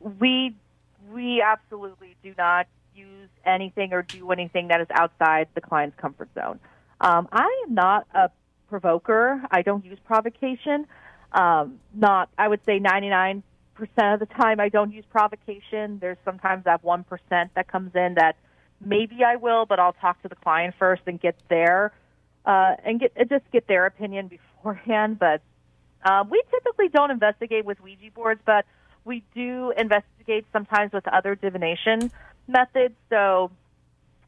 [0.01, 0.57] We
[1.13, 6.31] we absolutely do not use anything or do anything that is outside the client's comfort
[6.35, 6.59] zone.
[7.01, 8.31] Um, I am not a
[8.69, 9.41] provoker.
[9.49, 10.89] I don't use provocation.
[11.31, 13.45] Um, not, I would say 99%
[13.81, 15.99] of the time I don't use provocation.
[16.01, 17.05] There's sometimes that 1%
[17.55, 18.37] that comes in that
[18.85, 21.93] maybe I will, but I'll talk to the client first and get their,
[22.45, 24.29] uh, and get, just get their opinion
[24.63, 25.19] beforehand.
[25.19, 25.43] But,
[26.05, 28.65] uh, we typically don't investigate with Ouija boards, but
[29.05, 32.11] we do investigate sometimes with other divination
[32.49, 32.95] methods.
[33.09, 33.51] So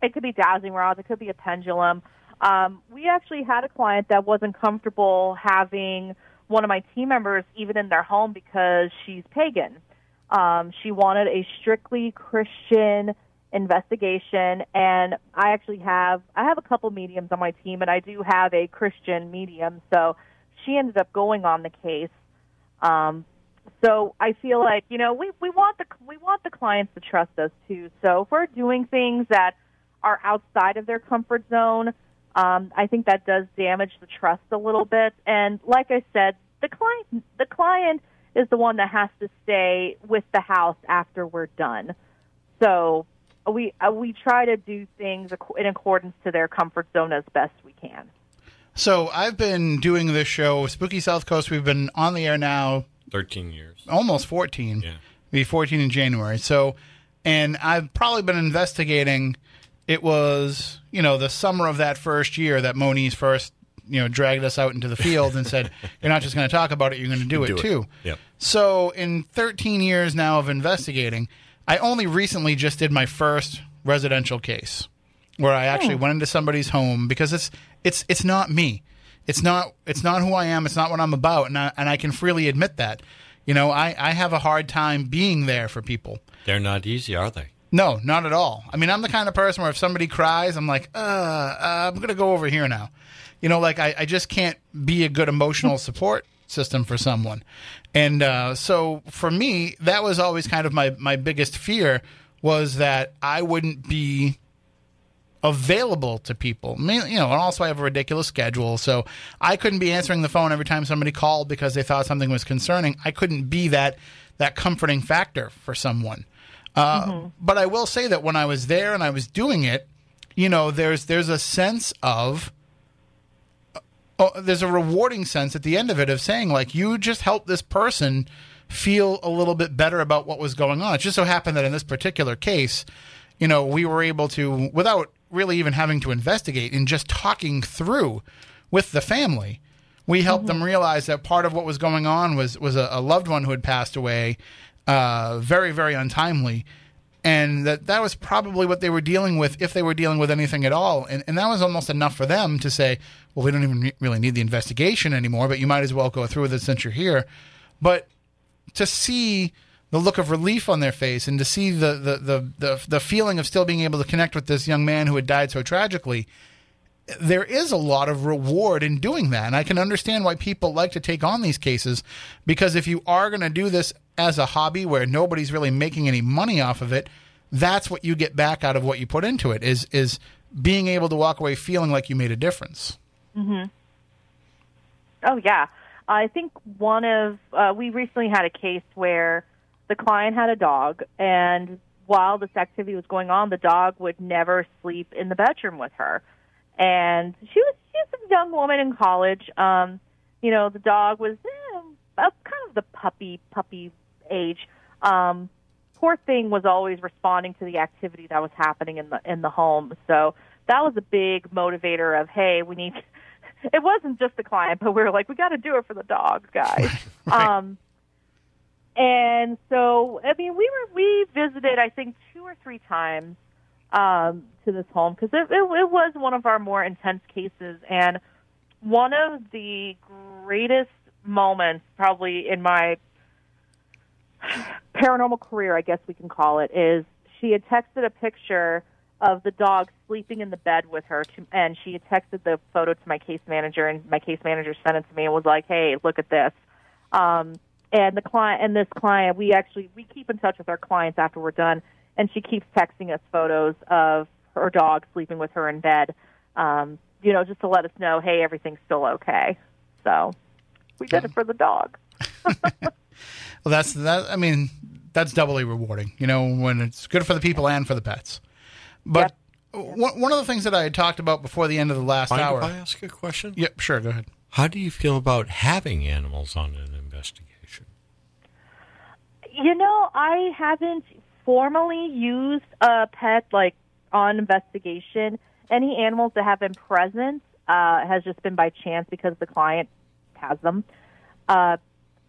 [0.02, 2.02] it could be dowsing rods, it could be a pendulum.
[2.40, 6.14] Um, we actually had a client that wasn't comfortable having
[6.54, 9.76] one of my team members even in their home because she's pagan.
[10.30, 13.14] Um, she wanted a strictly Christian
[13.52, 17.98] investigation, and I actually have I have a couple mediums on my team, and I
[17.98, 19.82] do have a Christian medium.
[19.92, 20.16] So
[20.64, 22.14] she ended up going on the case.
[22.80, 23.24] Um,
[23.84, 27.00] so I feel like you know we we want the we want the clients to
[27.00, 27.90] trust us too.
[28.00, 29.56] So if we're doing things that
[30.04, 31.88] are outside of their comfort zone,
[32.36, 35.14] um, I think that does damage the trust a little bit.
[35.26, 38.00] And like I said, the client the client
[38.34, 41.94] is the one that has to stay with the house after we're done.
[42.60, 43.06] So
[43.50, 47.52] we uh, we try to do things in accordance to their comfort zone as best
[47.64, 48.08] we can.
[48.74, 51.50] So I've been doing this show, Spooky South Coast.
[51.50, 54.80] We've been on the air now thirteen years, almost fourteen.
[54.80, 54.94] Yeah,
[55.30, 56.38] be fourteen in January.
[56.38, 56.76] So,
[57.24, 59.36] and I've probably been investigating
[59.86, 63.52] it was you know the summer of that first year that Moniz first
[63.88, 65.70] you know dragged us out into the field and said
[66.02, 67.84] you're not just going to talk about it you're going to do, do it too
[68.02, 68.18] yep.
[68.38, 71.28] so in 13 years now of investigating
[71.68, 74.88] i only recently just did my first residential case
[75.36, 75.98] where i actually oh.
[75.98, 77.50] went into somebody's home because it's
[77.82, 78.82] it's it's not me
[79.26, 81.88] it's not it's not who i am it's not what i'm about and i, and
[81.88, 83.02] I can freely admit that
[83.44, 87.14] you know I, I have a hard time being there for people they're not easy
[87.14, 88.62] are they no, not at all.
[88.72, 91.90] I mean, I'm the kind of person where if somebody cries, I'm like, uh, uh
[91.92, 92.90] I'm going to go over here now.
[93.44, 94.56] You know, like I, I just can't
[94.86, 97.44] be a good emotional support system for someone.
[97.92, 102.00] And uh, so for me, that was always kind of my, my biggest fear
[102.40, 104.38] was that I wouldn't be
[105.42, 106.76] available to people.
[106.78, 109.04] you know, and also I have a ridiculous schedule, so
[109.42, 112.44] I couldn't be answering the phone every time somebody called because they thought something was
[112.44, 112.96] concerning.
[113.04, 113.98] I couldn't be that
[114.38, 116.24] that comforting factor for someone.
[116.74, 117.28] Uh, mm-hmm.
[117.38, 119.86] But I will say that when I was there and I was doing it,
[120.34, 122.50] you know, there's there's a sense of
[124.18, 127.22] oh, there's a rewarding sense at the end of it of saying like you just
[127.22, 128.28] helped this person
[128.68, 130.94] feel a little bit better about what was going on.
[130.94, 132.84] It just so happened that in this particular case,
[133.38, 137.60] you know, we were able to without really even having to investigate and just talking
[137.60, 138.22] through
[138.70, 139.60] with the family
[140.06, 140.58] we helped mm-hmm.
[140.58, 143.44] them realize that part of what was going on was was a, a loved one
[143.44, 144.36] who had passed away
[144.86, 146.64] uh, very, very untimely.
[147.26, 150.30] And that that was probably what they were dealing with, if they were dealing with
[150.30, 151.06] anything at all.
[151.06, 152.98] And, and that was almost enough for them to say,
[153.34, 156.26] well, we don't even really need the investigation anymore, but you might as well go
[156.26, 157.26] through with it since you're here.
[157.80, 158.08] But
[158.74, 159.52] to see
[159.90, 163.00] the look of relief on their face and to see the, the, the, the, the
[163.00, 165.62] feeling of still being able to connect with this young man who had died so
[165.62, 166.26] tragically–
[167.20, 169.46] there is a lot of reward in doing that.
[169.46, 172.02] And I can understand why people like to take on these cases
[172.46, 176.08] because if you are going to do this as a hobby where nobody's really making
[176.08, 177.08] any money off of it,
[177.52, 180.18] that's what you get back out of what you put into it is is
[180.60, 182.98] being able to walk away feeling like you made a difference.
[185.24, 185.66] Oh yeah,
[186.06, 189.44] I think one of uh, we recently had a case where
[189.88, 194.20] the client had a dog, and while this activity was going on, the dog would
[194.20, 196.22] never sleep in the bedroom with her,
[196.78, 199.50] and she was she was a young woman in college.
[199.56, 200.00] Um,
[200.42, 201.80] you know, the dog was eh,
[202.18, 203.90] kind of the puppy puppy
[204.30, 204.68] age.
[205.00, 205.48] Um,
[205.94, 209.50] poor thing was always responding to the activity that was happening in the in the
[209.50, 209.94] home.
[210.06, 210.34] So
[210.66, 212.92] that was a big motivator of hey, we need.
[213.72, 215.94] It wasn't just the client, but we were like, we got to do it for
[215.94, 216.90] the dog, guys.
[217.26, 217.78] Um,
[218.96, 223.36] and so I mean, we were we visited I think two or three times
[223.92, 227.80] um, to this home because it, it, it was one of our more intense cases,
[227.88, 228.20] and
[228.80, 229.96] one of the
[230.42, 230.90] greatest
[231.24, 232.98] moments probably in my
[234.94, 237.04] paranormal career, I guess we can call it, is
[237.40, 238.84] she had texted a picture
[239.24, 242.60] of the dog sleeping in the bed with her, to, and she had texted the
[242.72, 245.44] photo to my case manager, and my case manager sent it to me and was
[245.44, 246.52] like, "Hey, look at this."
[247.12, 247.54] Um,
[247.92, 251.18] and the client and this client, we actually we keep in touch with our clients
[251.18, 251.82] after we're done,
[252.16, 256.14] and she keeps texting us photos of her dog sleeping with her in bed.
[256.56, 259.58] Um, you know, just to let us know, hey, everything's still okay.
[260.04, 260.32] So
[260.98, 261.96] we did it for the dog.
[263.64, 264.30] Well, that's that.
[264.30, 264.70] I mean,
[265.12, 266.12] that's doubly rewarding.
[266.18, 268.40] You know, when it's good for the people and for the pets.
[269.06, 269.36] But
[269.72, 272.02] one one of the things that I had talked about before the end of the
[272.02, 272.58] last Mind hour.
[272.58, 273.54] if I ask a question?
[273.56, 274.00] Yep, sure.
[274.00, 274.26] Go ahead.
[274.50, 277.86] How do you feel about having animals on an investigation?
[279.50, 281.04] You know, I haven't
[281.44, 283.74] formally used a pet like
[284.12, 285.38] on investigation.
[285.70, 289.88] Any animals that have been present uh, has just been by chance because the client
[290.34, 290.84] has them.
[291.48, 291.78] Uh,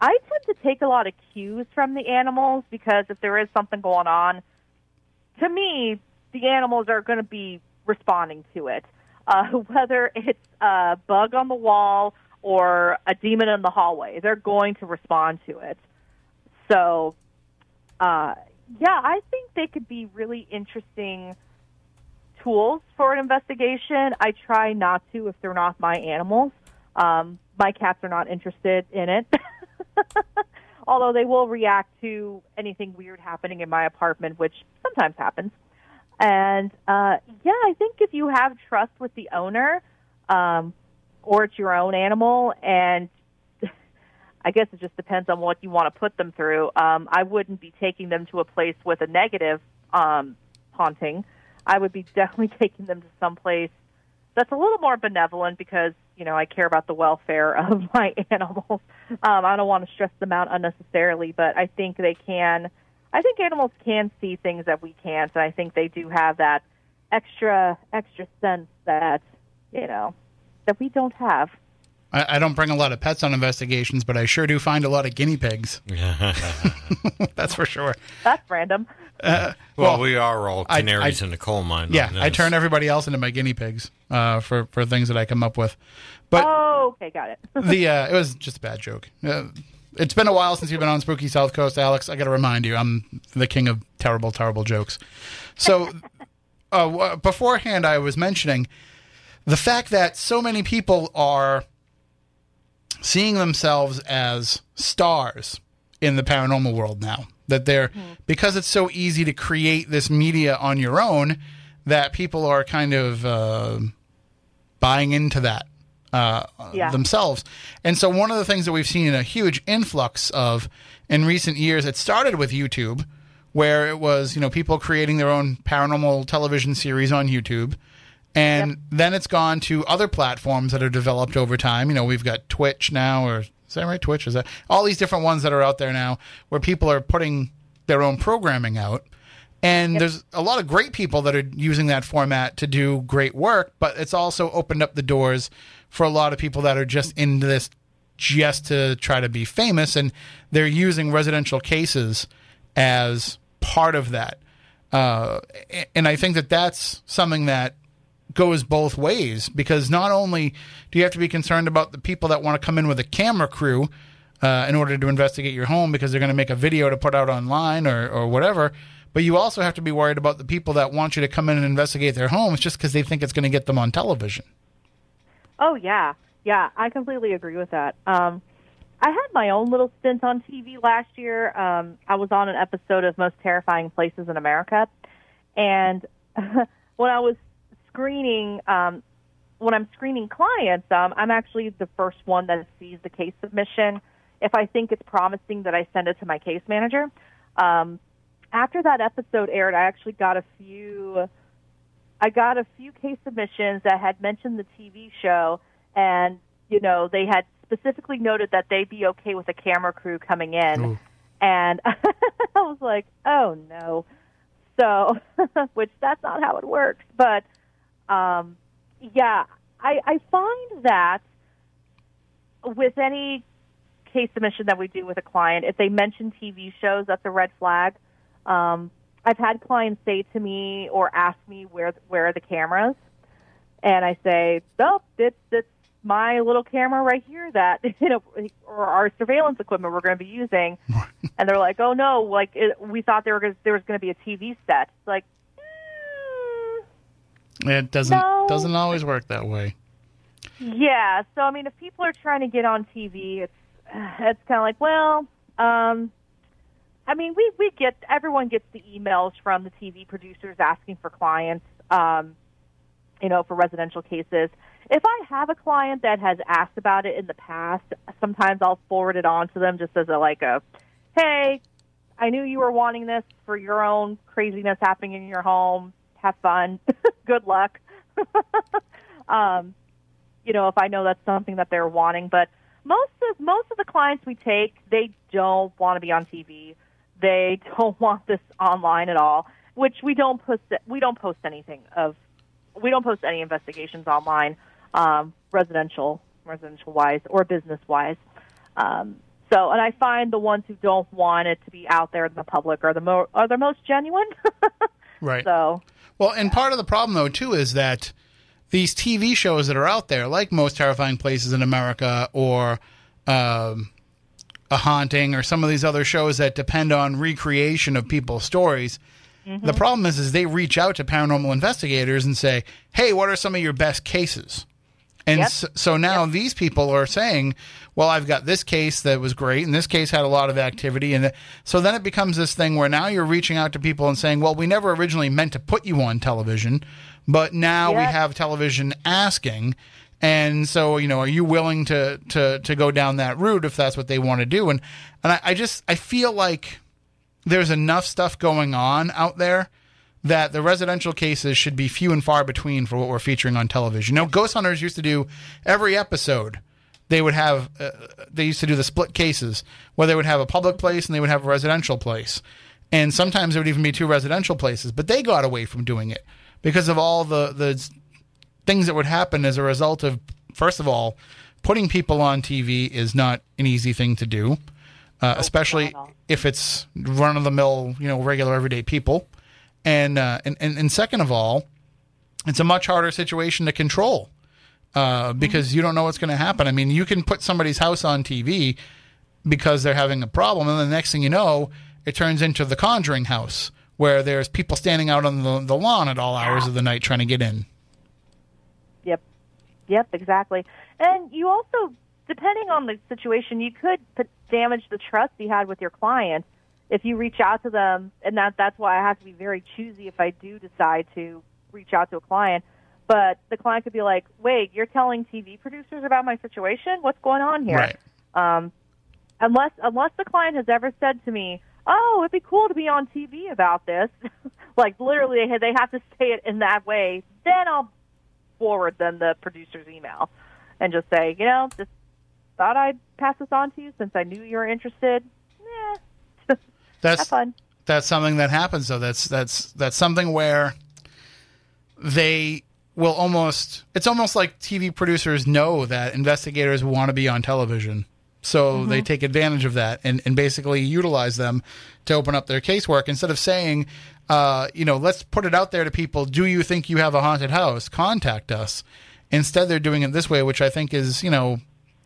[0.02, 3.48] I tend to take a lot of cues from the animals because if there is
[3.54, 4.42] something going on,
[5.40, 6.00] to me,
[6.36, 8.86] the animals are going to be responding to it.
[9.26, 14.36] Uh, whether it's a bug on the wall or a demon in the hallway, they're
[14.36, 15.78] going to respond to it.
[16.70, 17.16] So,
[18.00, 18.36] uh,
[18.80, 21.36] yeah, I think they could be really interesting
[22.44, 24.14] tools for an investigation.
[24.20, 26.52] I try not to if they're not my animals.
[26.96, 29.26] Um, my cats are not interested in it.
[30.88, 34.54] Although they will react to anything weird happening in my apartment, which
[34.84, 35.52] sometimes happens.
[36.20, 39.82] And uh, yeah, I think if you have trust with the owner,
[40.30, 40.74] um,
[41.24, 43.10] or it's your own animal, and
[44.46, 46.72] I guess it just depends on what you want to put them through.
[46.76, 49.60] Um, I wouldn't be taking them to a place with a negative
[49.94, 50.38] um,
[50.72, 51.26] haunting.
[51.66, 53.72] I would be definitely taking them to some place
[54.36, 58.14] that's a little more benevolent because you know I care about the welfare of my
[58.30, 58.82] animals.
[59.10, 62.70] Um, I don't want to stress them out unnecessarily, but I think they can.
[63.14, 66.38] I think animals can see things that we can't, and I think they do have
[66.38, 66.64] that
[67.12, 69.22] extra extra sense that
[69.72, 70.14] you know
[70.66, 71.50] that we don't have.
[72.12, 74.86] I, I don't bring a lot of pets on investigations, but I sure do find
[74.86, 75.82] a lot of guinea pigs.
[77.36, 77.96] That's for sure.
[78.24, 78.88] That's random.
[79.24, 81.90] Well, Well, we are all canaries I- in the coal mine.
[81.92, 85.26] Yeah, I turn everybody else into my guinea pigs uh, for for things that I
[85.26, 85.78] come up with.
[86.30, 87.40] But oh, okay, got it.
[87.56, 89.10] the uh, it was just a bad joke.
[89.98, 92.10] It's been a while since you've been on Spooky South Coast, Alex.
[92.10, 95.00] I got to remind you, I'm the king of terrible, terrible jokes.
[95.56, 95.90] So,
[96.72, 98.68] uh, beforehand, I was mentioning
[99.46, 101.64] the fact that so many people are
[103.02, 105.62] seeing themselves as stars
[106.02, 107.28] in the paranormal world now.
[107.48, 107.92] That they're
[108.26, 111.38] because it's so easy to create this media on your own
[111.86, 113.80] that people are kind of uh,
[114.80, 115.68] buying into that
[116.16, 116.92] uh, Yeah.
[116.92, 117.44] themselves.
[117.84, 120.70] And so one of the things that we've seen a huge influx of
[121.10, 123.06] in recent years, it started with YouTube,
[123.54, 127.76] where it was you know people creating their own paranormal television series on YouTube.
[128.38, 131.90] And then it's gone to other platforms that are developed over time.
[131.90, 134.02] You know, we've got Twitch now, or is that right?
[134.02, 136.18] Twitch is that all these different ones that are out there now,
[136.50, 137.52] where people are putting
[137.88, 139.06] their own programming out.
[139.64, 143.34] And there's a lot of great people that are using that format to do great
[143.34, 145.50] work, but it's also opened up the doors
[145.96, 147.70] for a lot of people that are just into this
[148.18, 150.12] just to try to be famous, and
[150.52, 152.28] they're using residential cases
[152.76, 154.40] as part of that.
[154.92, 155.40] Uh,
[155.96, 157.76] and I think that that's something that
[158.34, 160.54] goes both ways because not only
[160.92, 163.00] do you have to be concerned about the people that want to come in with
[163.00, 163.90] a camera crew
[164.42, 166.98] uh, in order to investigate your home because they're going to make a video to
[166.98, 168.74] put out online or, or whatever,
[169.14, 171.48] but you also have to be worried about the people that want you to come
[171.48, 173.92] in and investigate their homes just because they think it's going to get them on
[173.92, 174.44] television.
[175.60, 176.14] Oh yeah,
[176.44, 177.96] yeah, I completely agree with that.
[178.06, 178.42] Um,
[179.02, 181.56] I had my own little stint on TV last year.
[181.58, 184.88] Um, I was on an episode of Most Terrifying Places in America,
[185.58, 186.06] And
[186.36, 187.36] when I was
[187.88, 189.04] screening, um,
[189.60, 194.02] when I'm screening clients, um, I'm actually the first one that sees the case submission.
[194.42, 197.10] If I think it's promising, that I send it to my case manager.
[197.58, 198.00] Um,
[198.52, 201.30] after that episode aired, I actually got a few.
[202.26, 205.60] I got a few case submissions that had mentioned the TV show,
[205.96, 206.40] and
[206.70, 210.56] you know they had specifically noted that they'd be okay with a camera crew coming
[210.56, 211.00] in, Ooh.
[211.40, 211.96] and I
[212.56, 214.06] was like, oh no.
[214.80, 215.20] So,
[215.76, 217.44] which that's not how it works, but
[218.12, 218.58] um,
[219.14, 219.44] yeah,
[219.80, 221.20] I, I find that
[222.64, 223.44] with any
[224.12, 227.30] case submission that we do with a client, if they mention TV shows, that's a
[227.30, 227.94] red flag.
[228.48, 228.90] Um,
[229.26, 232.96] I've had clients say to me or ask me where where are the cameras,
[233.82, 235.68] and I say, "Oh, it's it's
[236.04, 238.24] my little camera right here that you know,
[238.66, 240.78] or our surveillance equipment we're going to be using."
[241.38, 244.00] and they're like, "Oh no, like it, we thought there were gonna, there was going
[244.00, 245.26] to be a TV set." It's like,
[247.62, 248.46] mm, It doesn't No.
[248.48, 249.76] doesn't always work that way.
[250.60, 253.54] Yeah, so I mean, if people are trying to get on TV, it's
[254.20, 255.26] it's kind of like, well,
[255.58, 256.12] um,
[257.08, 261.10] I mean, we we get everyone gets the emails from the TV producers asking for
[261.10, 262.36] clients, um,
[263.22, 264.50] you know, for residential cases.
[264.90, 267.84] If I have a client that has asked about it in the past,
[268.20, 270.62] sometimes I'll forward it on to them just as a like a,
[271.18, 271.62] hey,
[272.18, 275.94] I knew you were wanting this for your own craziness happening in your home.
[276.18, 276.80] Have fun.
[277.26, 277.80] Good luck.
[279.28, 279.74] um,
[280.46, 282.30] you know, if I know that's something that they're wanting.
[282.30, 282.50] But
[282.84, 286.76] most of most of the clients we take, they don't want to be on TV.
[287.22, 289.48] They don't want this online at all.
[289.74, 290.62] Which we don't post.
[290.88, 292.16] We don't post anything of.
[292.82, 294.58] We don't post any investigations online,
[294.94, 298.18] um, residential, residential wise, or business wise.
[298.78, 299.18] Um,
[299.52, 302.34] so, and I find the ones who don't want it to be out there in
[302.34, 304.28] the public are the mo- are the most genuine.
[305.22, 305.44] Right.
[305.44, 305.82] so,
[306.18, 308.12] Well, and part of the problem though too is that
[308.70, 312.80] these TV shows that are out there, like Most Terrifying Places in America or
[313.26, 313.90] um,
[314.72, 319.00] A Haunting or some of these other shows that depend on recreation of people's stories.
[319.46, 319.70] The mm-hmm.
[319.78, 322.64] problem is, is they reach out to paranormal investigators and say,
[322.94, 324.66] "Hey, what are some of your best cases?"
[325.28, 325.50] And Yep.
[325.50, 327.54] so, so now these people are saying,
[327.96, 330.58] "Well, I've got this case that was great, and this case had a lot of
[330.58, 331.32] activity." And
[331.64, 334.40] so then it becomes this thing where now you're reaching out to people and saying,
[334.40, 336.84] "Well, we never originally meant to put you on television,
[337.28, 339.76] but now we have television asking."
[340.22, 343.76] And so, you know, are you willing to to to go down that route if
[343.76, 344.70] that's what they want to do?
[344.70, 344.82] And
[345.24, 346.80] and I, I just I feel like
[347.46, 349.70] there's enough stuff going on out there
[350.24, 353.68] that the residential cases should be few and far between for what we're featuring on
[353.68, 354.16] television.
[354.16, 355.28] You know, Ghost Hunters used to do
[355.66, 356.60] every episode.
[357.10, 357.92] They would have uh,
[358.32, 359.64] they used to do the split cases
[359.94, 362.42] where they would have a public place and they would have a residential place,
[362.92, 364.92] and sometimes there would even be two residential places.
[364.92, 366.26] But they got away from doing it
[366.64, 367.90] because of all the the
[368.66, 370.20] things that would happen as a result of
[370.54, 371.18] first of all
[371.66, 374.58] putting people on TV is not an easy thing to do,
[375.22, 376.12] uh, especially not at all.
[376.28, 379.28] if it's run of the mill, you know, regular everyday people,
[379.84, 381.66] and, uh, and and and second of all,
[382.46, 384.30] it's a much harder situation to control
[384.94, 386.68] uh, because you don't know what's going to happen.
[386.68, 388.78] I mean, you can put somebody's house on TV
[389.48, 391.72] because they're having a problem, and the next thing you know,
[392.06, 396.10] it turns into the Conjuring house where there's people standing out on the, the lawn
[396.10, 397.66] at all hours of the night trying to get in.
[399.88, 400.10] Yep.
[400.14, 400.66] Exactly.
[401.00, 401.94] And you also,
[402.28, 406.46] depending on the situation, you could put, damage the trust you had with your client
[406.90, 408.12] if you reach out to them.
[408.22, 411.42] And that that's why I have to be very choosy if I do decide to
[411.72, 412.64] reach out to a client.
[413.08, 417.00] But the client could be like, "Wait, you're telling TV producers about my situation?
[417.02, 417.98] What's going on here?" Right.
[418.34, 418.72] Um,
[419.40, 422.88] unless unless the client has ever said to me, "Oh, it'd be cool to be
[422.88, 424.10] on TV about this,"
[424.78, 427.92] like literally they have to say it in that way, then I'll
[428.58, 430.30] forward them the producer's email
[430.80, 431.90] and just say, you know, just
[432.58, 435.24] thought I'd pass this on to you since I knew you were interested.
[435.60, 435.96] Yeah,
[436.50, 436.60] have
[437.02, 437.54] That's fun.
[437.86, 439.00] that's something that happens though.
[439.00, 440.76] That's that's that's something where
[441.98, 442.64] they
[442.96, 448.06] will almost it's almost like TV producers know that investigators want to be on television.
[448.42, 448.90] So mm-hmm.
[448.90, 451.64] they take advantage of that and, and basically utilize them
[452.06, 453.88] to open up their casework instead of saying,
[454.30, 456.26] uh, you know, let's put it out there to people.
[456.26, 457.90] Do you think you have a haunted house?
[457.90, 458.84] Contact us.
[459.32, 461.60] Instead, they're doing it this way, which I think is, you know,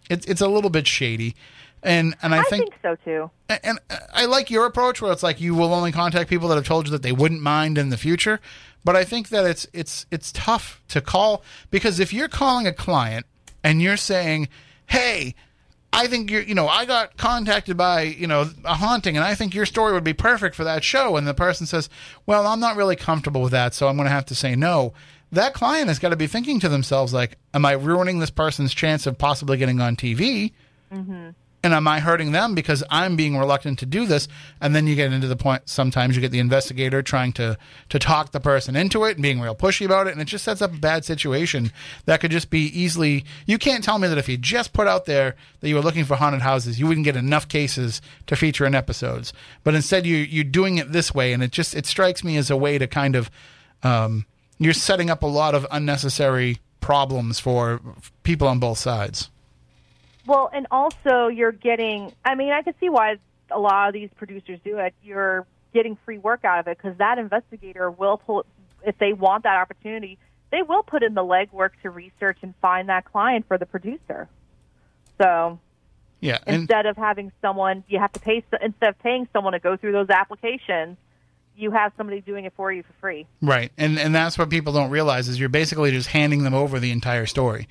[0.10, 1.36] it's it's a little bit shady.
[1.82, 3.32] And and I, I think so too.
[3.48, 3.80] and
[4.14, 6.88] I like your approach where it's like you will only contact people that have told
[6.88, 8.40] you that they wouldn't mind in the future.
[8.84, 12.74] But I think that it's it's it's tough to call because if you're calling a
[12.74, 13.26] client
[13.64, 14.50] and you're saying,
[14.88, 15.36] "Hey,
[15.92, 19.36] I think you're, you know, I got contacted by, you know, a haunting and I
[19.36, 21.18] think your story would be perfect for that show.
[21.18, 21.90] And the person says,
[22.26, 23.74] well, I'm not really comfortable with that.
[23.74, 24.94] So I'm going to have to say no.
[25.32, 28.74] That client has got to be thinking to themselves, like, am I ruining this person's
[28.74, 30.54] chance of possibly getting on TV?
[30.94, 31.30] Mm-hmm.
[31.64, 34.28] And am I hurting them because I'm being reluctant to do this?
[34.62, 35.68] And then you get into the point.
[35.68, 37.58] Sometimes you get the investigator trying to
[37.90, 40.46] to talk the person into it and being real pushy about it, and it just
[40.46, 41.72] sets up a bad situation
[42.06, 43.26] that could just be easily.
[43.46, 46.06] You can't tell me that if you just put out there that you were looking
[46.06, 49.34] for haunted houses, you wouldn't get enough cases to feature in episodes.
[49.64, 52.50] But instead, you you're doing it this way, and it just it strikes me as
[52.50, 53.30] a way to kind of
[53.84, 54.26] um,
[54.58, 57.82] you're setting up a lot of unnecessary problems for
[58.24, 59.30] people on both sides.
[60.30, 62.14] Well, and also you're getting.
[62.24, 63.18] I mean, I can see why
[63.50, 64.94] a lot of these producers do it.
[65.04, 68.46] You're getting free work out of it because that investigator will pull
[68.86, 70.20] if they want that opportunity.
[70.52, 74.30] They will put in the legwork to research and find that client for the producer.
[75.20, 75.60] So
[76.22, 78.44] Yeah, instead of having someone, you have to pay.
[78.62, 80.98] Instead of paying someone to go through those applications,
[81.58, 83.26] you have somebody doing it for you for free.
[83.42, 86.80] Right, and and that's what people don't realize is you're basically just handing them over
[86.80, 87.68] the entire story,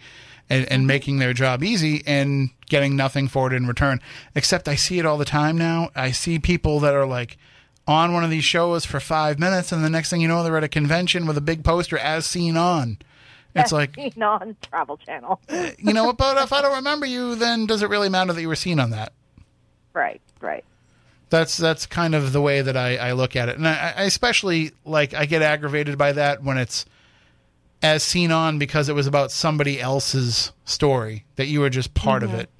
[0.50, 4.00] and and making their job easy and getting nothing for it in return.
[4.34, 5.90] Except I see it all the time now.
[5.94, 7.38] I see people that are like
[7.86, 10.56] on one of these shows for five minutes, and the next thing you know, they're
[10.56, 12.98] at a convention with a big poster as seen on.
[13.54, 15.40] It's like, seen on Travel Channel.
[15.78, 16.18] you know what?
[16.18, 18.78] But if I don't remember you, then does it really matter that you were seen
[18.78, 19.12] on that?
[19.94, 20.64] right, right.
[21.30, 24.02] That's that's kind of the way that I, I look at it, and I, I
[24.04, 26.86] especially like I get aggravated by that when it's
[27.82, 32.22] as seen on because it was about somebody else's story that you were just part
[32.22, 32.40] of mm-hmm.
[32.40, 32.50] it.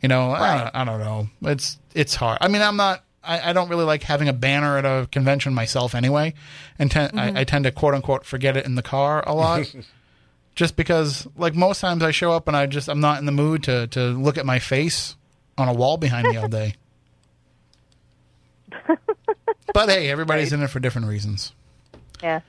[0.00, 1.28] You know, I, don't, I don't know.
[1.50, 2.38] It's it's hard.
[2.40, 3.02] I mean, I'm not.
[3.22, 6.34] I, I don't really like having a banner at a convention myself anyway,
[6.78, 7.36] and ten, I, mm-hmm.
[7.38, 9.74] I tend to quote unquote forget it in the car a lot.
[10.54, 13.32] just because, like most times, I show up and I just I'm not in the
[13.32, 15.16] mood to to look at my face
[15.56, 16.74] on a wall behind me all day.
[19.72, 21.52] but hey, everybody's in it for different reasons.
[22.22, 22.40] Yeah,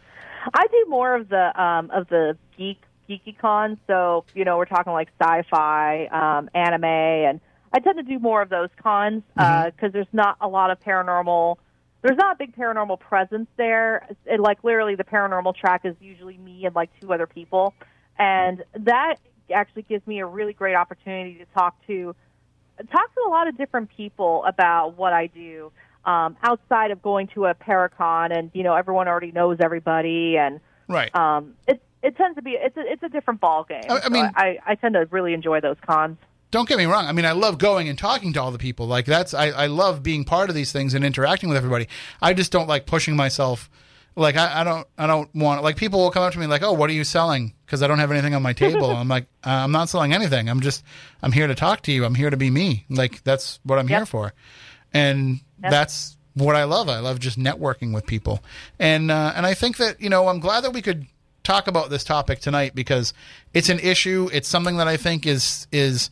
[0.53, 3.77] I do more of the um, of the geek geeky cons.
[3.87, 7.39] So you know, we're talking like sci-fi, um, anime, and
[7.73, 11.57] I tend to do more of those cons because there's not a lot of paranormal.
[12.01, 14.07] There's not a big paranormal presence there.
[14.25, 17.73] It, like literally, the paranormal track is usually me and like two other people,
[18.17, 19.15] and that
[19.53, 22.15] actually gives me a really great opportunity to talk to
[22.91, 25.71] talk to a lot of different people about what I do
[26.05, 30.59] um, outside of going to a Paracon and you know everyone already knows everybody and
[30.87, 31.13] Right.
[31.15, 33.81] um, it it tends to be it's a it's a different ball game.
[33.89, 36.17] I- I So mean- I, I tend to really enjoy those cons.
[36.51, 37.07] don't get me wrong.
[37.07, 38.85] I mean, I love going and talking to all the people.
[38.87, 41.87] Like that's I, I love being part of these things and interacting with everybody.
[42.21, 43.69] I just don't like pushing myself.
[44.15, 46.61] Like I, I don't I don't want like people will come up to me like,
[46.63, 47.53] oh, what are you selling?
[47.65, 48.85] Because I don't have anything on my table.
[48.95, 50.47] I'm like, uh, I'm not selling anything.
[50.49, 50.83] I'm just
[51.21, 52.05] I'm here to talk to you.
[52.05, 52.85] I'm here to be me.
[52.89, 54.31] Like that's what I'm here for,
[54.95, 56.89] and that's what I love.
[56.89, 58.43] I love just networking with people,
[58.79, 61.05] and uh, and I think that you know I'm glad that we could
[61.43, 63.13] talk about this topic tonight because
[63.53, 64.29] it's an issue.
[64.33, 66.09] It's something that I think is is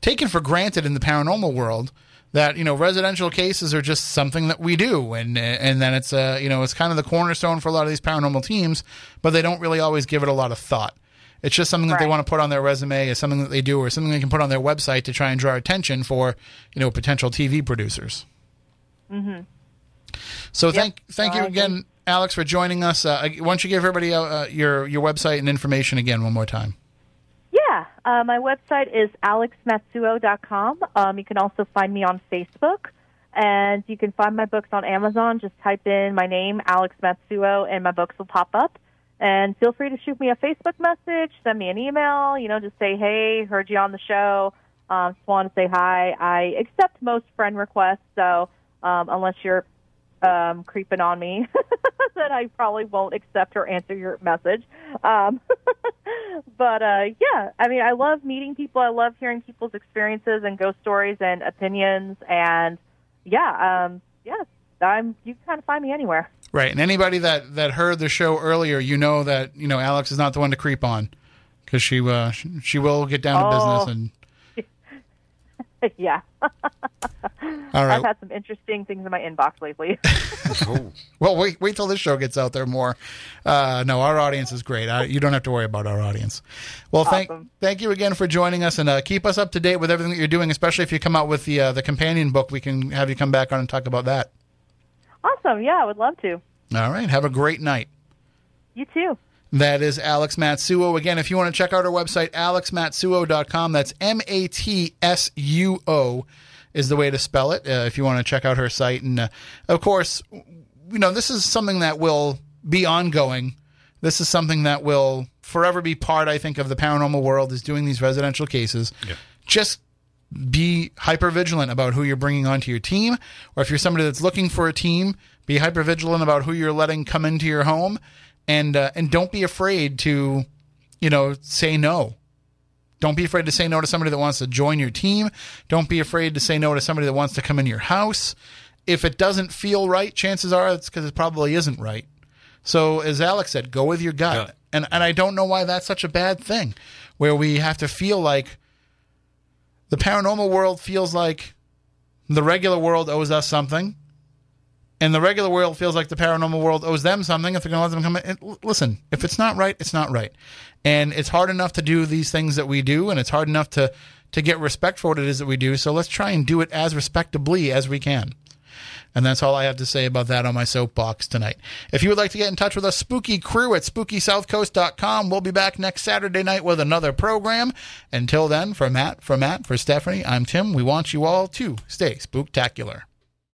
[0.00, 1.92] taken for granted in the paranormal world
[2.32, 6.12] that you know residential cases are just something that we do and and then it's
[6.12, 8.84] uh you know it's kind of the cornerstone for a lot of these paranormal teams
[9.22, 10.94] but they don't really always give it a lot of thought
[11.42, 13.62] it's just something that they want to put on their resume as something that they
[13.62, 16.36] do or something they can put on their website to try and draw attention for
[16.74, 18.26] you know potential TV producers
[19.10, 19.40] mm-hmm.
[20.52, 23.78] so thank thank No, you again Alex for joining us uh, why don't you give
[23.78, 26.76] everybody uh, uh, your your website and information again one more time
[27.52, 30.80] Yeah, uh, my website is alexmatsuo.com.
[30.94, 32.88] Um, you can also find me on Facebook,
[33.32, 35.38] and you can find my books on Amazon.
[35.38, 38.78] Just type in my name, Alex Matsuo, and my books will pop up.
[39.18, 42.38] And feel free to shoot me a Facebook message, send me an email.
[42.38, 44.52] You know, just say, "Hey, heard you on the show.
[44.90, 48.48] Um, just want to say hi." I accept most friend requests, so
[48.82, 49.64] um, unless you're
[50.22, 51.46] um, creeping on me,
[52.14, 54.62] then I probably won't accept or answer your message.
[55.02, 55.40] Um,
[56.58, 58.80] but uh, yeah, I mean, I love meeting people.
[58.80, 62.16] I love hearing people's experiences and ghost stories and opinions.
[62.28, 62.78] And
[63.24, 64.42] yeah, um, yeah,
[64.86, 65.14] I'm.
[65.24, 66.30] You can kind of find me anywhere.
[66.52, 70.10] Right, and anybody that that heard the show earlier, you know that you know Alex
[70.12, 71.10] is not the one to creep on
[71.64, 72.30] because she uh,
[72.62, 73.84] she will get down to Oh.
[73.84, 74.10] business and
[75.98, 76.50] yeah, all
[77.86, 77.96] right.
[77.98, 79.98] I've had some interesting things in my inbox lately.
[80.68, 82.96] Oh, well, wait wait till this show gets out there more.
[83.44, 84.88] Uh, no, our audience is great.
[84.88, 86.40] I, you don't have to worry about our audience.
[86.92, 87.50] Well, thank Awesome.
[87.60, 90.12] thank you again for joining us and uh, keep us up to date with everything
[90.12, 90.50] that you're doing.
[90.52, 93.16] Especially if you come out with the uh, the companion book, we can have you
[93.16, 94.30] come back on and talk about that.
[95.24, 95.62] Awesome.
[95.62, 96.40] Yeah, I would love to.
[96.74, 97.88] All right, have a great night.
[98.74, 99.16] You too.
[99.52, 100.98] That is Alex Matsuo.
[100.98, 105.30] Again, if you want to check out our website, alexmatsuo.com, that's M A T S
[105.36, 106.26] U O
[106.74, 107.66] is the way to spell it.
[107.66, 109.02] Uh, if you want to check out her site.
[109.02, 109.28] And uh,
[109.68, 112.38] of course, you know, this is something that will
[112.68, 113.56] be ongoing.
[114.02, 117.62] This is something that will forever be part, I think, of the paranormal world is
[117.62, 118.92] doing these residential cases.
[119.46, 119.80] Just
[120.32, 123.16] be hyper vigilant about who you're bringing onto your team,
[123.54, 125.16] or if you're somebody that's looking for a team,
[125.46, 127.98] be hyper vigilant about who you're letting come into your home,
[128.48, 130.44] and uh, and don't be afraid to,
[131.00, 132.16] you know, say no.
[132.98, 135.28] Don't be afraid to say no to somebody that wants to join your team.
[135.68, 138.34] Don't be afraid to say no to somebody that wants to come in your house.
[138.86, 142.06] If it doesn't feel right, chances are it's because it probably isn't right.
[142.62, 144.48] So, as Alex said, go with your gut.
[144.48, 144.52] Yeah.
[144.72, 146.74] And and I don't know why that's such a bad thing,
[147.16, 148.58] where we have to feel like
[149.88, 151.54] the paranormal world feels like
[152.28, 153.96] the regular world owes us something,
[155.00, 157.90] and the regular world feels like the paranormal world owes them something if they're going
[157.90, 158.56] to let them come in.
[158.62, 160.32] Listen, if it's not right, it's not right,
[160.84, 163.70] and it's hard enough to do these things that we do, and it's hard enough
[163.70, 163.92] to
[164.32, 165.76] to get respect for what it is that we do.
[165.76, 168.34] So let's try and do it as respectably as we can.
[169.16, 171.56] And that's all I have to say about that on my soapbox tonight.
[171.90, 175.30] If you would like to get in touch with us, Spooky Crew at SpookySouthCoast.com.
[175.30, 177.72] We'll be back next Saturday night with another program.
[178.12, 180.74] Until then, for Matt, for Matt, for Stephanie, I'm Tim.
[180.74, 183.04] We want you all to stay spooktacular.